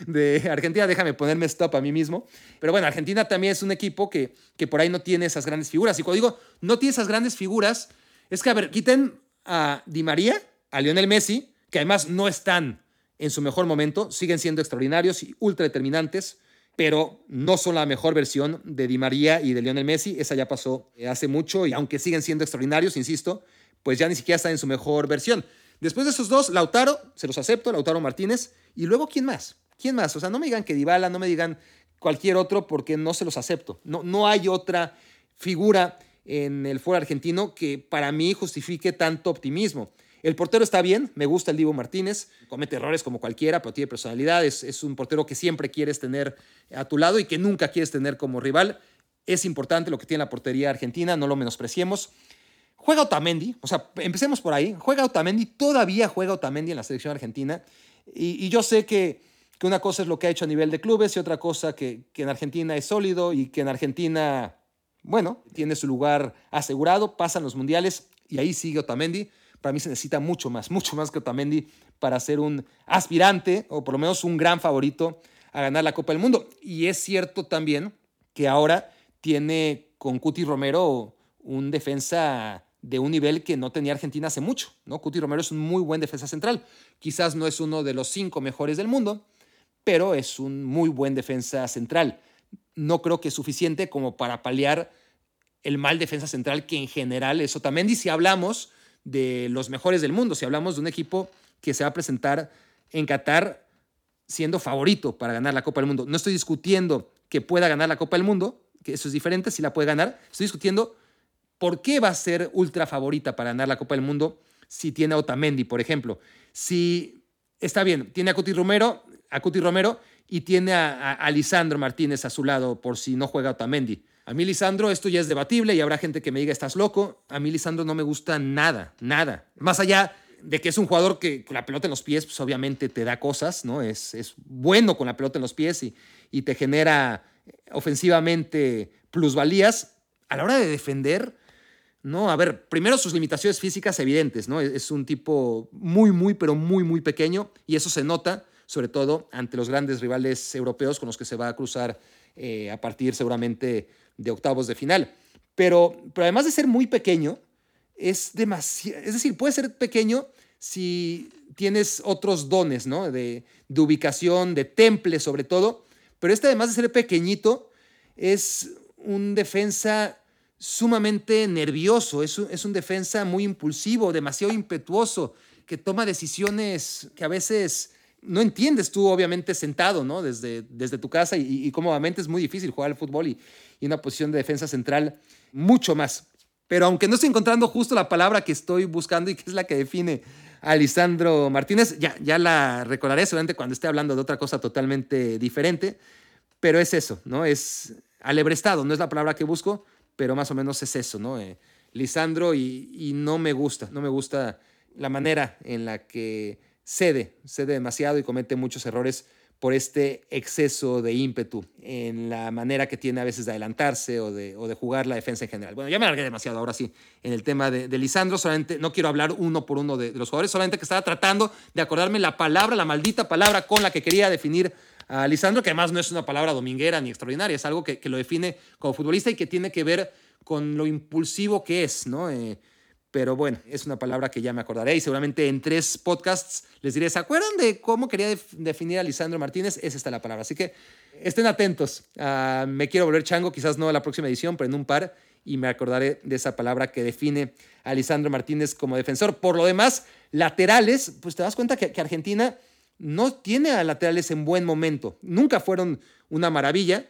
de 0.07 0.49
Argentina, 0.49 0.87
déjame 0.87 1.13
ponerme 1.13 1.45
stop 1.45 1.75
a 1.75 1.81
mí 1.81 1.91
mismo, 1.91 2.27
pero 2.59 2.71
bueno, 2.71 2.87
Argentina 2.87 3.27
también 3.27 3.51
es 3.51 3.63
un 3.63 3.71
equipo 3.71 4.09
que, 4.09 4.33
que 4.57 4.67
por 4.67 4.81
ahí 4.81 4.89
no 4.89 5.01
tiene 5.01 5.25
esas 5.25 5.45
grandes 5.45 5.69
figuras, 5.69 5.99
y 5.99 6.03
cuando 6.03 6.15
digo 6.15 6.39
no 6.61 6.79
tiene 6.79 6.91
esas 6.91 7.07
grandes 7.07 7.35
figuras, 7.35 7.89
es 8.29 8.43
que, 8.43 8.49
a 8.49 8.53
ver, 8.53 8.69
quiten 8.69 9.19
a 9.45 9.83
Di 9.85 10.03
María, 10.03 10.41
a 10.71 10.81
Lionel 10.81 11.07
Messi, 11.07 11.53
que 11.69 11.79
además 11.79 12.09
no 12.09 12.27
están 12.27 12.83
en 13.17 13.31
su 13.31 13.41
mejor 13.41 13.65
momento, 13.65 14.11
siguen 14.11 14.39
siendo 14.39 14.61
extraordinarios 14.61 15.23
y 15.23 15.35
ultra 15.39 15.63
determinantes, 15.63 16.39
pero 16.79 17.25
no 17.27 17.57
son 17.57 17.75
la 17.75 17.85
mejor 17.85 18.13
versión 18.13 18.61
de 18.63 18.87
Di 18.87 18.97
María 18.97 19.41
y 19.41 19.51
de 19.51 19.61
Lionel 19.61 19.83
Messi. 19.83 20.15
Esa 20.17 20.33
ya 20.33 20.47
pasó 20.47 20.93
eh, 20.95 21.09
hace 21.09 21.27
mucho 21.27 21.67
y 21.67 21.73
aunque 21.73 21.99
siguen 21.99 22.21
siendo 22.21 22.45
extraordinarios, 22.45 22.95
insisto, 22.95 23.43
pues 23.83 23.99
ya 23.99 24.07
ni 24.07 24.15
siquiera 24.15 24.37
están 24.37 24.53
en 24.53 24.57
su 24.57 24.65
mejor 24.65 25.05
versión. 25.05 25.43
Después 25.81 26.05
de 26.05 26.11
esos 26.11 26.29
dos, 26.29 26.47
Lautaro, 26.47 26.97
se 27.15 27.27
los 27.27 27.37
acepto, 27.37 27.73
Lautaro 27.73 27.99
Martínez, 27.99 28.53
y 28.77 28.85
luego 28.85 29.09
¿quién 29.09 29.25
más? 29.25 29.57
¿Quién 29.77 29.93
más? 29.95 30.15
O 30.15 30.21
sea, 30.21 30.29
no 30.29 30.39
me 30.39 30.45
digan 30.45 30.63
que 30.63 30.73
Dybala, 30.73 31.09
no 31.09 31.19
me 31.19 31.27
digan 31.27 31.59
cualquier 31.99 32.37
otro 32.37 32.65
porque 32.65 32.95
no 32.95 33.13
se 33.13 33.25
los 33.25 33.35
acepto. 33.35 33.81
No, 33.83 34.01
no 34.01 34.29
hay 34.29 34.47
otra 34.47 34.95
figura 35.35 35.99
en 36.23 36.65
el 36.65 36.79
fútbol 36.79 36.95
argentino 36.99 37.55
que 37.55 37.77
para 37.77 38.13
mí 38.13 38.31
justifique 38.31 38.93
tanto 38.93 39.31
optimismo. 39.31 39.91
El 40.21 40.35
portero 40.35 40.63
está 40.63 40.81
bien, 40.81 41.11
me 41.15 41.25
gusta 41.25 41.51
el 41.51 41.57
Divo 41.57 41.73
Martínez, 41.73 42.29
comete 42.47 42.75
errores 42.75 43.03
como 43.03 43.19
cualquiera, 43.19 43.61
pero 43.61 43.73
tiene 43.73 43.87
personalidad, 43.87 44.43
es, 44.43 44.83
un 44.83 44.95
portero 44.95 45.25
que 45.25 45.35
siempre 45.35 45.71
quieres 45.71 45.99
tener 45.99 46.35
a 46.73 46.85
tu 46.85 46.97
lado 46.97 47.19
y 47.19 47.25
que 47.25 47.37
nunca 47.37 47.69
quieres 47.69 47.91
tener 47.91 48.17
como 48.17 48.39
rival. 48.39 48.79
Es 49.25 49.45
importante 49.45 49.91
lo 49.91 49.97
que 49.97 50.05
tiene 50.05 50.23
la 50.23 50.29
portería 50.29 50.69
argentina, 50.69 51.15
no 51.15 51.27
lo 51.27 51.35
menospreciemos. 51.35 52.09
Juega 52.75 53.03
Otamendi, 53.03 53.55
o 53.61 53.67
sea, 53.67 53.89
empecemos 53.97 54.41
por 54.41 54.53
ahí. 54.53 54.75
Juega 54.77 55.05
Otamendi, 55.05 55.45
todavía 55.45 56.07
juega 56.07 56.33
Otamendi 56.33 56.71
en 56.71 56.77
la 56.77 56.83
selección 56.83 57.11
argentina. 57.11 57.63
Y, 58.13 58.49
yo 58.49 58.63
sé 58.63 58.85
que, 58.85 59.21
que, 59.57 59.67
una 59.67 59.79
cosa 59.79 60.01
es 60.01 60.07
lo 60.07 60.17
que 60.17 60.27
ha 60.27 60.29
hecho 60.31 60.45
a 60.45 60.47
nivel 60.47 60.71
de 60.71 60.81
clubes 60.81 61.15
y 61.15 61.19
otra 61.19 61.37
cosa 61.37 61.75
que, 61.75 62.05
que 62.11 62.23
en 62.23 62.29
Argentina 62.29 62.75
es 62.75 62.85
sólido 62.85 63.33
y 63.33 63.49
que 63.49 63.61
en 63.61 63.67
Argentina, 63.67 64.55
bueno, 65.03 65.43
tiene 65.53 65.75
su 65.75 65.85
lugar 65.87 66.33
asegurado, 66.49 67.15
pasan 67.15 67.43
los 67.43 67.55
mundiales 67.55 68.07
y 68.27 68.39
ahí 68.39 68.53
sigue 68.53 68.79
Otamendi. 68.79 69.29
Para 69.61 69.73
mí 69.73 69.79
se 69.79 69.89
necesita 69.89 70.19
mucho 70.19 70.49
más, 70.49 70.71
mucho 70.71 70.95
más 70.95 71.11
que 71.11 71.19
Otamendi 71.19 71.67
para 71.99 72.19
ser 72.19 72.39
un 72.39 72.65
aspirante 72.85 73.65
o 73.69 73.83
por 73.83 73.93
lo 73.93 73.99
menos 73.99 74.23
un 74.23 74.37
gran 74.37 74.59
favorito 74.59 75.21
a 75.51 75.61
ganar 75.61 75.83
la 75.83 75.93
Copa 75.93 76.13
del 76.13 76.21
Mundo. 76.21 76.47
Y 76.61 76.87
es 76.87 76.97
cierto 76.97 77.45
también 77.45 77.93
que 78.33 78.47
ahora 78.47 78.91
tiene 79.21 79.89
con 79.97 80.19
Cuti 80.19 80.45
Romero 80.45 81.15
un 81.39 81.71
defensa 81.71 82.63
de 82.81 82.99
un 82.99 83.11
nivel 83.11 83.43
que 83.43 83.57
no 83.57 83.71
tenía 83.71 83.93
Argentina 83.93 84.27
hace 84.27 84.41
mucho. 84.41 84.71
¿no? 84.85 84.99
Cuti 84.99 85.19
Romero 85.19 85.41
es 85.41 85.51
un 85.51 85.59
muy 85.59 85.81
buen 85.81 85.99
defensa 85.99 86.27
central. 86.27 86.65
Quizás 86.99 87.35
no 87.35 87.47
es 87.47 87.59
uno 87.59 87.83
de 87.83 87.93
los 87.93 88.07
cinco 88.07 88.41
mejores 88.41 88.77
del 88.77 88.87
mundo, 88.87 89.25
pero 89.83 90.13
es 90.13 90.39
un 90.39 90.63
muy 90.63 90.89
buen 90.89 91.15
defensa 91.15 91.67
central. 91.67 92.21
No 92.75 93.01
creo 93.01 93.19
que 93.19 93.27
es 93.27 93.33
suficiente 93.33 93.89
como 93.89 94.15
para 94.15 94.41
paliar 94.41 94.91
el 95.63 95.77
mal 95.77 95.99
defensa 95.99 96.27
central 96.27 96.65
que 96.65 96.77
en 96.77 96.87
general 96.87 97.41
es 97.41 97.55
Otamendi 97.55 97.95
si 97.95 98.07
hablamos 98.07 98.71
de 99.03 99.47
los 99.49 99.69
mejores 99.69 100.01
del 100.01 100.11
mundo, 100.11 100.35
si 100.35 100.45
hablamos 100.45 100.75
de 100.75 100.81
un 100.81 100.87
equipo 100.87 101.29
que 101.61 101.73
se 101.73 101.83
va 101.83 101.89
a 101.89 101.93
presentar 101.93 102.51
en 102.91 103.05
Qatar 103.05 103.67
siendo 104.27 104.59
favorito 104.59 105.17
para 105.17 105.33
ganar 105.33 105.53
la 105.53 105.63
Copa 105.63 105.81
del 105.81 105.87
Mundo. 105.87 106.05
No 106.07 106.15
estoy 106.15 106.33
discutiendo 106.33 107.11
que 107.29 107.41
pueda 107.41 107.67
ganar 107.67 107.89
la 107.89 107.97
Copa 107.97 108.15
del 108.15 108.23
Mundo, 108.23 108.61
que 108.83 108.93
eso 108.93 109.07
es 109.07 109.13
diferente, 109.13 109.51
si 109.51 109.61
la 109.61 109.73
puede 109.73 109.87
ganar. 109.87 110.19
Estoy 110.31 110.45
discutiendo 110.45 110.95
por 111.57 111.81
qué 111.81 111.99
va 111.99 112.09
a 112.09 112.15
ser 112.15 112.49
ultra 112.53 112.85
favorita 112.85 113.35
para 113.35 113.49
ganar 113.49 113.67
la 113.67 113.77
Copa 113.77 113.95
del 113.95 114.03
Mundo 114.03 114.39
si 114.67 114.91
tiene 114.91 115.15
a 115.15 115.17
Otamendi, 115.17 115.63
por 115.63 115.81
ejemplo. 115.81 116.19
Si 116.53 117.23
está 117.59 117.83
bien, 117.83 118.13
tiene 118.13 118.31
a 118.31 118.33
Cuti 118.33 118.53
Romero, 118.53 119.03
a 119.29 119.39
Cuti 119.41 119.59
Romero 119.59 119.99
y 120.27 120.41
tiene 120.41 120.73
a, 120.73 121.13
a, 121.13 121.31
Lisandro 121.31 121.79
Martínez 121.79 122.23
a 122.23 122.29
su 122.29 122.43
lado 122.43 122.79
por 122.79 122.97
si 122.97 123.15
no 123.15 123.27
juega 123.27 123.51
Otamendi. 123.51 124.03
A 124.29 124.33
mí 124.35 124.45
Lisandro 124.45 124.91
esto 124.91 125.09
ya 125.09 125.21
es 125.21 125.27
debatible 125.27 125.73
y 125.73 125.81
habrá 125.81 125.97
gente 125.97 126.21
que 126.21 126.31
me 126.31 126.39
diga 126.39 126.51
estás 126.51 126.75
loco. 126.75 127.23
A 127.29 127.39
mí 127.39 127.49
Lisandro 127.49 127.83
no 127.83 127.95
me 127.95 128.03
gusta 128.03 128.37
nada, 128.37 128.93
nada. 128.99 129.47
Más 129.57 129.79
allá 129.79 130.15
de 130.43 130.61
que 130.61 130.69
es 130.69 130.77
un 130.77 130.85
jugador 130.85 131.17
que 131.17 131.43
con 131.43 131.55
la 131.55 131.65
pelota 131.65 131.87
en 131.87 131.89
los 131.89 132.03
pies, 132.03 132.27
pues 132.27 132.39
obviamente 132.39 132.89
te 132.89 133.03
da 133.03 133.19
cosas, 133.19 133.65
¿no? 133.65 133.81
Es, 133.81 134.13
es 134.13 134.35
bueno 134.45 134.95
con 134.95 135.07
la 135.07 135.17
pelota 135.17 135.39
en 135.39 135.41
los 135.41 135.55
pies 135.55 135.81
y, 135.81 135.95
y 136.29 136.43
te 136.43 136.53
genera 136.53 137.23
ofensivamente 137.71 138.91
plusvalías. 139.09 139.95
A 140.29 140.37
la 140.37 140.43
hora 140.43 140.59
de 140.59 140.67
defender, 140.67 141.35
¿no? 142.03 142.29
A 142.29 142.35
ver, 142.35 142.69
primero 142.69 142.99
sus 142.99 143.13
limitaciones 143.13 143.59
físicas 143.59 143.99
evidentes, 143.99 144.47
¿no? 144.47 144.61
Es 144.61 144.91
un 144.91 145.07
tipo 145.07 145.69
muy, 145.71 146.11
muy, 146.11 146.35
pero 146.35 146.53
muy, 146.53 146.83
muy 146.83 147.01
pequeño 147.01 147.49
y 147.65 147.77
eso 147.77 147.89
se 147.89 148.03
nota 148.03 148.45
sobre 148.67 148.89
todo 148.89 149.27
ante 149.31 149.57
los 149.57 149.69
grandes 149.69 149.99
rivales 149.99 150.53
europeos 150.53 150.99
con 150.99 151.07
los 151.07 151.17
que 151.17 151.25
se 151.25 151.35
va 151.35 151.47
a 151.47 151.55
cruzar 151.55 151.99
eh, 152.35 152.69
a 152.69 152.79
partir 152.79 153.15
seguramente 153.15 153.89
de 154.19 154.31
octavos 154.31 154.67
de 154.67 154.75
final. 154.75 155.11
Pero, 155.55 155.95
pero 156.13 156.25
además 156.25 156.45
de 156.45 156.51
ser 156.51 156.67
muy 156.67 156.87
pequeño, 156.87 157.39
es 157.95 158.31
demasiado, 158.33 159.01
es 159.01 159.13
decir, 159.13 159.35
puede 159.35 159.53
ser 159.53 159.75
pequeño 159.75 160.27
si 160.59 161.29
tienes 161.55 162.01
otros 162.05 162.47
dones, 162.47 162.85
¿no? 162.85 163.11
De, 163.11 163.43
de, 163.67 163.81
ubicación, 163.81 164.55
de 164.55 164.65
temple 164.65 165.19
sobre 165.19 165.43
todo, 165.43 165.85
pero 166.19 166.33
este 166.33 166.47
además 166.47 166.69
de 166.69 166.81
ser 166.81 166.91
pequeñito, 166.91 167.71
es 168.15 168.71
un 168.97 169.35
defensa 169.35 170.17
sumamente 170.57 171.47
nervioso, 171.47 172.23
es 172.23 172.37
un, 172.37 172.47
es 172.51 172.65
un 172.65 172.73
defensa 172.73 173.23
muy 173.23 173.43
impulsivo, 173.43 174.11
demasiado 174.11 174.53
impetuoso, 174.53 175.33
que 175.65 175.77
toma 175.77 176.05
decisiones 176.05 177.07
que 177.15 177.23
a 177.23 177.29
veces 177.29 177.91
no 178.21 178.41
entiendes 178.41 178.91
tú, 178.91 179.07
obviamente, 179.07 179.53
sentado, 179.53 180.03
¿no? 180.03 180.21
Desde, 180.21 180.63
desde 180.63 180.97
tu 180.97 181.09
casa 181.09 181.37
y, 181.37 181.67
y 181.67 181.71
cómodamente 181.71 182.19
es 182.19 182.27
muy 182.27 182.41
difícil 182.41 182.71
jugar 182.71 182.91
al 182.91 182.97
fútbol 182.97 183.27
y, 183.27 183.37
y 183.79 183.85
una 183.85 184.01
posición 184.01 184.31
de 184.31 184.37
defensa 184.37 184.67
central 184.67 185.19
mucho 185.51 185.95
más. 185.95 186.27
Pero 186.67 186.85
aunque 186.85 187.07
no 187.07 187.15
estoy 187.15 187.29
encontrando 187.29 187.67
justo 187.67 187.95
la 187.95 188.09
palabra 188.09 188.41
que 188.41 188.51
estoy 188.51 188.85
buscando 188.85 189.31
y 189.31 189.35
que 189.35 189.43
es 189.47 189.53
la 189.53 189.63
que 189.63 189.75
define 189.75 190.21
a 190.61 190.75
Lisandro 190.75 191.49
Martínez, 191.49 191.97
ya, 191.99 192.15
ya 192.21 192.37
la 192.37 192.83
recordaré 192.83 193.25
seguramente 193.25 193.55
cuando 193.55 193.73
esté 193.73 193.87
hablando 193.87 194.15
de 194.15 194.21
otra 194.21 194.37
cosa 194.37 194.59
totalmente 194.59 195.39
diferente, 195.39 195.97
pero 196.59 196.79
es 196.79 196.93
eso, 196.93 197.21
¿no? 197.25 197.45
Es 197.45 197.95
alebrestado, 198.19 198.83
no 198.83 198.93
es 198.93 198.99
la 198.99 199.09
palabra 199.09 199.33
que 199.33 199.45
busco, 199.45 199.85
pero 200.15 200.35
más 200.35 200.51
o 200.51 200.55
menos 200.55 200.83
es 200.83 200.95
eso, 200.95 201.17
¿no? 201.17 201.39
Eh, 201.39 201.57
Lisandro 201.93 202.53
y, 202.53 202.91
y 202.93 203.13
no 203.13 203.37
me 203.37 203.53
gusta, 203.53 203.89
no 203.91 204.01
me 204.01 204.09
gusta 204.09 204.59
la 204.95 205.09
manera 205.09 205.57
en 205.63 205.85
la 205.85 206.05
que 206.05 206.59
cede, 206.83 207.37
cede 207.45 207.73
demasiado 207.73 208.17
y 208.17 208.23
comete 208.23 208.55
muchos 208.55 208.85
errores 208.85 209.25
por 209.59 209.73
este 209.73 210.21
exceso 210.29 211.01
de 211.01 211.11
ímpetu 211.11 211.65
en 211.81 212.29
la 212.29 212.49
manera 212.49 212.87
que 212.87 212.95
tiene 212.95 213.19
a 213.19 213.25
veces 213.25 213.45
de 213.45 213.51
adelantarse 213.51 214.19
o 214.21 214.31
de, 214.31 214.73
jugar 214.79 215.05
la 215.05 215.15
defensa 215.15 215.43
en 215.45 215.51
general. 215.51 215.75
Bueno, 215.75 215.89
ya 215.89 215.99
me 215.99 216.05
alargué 216.05 216.23
demasiado 216.23 216.57
ahora 216.57 216.71
sí 216.71 216.93
en 217.23 217.33
el 217.33 217.43
tema 217.43 217.69
de, 217.69 217.97
Lisandro, 217.97 218.37
solamente 218.37 218.79
no 218.79 218.93
quiero 218.93 219.09
hablar 219.09 219.33
uno 219.37 219.65
por 219.65 219.77
uno 219.77 219.97
de, 219.97 220.13
los 220.13 220.29
jugadores, 220.29 220.51
solamente 220.51 220.77
que 220.77 220.85
estaba 220.85 221.01
tratando 221.01 221.51
de 221.73 221.81
acordarme 221.81 222.19
la 222.19 222.37
palabra, 222.37 222.75
la 222.75 222.85
maldita 222.85 223.27
palabra 223.27 223.67
con 223.67 223.83
la 223.83 223.91
que 223.91 224.01
quería 224.01 224.29
definir 224.29 224.73
a 225.09 225.27
Lisandro, 225.27 225.61
que 225.61 225.71
además 225.71 225.91
no 225.91 225.99
es 225.99 226.11
una 226.11 226.25
palabra 226.25 226.53
dominguera 226.53 227.01
ni 227.01 227.09
extraordinaria, 227.09 227.55
es 227.55 227.65
algo 227.65 227.83
que, 227.83 227.99
que 227.99 228.07
lo 228.07 228.15
define 228.15 228.57
como 228.77 228.93
futbolista 228.93 229.29
y 229.29 229.35
que 229.35 229.47
tiene 229.47 229.71
que 229.71 229.83
ver 229.83 230.13
con 230.43 230.77
lo 230.77 230.87
impulsivo 230.87 231.63
que 231.63 231.83
es, 231.83 232.07
¿no? 232.07 232.29
Eh, 232.29 232.57
pero 233.11 233.35
bueno, 233.35 233.57
es 233.65 233.85
una 233.85 233.97
palabra 233.97 234.29
que 234.29 234.41
ya 234.41 234.53
me 234.53 234.61
acordaré 234.61 234.95
y 234.95 235.01
seguramente 235.01 235.47
en 235.47 235.61
tres 235.61 235.97
podcasts 235.97 236.65
les 236.81 236.93
diré, 236.93 237.09
¿se 237.09 237.19
acuerdan 237.19 237.57
de 237.57 237.81
cómo 237.81 238.07
quería 238.07 238.27
def 238.27 238.53
definir 238.53 238.99
a 238.99 239.03
Lisandro 239.03 239.39
Martínez? 239.39 239.79
Es 239.81 239.95
esta 239.95 240.11
la 240.11 240.21
palabra. 240.21 240.41
Así 240.41 240.55
que 240.55 240.73
estén 241.21 241.47
atentos. 241.47 242.03
Uh, 242.15 242.67
me 242.67 242.87
quiero 242.87 243.05
volver 243.05 243.23
chango, 243.23 243.51
quizás 243.51 243.77
no 243.77 243.89
a 243.89 243.93
la 243.93 244.01
próxima 244.01 244.27
edición, 244.27 244.57
pero 244.57 244.67
en 244.67 244.75
un 244.75 244.85
par 244.85 245.15
y 245.43 245.57
me 245.57 245.67
acordaré 245.67 246.21
de 246.23 246.35
esa 246.35 246.55
palabra 246.55 246.91
que 246.91 247.03
define 247.03 247.53
a 247.83 247.93
Lisandro 247.95 248.29
Martínez 248.29 248.75
como 248.75 248.95
defensor. 248.95 249.37
Por 249.37 249.55
lo 249.55 249.65
demás, 249.65 250.05
laterales, 250.31 251.13
pues 251.21 251.35
te 251.35 251.43
das 251.43 251.55
cuenta 251.55 251.77
que, 251.77 251.91
que 251.91 252.01
Argentina 252.01 252.57
no 252.99 253.33
tiene 253.33 253.71
a 253.71 253.83
laterales 253.83 254.29
en 254.29 254.45
buen 254.45 254.65
momento. 254.65 255.17
Nunca 255.21 255.59
fueron 255.59 255.99
una 256.29 256.49
maravilla, 256.49 257.07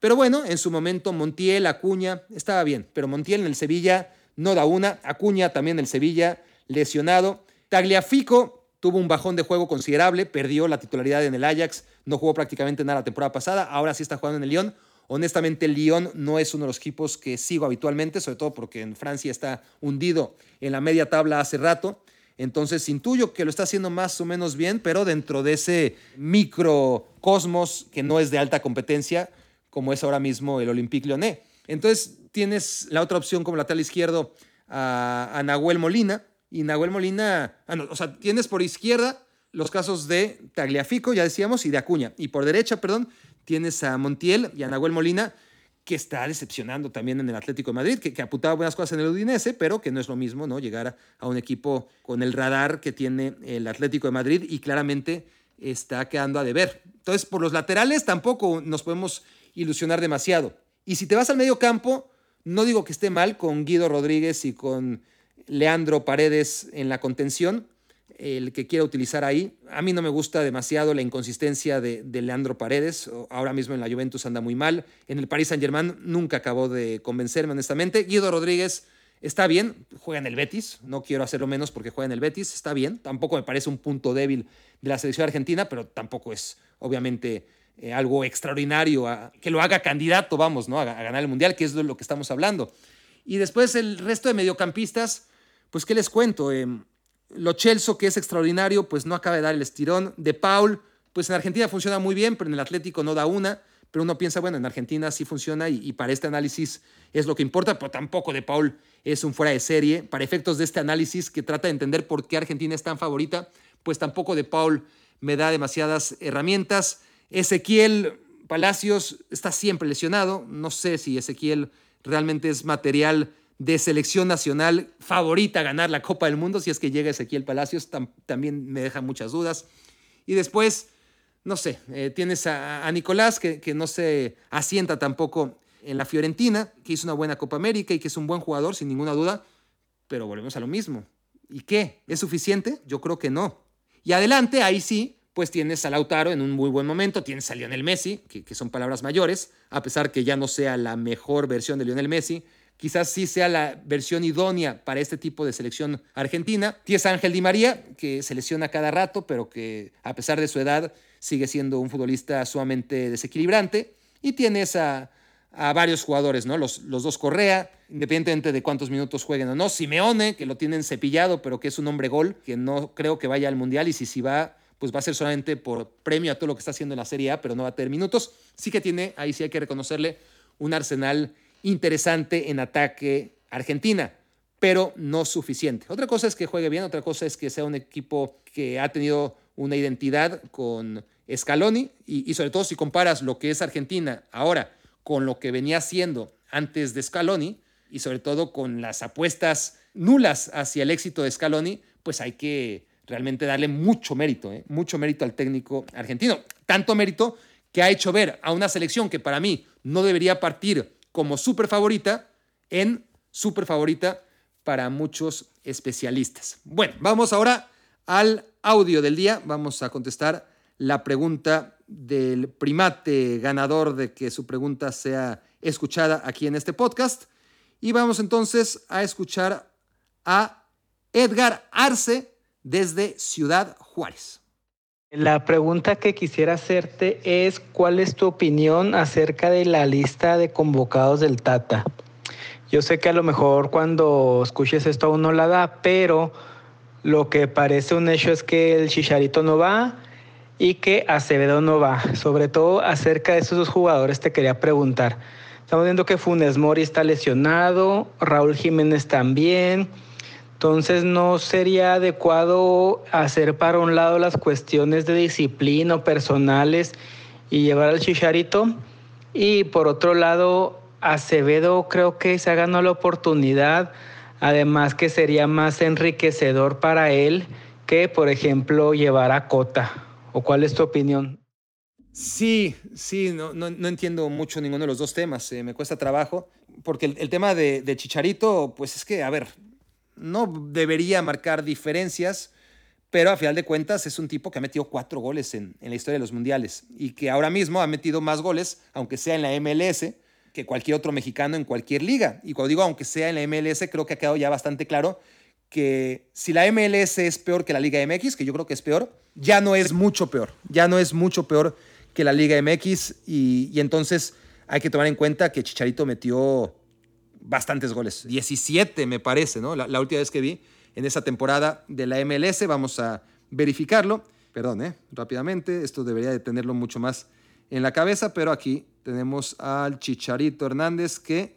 pero 0.00 0.16
bueno, 0.16 0.44
en 0.44 0.56
su 0.56 0.70
momento 0.70 1.12
Montiel, 1.12 1.66
Acuña, 1.66 2.22
estaba 2.34 2.64
bien, 2.64 2.88
pero 2.92 3.06
Montiel 3.06 3.42
en 3.42 3.46
el 3.46 3.54
Sevilla 3.54 4.12
no 4.36 4.54
da 4.54 4.64
una. 4.64 4.98
Acuña 5.02 5.52
también 5.52 5.76
del 5.76 5.86
Sevilla, 5.86 6.42
lesionado. 6.68 7.44
Tagliafico 7.68 8.66
tuvo 8.80 8.98
un 8.98 9.08
bajón 9.08 9.36
de 9.36 9.42
juego 9.42 9.68
considerable, 9.68 10.26
perdió 10.26 10.66
la 10.66 10.80
titularidad 10.80 11.24
en 11.24 11.34
el 11.34 11.44
Ajax, 11.44 11.84
no 12.04 12.18
jugó 12.18 12.34
prácticamente 12.34 12.84
nada 12.84 13.00
la 13.00 13.04
temporada 13.04 13.30
pasada, 13.30 13.62
ahora 13.62 13.94
sí 13.94 14.02
está 14.02 14.16
jugando 14.16 14.38
en 14.38 14.42
el 14.42 14.48
Lyon. 14.48 14.74
Honestamente, 15.06 15.66
el 15.66 15.74
Lyon 15.74 16.10
no 16.14 16.38
es 16.38 16.52
uno 16.52 16.64
de 16.64 16.68
los 16.68 16.78
equipos 16.78 17.16
que 17.16 17.38
sigo 17.38 17.64
habitualmente, 17.64 18.20
sobre 18.20 18.36
todo 18.36 18.54
porque 18.54 18.80
en 18.80 18.96
Francia 18.96 19.30
está 19.30 19.62
hundido 19.80 20.34
en 20.60 20.72
la 20.72 20.80
media 20.80 21.08
tabla 21.08 21.38
hace 21.38 21.58
rato. 21.58 22.02
Entonces 22.38 22.88
intuyo 22.88 23.32
que 23.32 23.44
lo 23.44 23.50
está 23.50 23.64
haciendo 23.64 23.88
más 23.88 24.20
o 24.20 24.24
menos 24.24 24.56
bien, 24.56 24.80
pero 24.80 25.04
dentro 25.04 25.42
de 25.42 25.52
ese 25.52 25.96
microcosmos 26.16 27.86
que 27.92 28.02
no 28.02 28.18
es 28.18 28.30
de 28.30 28.38
alta 28.38 28.62
competencia, 28.62 29.30
como 29.70 29.92
es 29.92 30.02
ahora 30.02 30.18
mismo 30.18 30.60
el 30.60 30.68
Olympique 30.68 31.06
Lyonnais. 31.06 31.38
Entonces 31.66 32.18
tienes 32.32 32.88
la 32.90 33.02
otra 33.02 33.18
opción 33.18 33.44
como 33.44 33.56
lateral 33.56 33.80
izquierdo 33.80 34.34
a, 34.68 35.30
a 35.32 35.42
Nahuel 35.42 35.78
Molina. 35.78 36.24
Y 36.50 36.64
Nahuel 36.64 36.90
Molina, 36.90 37.56
ah, 37.66 37.76
no, 37.76 37.88
o 37.90 37.96
sea, 37.96 38.18
tienes 38.18 38.48
por 38.48 38.62
izquierda 38.62 39.24
los 39.52 39.70
casos 39.70 40.08
de 40.08 40.40
Tagliafico, 40.54 41.14
ya 41.14 41.22
decíamos, 41.22 41.64
y 41.66 41.70
de 41.70 41.78
Acuña. 41.78 42.12
Y 42.16 42.28
por 42.28 42.44
derecha, 42.44 42.80
perdón, 42.80 43.08
tienes 43.44 43.82
a 43.84 43.96
Montiel 43.98 44.50
y 44.54 44.62
a 44.62 44.68
Nahuel 44.68 44.92
Molina, 44.92 45.34
que 45.84 45.94
está 45.94 46.26
decepcionando 46.28 46.90
también 46.90 47.20
en 47.20 47.28
el 47.28 47.34
Atlético 47.34 47.70
de 47.70 47.74
Madrid, 47.74 47.98
que, 47.98 48.12
que 48.12 48.22
apuntaba 48.22 48.54
buenas 48.54 48.76
cosas 48.76 48.92
en 48.92 49.00
el 49.00 49.08
Udinese, 49.08 49.52
pero 49.52 49.80
que 49.80 49.90
no 49.90 50.00
es 50.00 50.08
lo 50.08 50.16
mismo, 50.16 50.46
¿no? 50.46 50.58
Llegar 50.58 50.86
a, 50.86 50.96
a 51.18 51.26
un 51.26 51.36
equipo 51.36 51.88
con 52.02 52.22
el 52.22 52.32
radar 52.32 52.80
que 52.80 52.92
tiene 52.92 53.34
el 53.44 53.66
Atlético 53.66 54.06
de 54.06 54.12
Madrid 54.12 54.44
y 54.48 54.60
claramente 54.60 55.26
está 55.58 56.08
quedando 56.08 56.38
a 56.38 56.44
deber. 56.44 56.82
Entonces, 56.84 57.26
por 57.26 57.40
los 57.40 57.52
laterales 57.52 58.04
tampoco 58.04 58.60
nos 58.60 58.82
podemos 58.82 59.24
ilusionar 59.54 60.00
demasiado. 60.00 60.56
Y 60.84 60.96
si 60.96 61.06
te 61.06 61.14
vas 61.14 61.30
al 61.30 61.36
medio 61.36 61.58
campo, 61.58 62.10
no 62.44 62.64
digo 62.64 62.84
que 62.84 62.92
esté 62.92 63.10
mal 63.10 63.36
con 63.36 63.64
Guido 63.64 63.88
Rodríguez 63.88 64.44
y 64.44 64.52
con 64.52 65.02
Leandro 65.46 66.04
Paredes 66.04 66.68
en 66.72 66.88
la 66.88 66.98
contención, 66.98 67.68
el 68.18 68.52
que 68.52 68.66
quiera 68.66 68.84
utilizar 68.84 69.24
ahí. 69.24 69.56
A 69.70 69.82
mí 69.82 69.92
no 69.92 70.02
me 70.02 70.08
gusta 70.08 70.42
demasiado 70.42 70.94
la 70.94 71.02
inconsistencia 71.02 71.80
de, 71.80 72.02
Leandro 72.12 72.58
Paredes. 72.58 73.10
Ahora 73.30 73.52
mismo 73.52 73.74
en 73.74 73.80
la 73.80 73.88
Juventus 73.88 74.26
anda 74.26 74.40
muy 74.40 74.54
mal. 74.54 74.84
En 75.08 75.18
el 75.18 75.28
Paris 75.28 75.48
Saint 75.48 75.60
Germain 75.60 75.96
nunca 76.00 76.38
acabó 76.38 76.68
de 76.68 77.00
convencerme, 77.00 77.52
honestamente. 77.52 78.04
Guido 78.04 78.30
Rodríguez 78.30 78.86
está 79.20 79.46
bien, 79.46 79.86
juega 80.00 80.18
en 80.18 80.26
el 80.26 80.36
Betis. 80.36 80.78
No 80.82 81.02
quiero 81.02 81.24
hacerlo 81.24 81.46
menos 81.46 81.70
porque 81.70 81.90
juega 81.90 82.06
en 82.06 82.12
el 82.12 82.20
Betis. 82.20 82.54
Está 82.54 82.74
bien. 82.74 82.98
Tampoco 82.98 83.36
me 83.36 83.42
parece 83.42 83.68
un 83.68 83.78
punto 83.78 84.14
débil 84.14 84.46
de 84.80 84.88
la 84.88 84.98
selección 84.98 85.24
argentina, 85.24 85.68
pero 85.68 85.86
tampoco 85.86 86.32
es, 86.32 86.58
obviamente, 86.78 87.46
eh, 87.78 87.92
algo 87.92 88.24
extraordinario, 88.24 89.06
que 89.40 89.50
lo 89.50 89.60
haga 89.60 89.80
candidato, 89.80 90.36
vamos, 90.36 90.68
¿no? 90.68 90.78
A, 90.80 90.84
ganar 90.84 91.22
el 91.22 91.28
Mundial, 91.28 91.56
que 91.56 91.64
es 91.64 91.72
de 91.72 91.82
lo 91.82 91.96
que 91.96 92.04
estamos 92.04 92.30
hablando. 92.30 92.72
Y 93.24 93.38
después 93.38 93.74
el 93.74 93.98
resto 93.98 94.28
de 94.28 94.34
mediocampistas, 94.34 95.28
pues, 95.70 95.84
¿qué 95.86 95.94
les 95.94 96.10
cuento? 96.10 96.52
Eh, 96.52 96.66
lo 97.30 97.52
Chelso, 97.54 97.96
que 97.98 98.06
es 98.06 98.16
extraordinario, 98.16 98.88
pues 98.88 99.06
no 99.06 99.14
acaba 99.14 99.36
de 99.36 99.42
dar 99.42 99.54
el 99.54 99.62
estirón. 99.62 100.14
De 100.16 100.34
Paul, 100.34 100.82
pues 101.12 101.28
en 101.30 101.36
Argentina 101.36 101.68
funciona 101.68 101.98
muy 101.98 102.14
bien, 102.14 102.36
pero 102.36 102.48
en 102.48 102.54
el 102.54 102.60
Atlético 102.60 103.02
no 103.02 103.14
da 103.14 103.26
una. 103.26 103.62
Pero 103.90 104.02
uno 104.04 104.16
piensa, 104.16 104.40
bueno, 104.40 104.56
en 104.56 104.64
Argentina 104.64 105.10
sí 105.10 105.24
funciona 105.24 105.68
y, 105.68 105.80
y 105.82 105.92
para 105.92 106.12
este 106.12 106.26
análisis 106.26 106.82
es 107.12 107.26
lo 107.26 107.34
que 107.34 107.42
importa, 107.42 107.78
pero 107.78 107.90
tampoco 107.90 108.32
De 108.32 108.40
Paul 108.40 108.78
es 109.04 109.22
un 109.24 109.34
fuera 109.34 109.52
de 109.52 109.60
serie. 109.60 110.02
Para 110.02 110.24
efectos 110.24 110.58
de 110.58 110.64
este 110.64 110.80
análisis 110.80 111.30
que 111.30 111.42
trata 111.42 111.68
de 111.68 111.72
entender 111.72 112.06
por 112.06 112.26
qué 112.26 112.36
Argentina 112.36 112.74
es 112.74 112.82
tan 112.82 112.98
favorita, 112.98 113.50
pues 113.82 113.98
tampoco 113.98 114.34
De 114.34 114.44
Paul 114.44 114.84
me 115.20 115.36
da 115.36 115.50
demasiadas 115.50 116.16
herramientas. 116.20 117.00
Ezequiel 117.32 118.20
Palacios 118.46 119.24
está 119.30 119.50
siempre 119.50 119.88
lesionado. 119.88 120.44
No 120.48 120.70
sé 120.70 120.98
si 120.98 121.16
Ezequiel 121.16 121.70
realmente 122.04 122.50
es 122.50 122.64
material 122.64 123.32
de 123.58 123.78
selección 123.78 124.28
nacional 124.28 124.92
favorita 125.00 125.60
a 125.60 125.62
ganar 125.62 125.88
la 125.88 126.02
Copa 126.02 126.26
del 126.26 126.36
Mundo. 126.36 126.60
Si 126.60 126.70
es 126.70 126.78
que 126.78 126.90
llega 126.90 127.10
Ezequiel 127.10 127.44
Palacios, 127.44 127.88
tam 127.88 128.08
también 128.26 128.66
me 128.66 128.82
deja 128.82 129.00
muchas 129.00 129.32
dudas. 129.32 129.66
Y 130.26 130.34
después, 130.34 130.88
no 131.44 131.56
sé, 131.56 131.78
eh, 131.92 132.10
tienes 132.14 132.46
a, 132.46 132.90
Nicolás 132.92 133.40
que, 133.40 133.60
que, 133.60 133.72
no 133.72 133.86
se 133.86 134.36
asienta 134.50 134.98
tampoco 134.98 135.58
en 135.82 135.96
la 135.96 136.04
Fiorentina, 136.04 136.72
que 136.84 136.92
hizo 136.92 137.06
una 137.06 137.14
buena 137.14 137.36
Copa 137.36 137.56
América 137.56 137.94
y 137.94 137.98
que 137.98 138.08
es 138.08 138.16
un 138.16 138.26
buen 138.26 138.40
jugador, 138.40 138.76
sin 138.76 138.88
ninguna 138.88 139.12
duda, 139.12 139.44
pero 140.08 140.26
volvemos 140.26 140.56
a 140.56 140.60
lo 140.60 140.66
mismo. 140.66 141.04
¿Y 141.48 141.60
qué? 141.60 142.02
¿Es 142.06 142.20
suficiente? 142.20 142.80
Yo 142.86 143.00
creo 143.00 143.18
que 143.18 143.30
no. 143.30 143.62
Y 144.04 144.12
adelante, 144.12 144.62
ahí 144.62 144.80
sí, 144.80 145.21
pues 145.34 145.50
tienes 145.50 145.84
a 145.84 145.90
Lautaro 145.90 146.30
en 146.30 146.40
un 146.40 146.50
muy 146.50 146.70
buen 146.70 146.86
momento, 146.86 147.22
tienes 147.22 147.50
a 147.50 147.54
Lionel 147.54 147.84
Messi, 147.84 148.18
que, 148.28 148.44
que 148.44 148.54
son 148.54 148.70
palabras 148.70 149.02
mayores, 149.02 149.50
a 149.70 149.82
pesar 149.82 150.12
que 150.12 150.24
ya 150.24 150.36
no 150.36 150.48
sea 150.48 150.76
la 150.76 150.96
mejor 150.96 151.46
versión 151.46 151.78
de 151.78 151.86
Lionel 151.86 152.08
Messi, 152.08 152.44
quizás 152.82 153.10
sí 153.10 153.28
sea 153.28 153.48
la 153.48 153.80
versión 153.84 154.24
idónea 154.24 154.84
para 154.84 154.98
este 154.98 155.16
tipo 155.16 155.46
de 155.46 155.52
selección 155.52 156.02
argentina. 156.14 156.76
Tienes 156.82 157.06
a 157.06 157.12
Ángel 157.12 157.32
Di 157.32 157.40
María, 157.40 157.84
que 157.96 158.24
se 158.24 158.34
lesiona 158.34 158.68
cada 158.68 158.90
rato, 158.90 159.24
pero 159.24 159.48
que 159.48 159.92
a 160.02 160.16
pesar 160.16 160.40
de 160.40 160.48
su 160.48 160.58
edad 160.58 160.92
sigue 161.20 161.46
siendo 161.46 161.78
un 161.78 161.90
futbolista 161.90 162.44
sumamente 162.44 163.08
desequilibrante. 163.08 163.94
Y 164.20 164.32
tienes 164.32 164.74
a, 164.74 165.10
varios 165.52 166.02
jugadores, 166.02 166.44
¿no? 166.44 166.58
Los, 166.58 166.82
los, 166.82 167.04
dos 167.04 167.18
Correa, 167.18 167.70
independientemente 167.88 168.50
de 168.50 168.62
cuántos 168.64 168.90
minutos 168.90 169.22
jueguen 169.22 169.48
o 169.48 169.54
no. 169.54 169.68
Simeone, 169.68 170.34
que 170.34 170.44
lo 170.44 170.56
tienen 170.56 170.82
cepillado, 170.82 171.40
pero 171.40 171.60
que 171.60 171.68
es 171.68 171.78
un 171.78 171.86
hombre 171.86 172.08
gol, 172.08 172.34
que 172.44 172.56
no 172.56 172.94
creo 172.96 173.16
que 173.16 173.28
vaya 173.28 173.46
al 173.46 173.54
Mundial 173.54 173.86
y 173.86 173.92
si, 173.92 174.06
si 174.06 174.20
va, 174.20 174.56
pues 174.82 174.92
va 174.92 174.98
a 174.98 175.02
ser 175.02 175.14
solamente 175.14 175.56
por 175.56 175.88
premio 176.02 176.32
a 176.32 176.34
todo 176.34 176.48
lo 176.48 176.56
que 176.56 176.58
está 176.58 176.72
haciendo 176.72 176.94
en 176.94 176.96
la 176.96 177.04
Serie 177.04 177.30
A, 177.30 177.40
pero 177.40 177.54
no 177.54 177.62
va 177.62 177.68
a 177.68 177.74
tener 177.76 177.88
minutos. 177.88 178.32
Sí 178.56 178.72
que 178.72 178.80
tiene, 178.80 179.14
ahí 179.16 179.32
sí 179.32 179.44
hay 179.44 179.48
que 179.48 179.60
reconocerle, 179.60 180.18
un 180.58 180.74
arsenal 180.74 181.36
interesante 181.62 182.50
en 182.50 182.58
ataque 182.58 183.36
Argentina, 183.48 184.12
pero 184.58 184.92
no 184.96 185.24
suficiente. 185.24 185.86
Otra 185.88 186.08
cosa 186.08 186.26
es 186.26 186.34
que 186.34 186.46
juegue 186.46 186.68
bien, 186.68 186.82
otra 186.82 187.00
cosa 187.00 187.26
es 187.26 187.36
que 187.36 187.48
sea 187.48 187.62
un 187.62 187.76
equipo 187.76 188.42
que 188.44 188.80
ha 188.80 188.88
tenido 188.88 189.36
una 189.54 189.76
identidad 189.76 190.42
con 190.50 191.04
Scaloni 191.32 191.92
y, 192.04 192.34
sobre 192.34 192.50
todo 192.50 192.64
si 192.64 192.74
comparas 192.74 193.22
lo 193.22 193.38
que 193.38 193.50
es 193.50 193.62
Argentina 193.62 194.24
ahora 194.32 194.76
con 195.04 195.26
lo 195.26 195.38
que 195.38 195.52
venía 195.52 195.80
siendo 195.80 196.34
antes 196.50 196.92
de 196.92 197.04
Scaloni 197.04 197.60
y 197.88 198.00
sobre 198.00 198.18
todo 198.18 198.52
con 198.52 198.80
las 198.80 199.04
apuestas 199.04 199.78
nulas 199.94 200.50
hacia 200.52 200.82
el 200.82 200.90
éxito 200.90 201.22
de 201.22 201.30
Scaloni, 201.30 201.82
pues 202.02 202.20
hay 202.20 202.32
que 202.32 202.90
realmente 203.06 203.46
darle 203.46 203.68
mucho 203.68 204.14
mérito, 204.14 204.52
¿eh? 204.52 204.64
mucho 204.68 204.98
mérito 204.98 205.24
al 205.24 205.34
técnico 205.34 205.84
argentino. 205.94 206.38
Tanto 206.66 206.94
mérito 206.94 207.36
que 207.72 207.82
ha 207.82 207.90
hecho 207.90 208.12
ver 208.12 208.38
a 208.42 208.52
una 208.52 208.68
selección 208.68 209.08
que 209.08 209.20
para 209.20 209.40
mí 209.40 209.66
no 209.82 210.02
debería 210.02 210.40
partir 210.40 210.96
como 211.10 211.36
súper 211.36 211.68
favorita 211.68 212.28
en 212.70 213.04
súper 213.30 213.66
favorita 213.66 214.22
para 214.64 214.88
muchos 214.90 215.46
especialistas. 215.64 216.58
Bueno, 216.64 216.94
vamos 217.00 217.32
ahora 217.32 217.68
al 218.06 218.44
audio 218.62 219.02
del 219.02 219.16
día. 219.16 219.42
Vamos 219.44 219.82
a 219.82 219.90
contestar 219.90 220.48
la 220.78 221.04
pregunta 221.04 221.76
del 221.86 222.48
primate 222.48 223.38
ganador 223.38 223.94
de 223.94 224.12
que 224.12 224.30
su 224.30 224.46
pregunta 224.46 224.92
sea 224.92 225.42
escuchada 225.60 226.22
aquí 226.24 226.46
en 226.46 226.54
este 226.54 226.72
podcast. 226.72 227.24
Y 227.80 227.92
vamos 227.92 228.18
entonces 228.20 228.84
a 228.88 229.02
escuchar 229.02 229.70
a 230.24 230.64
Edgar 231.12 231.68
Arce 231.72 232.31
desde 232.62 233.14
Ciudad 233.18 233.76
Juárez. 233.78 234.40
La 235.10 235.44
pregunta 235.44 235.96
que 235.96 236.14
quisiera 236.14 236.54
hacerte 236.54 237.20
es, 237.24 237.60
¿cuál 237.60 237.98
es 237.98 238.14
tu 238.14 238.26
opinión 238.26 238.94
acerca 238.94 239.50
de 239.50 239.66
la 239.66 239.84
lista 239.84 240.38
de 240.38 240.50
convocados 240.50 241.20
del 241.20 241.42
Tata? 241.42 241.84
Yo 242.70 242.80
sé 242.80 242.98
que 242.98 243.10
a 243.10 243.12
lo 243.12 243.22
mejor 243.22 243.70
cuando 243.70 244.40
escuches 244.42 244.86
esto 244.86 245.08
aún 245.08 245.20
no 245.20 245.32
la 245.32 245.46
da, 245.46 245.82
pero 245.82 246.32
lo 247.02 247.28
que 247.28 247.46
parece 247.46 247.94
un 247.94 248.08
hecho 248.08 248.32
es 248.32 248.42
que 248.42 248.76
el 248.76 248.88
Chicharito 248.88 249.42
no 249.42 249.58
va 249.58 249.96
y 250.56 250.76
que 250.76 251.04
Acevedo 251.08 251.60
no 251.60 251.78
va. 251.78 252.02
Sobre 252.14 252.48
todo 252.48 252.80
acerca 252.80 253.32
de 253.34 253.40
esos 253.40 253.58
dos 253.58 253.68
jugadores 253.68 254.20
te 254.20 254.32
quería 254.32 254.60
preguntar. 254.60 255.18
Estamos 255.62 255.84
viendo 255.84 256.06
que 256.06 256.16
Funes 256.16 256.56
Mori 256.56 256.80
está 256.80 257.04
lesionado, 257.04 258.06
Raúl 258.20 258.54
Jiménez 258.54 259.08
también. 259.08 259.88
Entonces 260.62 261.02
no 261.02 261.40
sería 261.40 261.94
adecuado 261.94 263.02
hacer 263.10 263.58
para 263.58 263.80
un 263.80 263.96
lado 263.96 264.20
las 264.20 264.36
cuestiones 264.36 265.06
de 265.06 265.14
disciplina 265.16 265.96
o 265.96 266.04
personales 266.04 266.92
y 267.50 267.64
llevar 267.64 267.88
al 267.88 267.98
Chicharito. 267.98 268.76
Y 269.34 269.64
por 269.64 269.88
otro 269.88 270.14
lado, 270.14 270.78
Acevedo 271.00 271.88
creo 271.88 272.16
que 272.16 272.38
se 272.38 272.48
ha 272.48 272.54
ganado 272.54 272.80
la 272.80 272.92
oportunidad, 272.92 273.90
además 274.38 274.94
que 274.94 275.08
sería 275.08 275.48
más 275.48 275.82
enriquecedor 275.82 276.78
para 276.78 277.10
él 277.10 277.44
que, 277.84 278.08
por 278.08 278.28
ejemplo, 278.28 278.94
llevar 278.94 279.32
a 279.32 279.48
Cota. 279.48 279.90
¿O 280.32 280.42
cuál 280.42 280.62
es 280.62 280.74
tu 280.74 280.84
opinión? 280.84 281.40
Sí, 282.12 282.76
sí, 282.94 283.32
no, 283.34 283.52
no, 283.52 283.66
entiendo 283.88 284.28
mucho 284.28 284.60
ninguno 284.60 284.84
de 284.84 284.86
los 284.86 284.98
dos 284.98 285.12
temas, 285.12 285.50
eh, 285.50 285.64
me 285.64 285.74
cuesta 285.74 285.96
trabajo, 285.96 286.48
porque 286.84 287.06
el, 287.06 287.28
tema 287.28 287.56
de, 287.56 287.82
de, 287.82 287.96
Chicharito, 287.96 288.74
pues 288.76 288.94
es 288.94 289.04
que, 289.04 289.24
a 289.24 289.30
ver, 289.30 289.48
no 290.16 290.46
debería 290.70 291.22
marcar 291.22 291.64
diferencias, 291.64 292.50
pero 293.10 293.30
a 293.30 293.36
final 293.36 293.54
de 293.54 293.64
cuentas 293.64 294.06
es 294.06 294.18
un 294.18 294.28
tipo 294.28 294.50
que 294.50 294.58
ha 294.58 294.62
metido 294.62 294.84
cuatro 294.84 295.20
goles 295.20 295.54
en, 295.54 295.74
la 295.80 295.94
historia 295.94 296.14
de 296.14 296.20
los 296.20 296.32
mundiales 296.32 296.84
y 296.96 297.10
que 297.10 297.30
ahora 297.30 297.50
mismo 297.50 297.82
ha 297.82 297.86
metido 297.86 298.20
más 298.20 298.40
goles, 298.40 298.80
aunque 298.94 299.16
sea 299.16 299.34
en 299.34 299.42
la 299.42 299.60
MLS, 299.60 300.14
que 300.52 300.64
cualquier 300.66 300.96
otro 300.96 301.12
mexicano 301.12 301.56
en 301.56 301.64
cualquier 301.64 302.02
liga. 302.02 302.40
Y 302.42 302.54
cuando 302.54 302.68
digo 302.68 302.82
aunque 302.82 303.04
sea 303.04 303.28
en 303.28 303.34
la 303.34 303.46
MLS, 303.46 303.84
creo 303.90 304.06
que 304.06 304.14
ha 304.14 304.18
quedado 304.18 304.36
ya 304.36 304.48
bastante 304.50 304.86
claro 304.86 305.20
que 305.68 306.28
si 306.32 306.52
la 306.52 306.70
MLS 306.70 307.18
es 307.18 307.38
peor 307.38 307.64
que 307.64 307.72
la 307.72 307.80
Liga 307.80 307.98
MX, 308.06 308.36
que 308.36 308.44
yo 308.44 308.52
creo 308.52 308.66
que 308.66 308.74
es 308.74 308.82
peor, 308.82 309.10
ya 309.34 309.62
no 309.62 309.74
es 309.74 309.92
mucho 309.92 310.28
peor, 310.28 310.52
ya 310.68 310.86
no 310.86 310.98
es 310.98 311.14
mucho 311.14 311.48
peor 311.48 311.76
que 312.12 312.24
la 312.24 312.32
Liga 312.34 312.60
MX 312.60 313.14
y, 313.26 313.70
y 313.72 313.80
entonces 313.80 314.34
hay 314.66 314.80
que 314.80 314.90
tomar 314.90 315.06
en 315.06 315.14
cuenta 315.14 315.50
que 315.50 315.62
Chicharito 315.62 316.04
metió 316.04 316.74
bastantes 317.42 317.92
goles, 317.92 318.26
17 318.26 319.06
me 319.06 319.20
parece, 319.20 319.60
¿no? 319.60 319.76
La, 319.76 320.00
última 320.00 320.20
vez 320.20 320.30
que 320.30 320.40
vi 320.40 320.60
en 320.94 321.04
esa 321.04 321.22
temporada 321.22 321.84
de 321.88 322.06
la 322.06 322.24
MLS, 322.24 322.66
vamos 322.66 322.98
a 322.98 323.22
verificarlo, 323.50 324.24
perdón, 324.52 324.82
¿eh? 324.82 324.94
rápidamente, 325.10 325.82
esto 325.82 326.04
debería 326.04 326.30
de 326.30 326.38
tenerlo 326.38 326.74
mucho 326.74 326.98
más 326.98 327.26
en 327.70 327.82
la 327.82 327.92
cabeza, 327.92 328.32
pero 328.34 328.52
aquí 328.52 328.86
tenemos 329.02 329.56
al 329.58 329.98
Chicharito 329.98 330.66
Hernández 330.66 331.18
que 331.18 331.56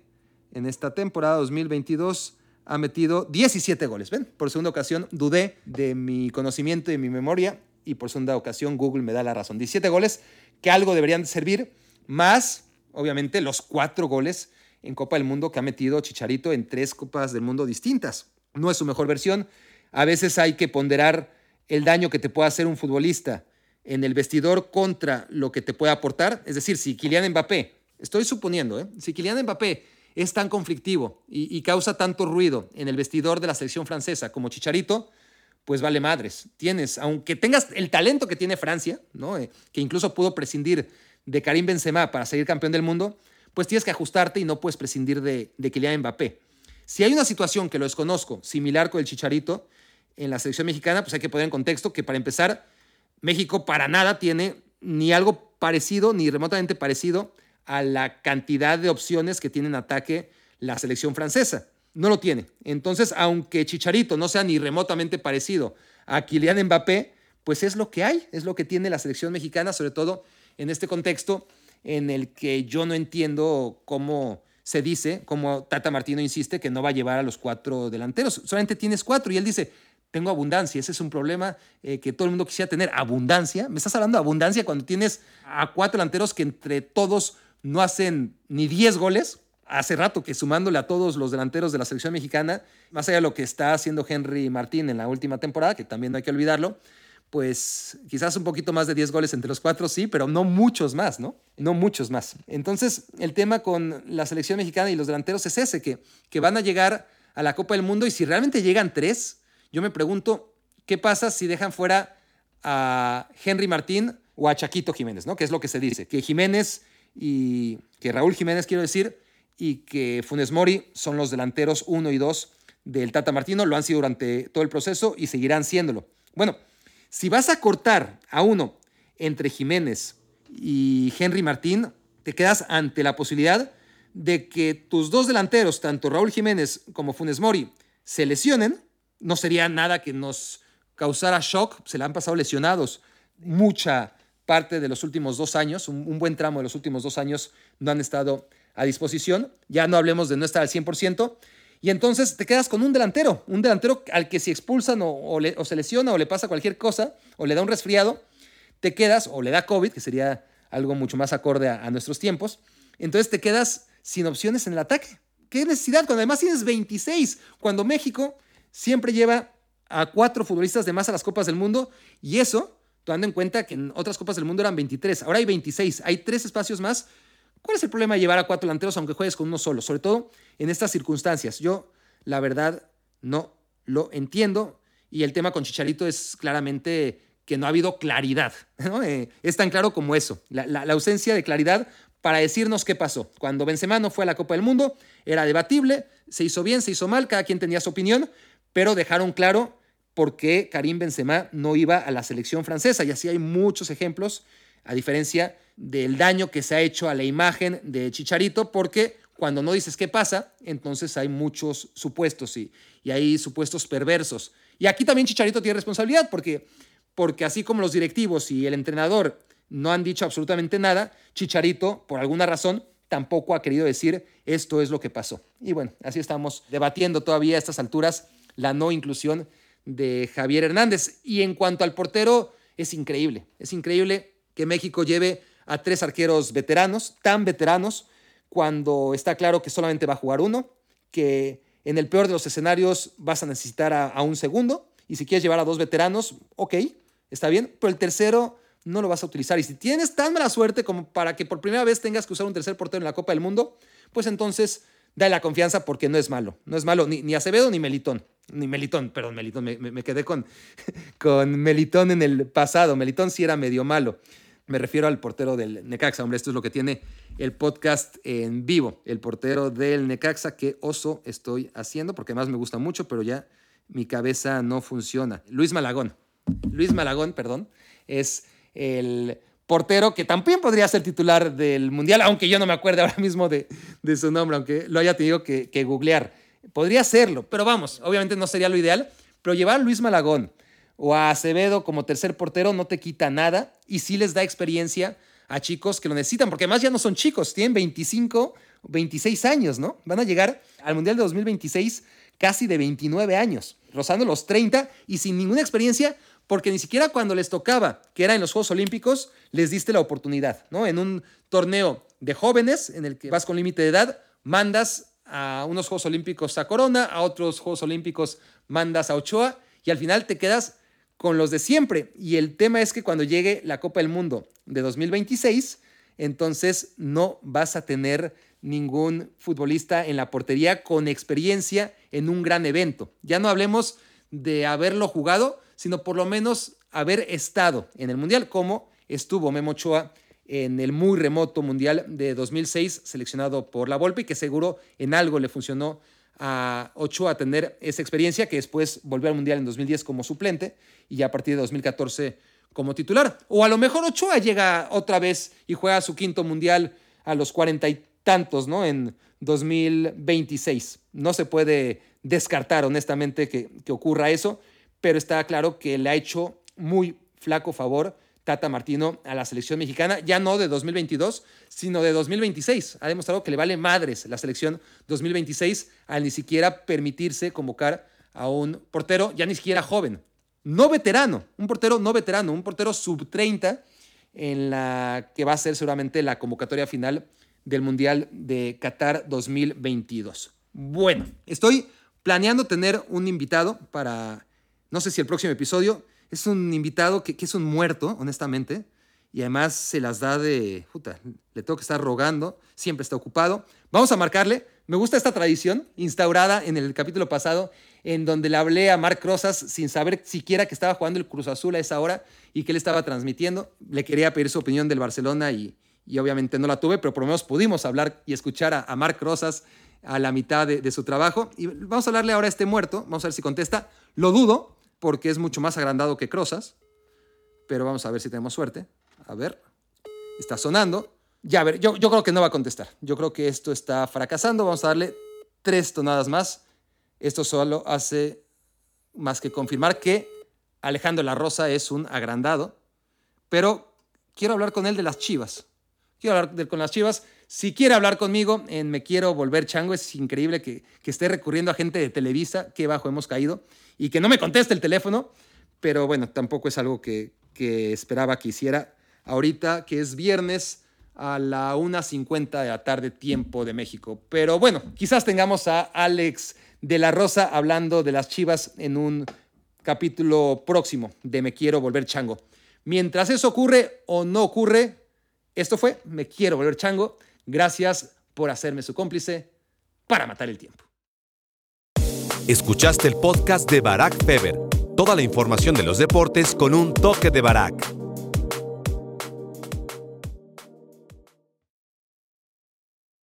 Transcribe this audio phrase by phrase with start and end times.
[0.53, 4.09] en esta temporada 2022 ha metido 17 goles.
[4.09, 4.27] ¿Ven?
[4.37, 9.03] Por segunda ocasión dudé de mi conocimiento y mi memoria y por segunda ocasión Google
[9.03, 9.57] me da la razón.
[9.57, 10.21] 17 goles
[10.61, 11.73] que algo deberían servir,
[12.07, 14.49] más obviamente los cuatro goles
[14.85, 18.27] en Copa del Mundo que ha metido Chicharito en tres Copas del Mundo distintas.
[18.53, 19.47] No es su mejor versión.
[19.91, 21.33] A veces hay que ponderar
[21.67, 23.43] el daño que te puede hacer un futbolista
[23.83, 26.43] en el vestidor contra lo que te puede aportar.
[26.45, 28.87] Es decir, si Kylian Mbappé, estoy suponiendo, ¿eh?
[28.99, 33.53] si Kylian Mbappé es tan conflictivo y, causa tanto ruido en el vestidor de la
[33.53, 35.09] selección francesa como Chicharito,
[35.65, 36.47] pues vale madres.
[36.57, 39.37] Tienes, aunque tengas el talento que tiene Francia, ¿no?
[39.37, 40.89] Eh, que incluso pudo prescindir
[41.25, 43.17] de Karim Benzema para seguir campeón del mundo,
[43.55, 46.39] pues tienes que ajustarte y no puedes prescindir de, de Kylian Mbappé.
[46.85, 49.67] Si hay una situación que lo desconozco, similar con el Chicharito
[50.17, 52.67] en la selección mexicana, pues hay que poner en contexto que para empezar,
[53.21, 57.33] México para nada tiene ni algo parecido, ni remotamente parecido
[57.65, 60.29] a la cantidad de opciones que tiene en ataque
[60.59, 61.67] la selección francesa.
[61.93, 62.45] No lo tiene.
[62.63, 65.75] Entonces, aunque Chicharito no sea ni remotamente parecido
[66.05, 69.73] a Kylian Mbappé, pues es lo que hay, es lo que tiene la selección mexicana,
[69.73, 70.23] sobre todo
[70.57, 71.47] en este contexto
[71.85, 76.81] en el que yo no entiendo cómo se dice, como Tata Martino insiste, que no
[76.81, 78.41] va a llevar a los cuatro delanteros.
[78.45, 79.71] Solamente tienes cuatro y él dice,
[80.09, 80.79] tengo abundancia.
[80.79, 82.89] Ese es un problema eh, que todo el mundo quisiera tener.
[82.93, 83.69] Abundancia.
[83.69, 88.35] ¿Me estás hablando de abundancia cuando tienes a cuatro delanteros que entre todos no hacen
[88.47, 89.39] ni 10 goles?
[89.67, 93.21] Hace rato que sumándole a todos los delanteros de la selección mexicana, más allá de
[93.21, 96.31] lo que está haciendo Henry Martín en la última temporada, que también no hay que
[96.31, 96.77] olvidarlo,
[97.29, 100.95] pues quizás un poquito más de 10 goles entre los cuatro, sí, pero no muchos
[100.95, 101.35] más, ¿no?
[101.57, 102.35] No muchos más.
[102.47, 106.57] Entonces, el tema con la selección mexicana y los delanteros es ese, que, que van
[106.57, 110.53] a llegar a la Copa del Mundo y si realmente llegan tres, yo me pregunto,
[110.85, 112.17] ¿qué pasa si dejan fuera
[112.63, 115.35] a Henry Martín o a Chaquito Jiménez, ¿no?
[115.35, 119.19] Que es lo que se dice, que Jiménez y que Raúl Jiménez, quiero decir,
[119.57, 122.51] y que Funes Mori son los delanteros uno y dos
[122.83, 126.07] del Tata Martino, lo han sido durante todo el proceso y seguirán siéndolo.
[126.35, 126.57] Bueno,
[127.15, 128.75] si vas a cortar a uno
[129.17, 130.15] entre Jiménez
[130.49, 131.93] y Henry Martín,
[132.23, 133.71] te quedas ante la posibilidad
[134.13, 137.71] de que tus dos delanteros, tanto Raúl Jiménez como Funes Mori,
[138.03, 138.83] se lesionen.
[139.21, 140.59] No sería nada que nos
[140.95, 143.01] causara shock, se le han pasado lesionados
[143.37, 147.51] mucha parte de los últimos dos años, un, buen tramo de los últimos dos años
[147.79, 149.53] no han estado a disposición.
[149.69, 151.37] Ya no hablemos de no estar al 100%.
[151.85, 155.75] Y entonces te quedas con un delantero, un delantero al que si expulsan o, se
[155.75, 158.23] lesiona o le pasa cualquier cosa o le da un resfriado,
[158.79, 162.57] te quedas, o le da COVID, que sería algo mucho más acorde a, nuestros tiempos,
[162.97, 165.19] entonces te quedas sin opciones en el ataque.
[165.47, 166.07] ¿Qué necesidad?
[166.07, 168.35] Cuando además tienes 26, cuando México
[168.71, 169.51] siempre lleva
[169.87, 173.63] a cuatro futbolistas de más a las Copas del Mundo y eso, tomando en cuenta
[173.67, 177.09] que en otras Copas del Mundo eran 23, ahora hay 26, hay tres espacios más
[177.65, 179.81] ¿Cuál es el problema de llevar a cuatro delanteros aunque juegues con uno solo?
[179.81, 181.57] Sobre todo en estas circunstancias.
[181.57, 181.91] Yo,
[182.23, 182.83] la verdad,
[183.21, 183.55] no
[183.85, 184.79] lo entiendo.
[185.09, 188.53] Y el tema con Chicharito es claramente que no ha habido claridad.
[189.03, 190.43] Eh, es tan claro como eso.
[190.49, 191.87] La, ausencia de claridad
[192.21, 193.31] para decirnos qué pasó.
[193.39, 194.95] Cuando Benzema no fue a la Copa del Mundo,
[195.25, 198.29] era debatible, se hizo bien, se hizo mal, cada quien tenía su opinión,
[198.73, 199.79] pero dejaron claro
[200.13, 203.03] por qué Karim Benzema no iba a la selección francesa.
[203.03, 204.45] Y así hay muchos ejemplos,
[204.83, 209.61] a diferencia del daño que se ha hecho a la imagen de Chicharito, porque cuando
[209.61, 212.71] no dices qué pasa, entonces hay muchos supuestos y,
[213.03, 214.53] y hay supuestos perversos.
[214.79, 216.67] Y aquí también Chicharito tiene responsabilidad, porque,
[217.13, 222.19] porque así como los directivos y el entrenador no han dicho absolutamente nada, Chicharito, por
[222.19, 225.41] alguna razón, tampoco ha querido decir esto es lo que pasó.
[225.61, 229.47] Y bueno, así estamos debatiendo todavía a estas alturas la no inclusión
[229.85, 231.19] de Javier Hernández.
[231.23, 236.53] Y en cuanto al portero, es increíble, es increíble que México lleve a tres arqueros
[236.53, 238.07] veteranos, tan veteranos,
[238.49, 240.69] cuando está claro que solamente va a jugar uno,
[241.11, 245.25] que en el peor de los escenarios vas a necesitar a, un segundo, y si
[245.25, 246.75] quieres llevar a dos veteranos, ok,
[247.29, 249.59] está bien, pero el tercero no lo vas a utilizar.
[249.59, 252.47] Y si tienes tan mala suerte como para que por primera vez tengas que usar
[252.47, 253.77] un tercer portero en la Copa del Mundo,
[254.11, 254.83] pues entonces
[255.15, 256.57] dale la confianza porque no es malo.
[256.65, 258.23] No es malo ni, ni Acevedo ni Melitón.
[258.51, 259.63] Ni Melitón, perdón, Melitón.
[259.63, 260.45] Me, me quedé con,
[261.17, 262.95] con Melitón en el pasado.
[262.95, 264.19] Melitón sí era medio malo.
[264.67, 267.01] Me refiero al portero del Necaxa, hombre, esto es lo que tiene
[267.37, 272.57] el podcast en vivo, el portero del Necaxa, qué oso estoy haciendo, porque además me
[272.57, 273.45] gusta mucho, pero ya
[273.89, 275.43] mi cabeza no funciona.
[275.49, 276.15] Luis Malagón,
[276.71, 277.69] Luis Malagón, perdón,
[278.07, 279.37] es el
[279.67, 283.47] portero que también podría ser titular del Mundial, aunque yo no me acuerdo ahora mismo
[283.47, 283.67] de,
[284.15, 286.33] su nombre, aunque lo haya tenido que, que googlear.
[286.73, 289.09] Podría serlo, pero vamos, obviamente no sería lo ideal,
[289.43, 290.51] pero llevar a Luis Malagón,
[290.97, 295.17] o a Acevedo como tercer portero no te quita nada y sí les da experiencia
[295.47, 299.79] a chicos que lo necesitan, porque además ya no son chicos, tienen 25, 26 años,
[299.79, 299.97] ¿no?
[300.05, 302.03] Van a llegar al Mundial de 2026
[302.37, 306.17] casi de 29 años, rozando los 30 y sin ninguna experiencia,
[306.47, 309.99] porque ni siquiera cuando les tocaba, que era en los Juegos Olímpicos, les diste la
[309.99, 310.87] oportunidad, ¿no?
[310.87, 315.65] En un torneo de jóvenes en el que vas con límite de edad, mandas a
[315.67, 320.25] unos Juegos Olímpicos a Corona, a otros Juegos Olímpicos mandas a Ochoa y al final
[320.25, 320.77] te quedas
[321.17, 322.11] con los de siempre.
[322.15, 325.79] Y el tema es que cuando llegue la Copa del Mundo de 2026,
[326.17, 332.65] entonces no vas a tener ningún futbolista en la portería con experiencia en un gran
[332.65, 333.13] evento.
[333.21, 333.97] Ya no hablemos
[334.31, 339.71] de haberlo jugado, sino por lo menos haber estado en el Mundial, como estuvo Memo
[339.71, 340.13] Ochoa
[340.47, 345.13] en el muy remoto Mundial de 2006, seleccionado por la Volpe, y que seguro en
[345.13, 345.99] algo le funcionó
[346.39, 350.75] a Ochoa a tener esa experiencia, que después volvió al Mundial en 2010 como suplente
[351.09, 352.37] y ya a partir de 2014
[352.73, 353.37] como titular.
[353.47, 357.53] O a lo mejor Ochoa llega otra vez y juega su quinto Mundial a los
[357.53, 358.85] cuarenta y tantos, ¿no?
[358.85, 360.99] En 2026.
[361.13, 364.59] No se puede descartar, honestamente, que, que ocurra eso,
[364.99, 369.79] pero está claro que le ha hecho muy flaco favor Tata Martino a la selección
[369.79, 372.99] mexicana, ya no de 2022, sino de 2026.
[373.01, 378.47] Ha demostrado que le vale madres la selección 2026 al ni siquiera permitirse convocar a
[378.47, 380.21] un portero ya ni siquiera joven,
[380.63, 383.83] no veterano, un portero no veterano, un portero sub 30
[384.33, 387.25] en la que va a ser seguramente la convocatoria final
[387.63, 390.53] del Mundial de Qatar 2022.
[390.73, 391.87] Bueno, estoy
[392.21, 394.45] planeando tener un invitado para,
[394.91, 398.85] no sé si el próximo episodio, Es un invitado que, es un muerto, honestamente,
[399.31, 401.19] y además se las da de, puta,
[401.53, 403.65] le tengo que estar rogando, siempre está ocupado.
[403.91, 404.65] Vamos a marcarle.
[404.87, 407.71] Me gusta esta tradición instaurada en el capítulo pasado,
[408.03, 411.47] en donde le hablé a Marc Rosas sin saber siquiera que estaba jugando el Cruz
[411.47, 412.23] Azul a esa hora
[412.53, 413.75] y que él estaba transmitiendo.
[413.89, 417.23] Le quería pedir su opinión del Barcelona y, y obviamente no la tuve, pero por
[417.23, 419.63] lo menos pudimos hablar y escuchar a, a Marc Rosas
[420.03, 421.49] a la mitad de, de, su trabajo.
[421.57, 423.89] Y vamos a hablarle ahora a este muerto, vamos a ver si contesta.
[424.13, 426.75] Lo dudo, porque es mucho más agrandado que Crosas,
[427.67, 428.87] pero vamos a ver si tenemos suerte.
[429.27, 429.61] A ver,
[430.39, 431.13] está sonando.
[431.41, 432.89] Ya, a ver, yo, yo creo que no va a contestar.
[433.01, 434.65] Yo creo que esto está fracasando.
[434.65, 435.15] Vamos a darle
[435.61, 436.63] tres tonadas más.
[437.19, 438.43] Esto solo hace
[439.13, 440.29] más que confirmar que
[440.81, 442.77] Alejandro La Rosa es un agrandado.
[443.49, 443.93] Pero
[444.33, 445.65] quiero hablar con él de las chivas.
[446.19, 447.23] Quiero hablar con las chivas.
[447.47, 451.71] Si quiere hablar conmigo en Me Quiero Volver Chango, es increíble que, que esté recurriendo
[451.71, 453.63] a gente de Televisa, que bajo hemos caído,
[453.97, 455.29] y que no me conteste el teléfono.
[455.79, 460.83] Pero bueno, tampoco es algo que, que esperaba que hiciera ahorita, que es viernes
[461.15, 464.21] a la 1.50 de la tarde, tiempo de México.
[464.29, 469.25] Pero bueno, quizás tengamos a Alex de la Rosa hablando de las chivas en un
[469.81, 472.37] capítulo próximo de Me Quiero Volver Chango.
[472.83, 474.95] Mientras eso ocurre o no ocurre,
[475.55, 477.17] esto fue Me Quiero Volver Chango.
[477.45, 479.51] Gracias por hacerme su cómplice
[480.07, 480.83] para matar el tiempo.
[482.47, 484.55] Escuchaste el podcast de Barack Feber.
[484.95, 488.04] Toda la información de los deportes con un toque de Barack.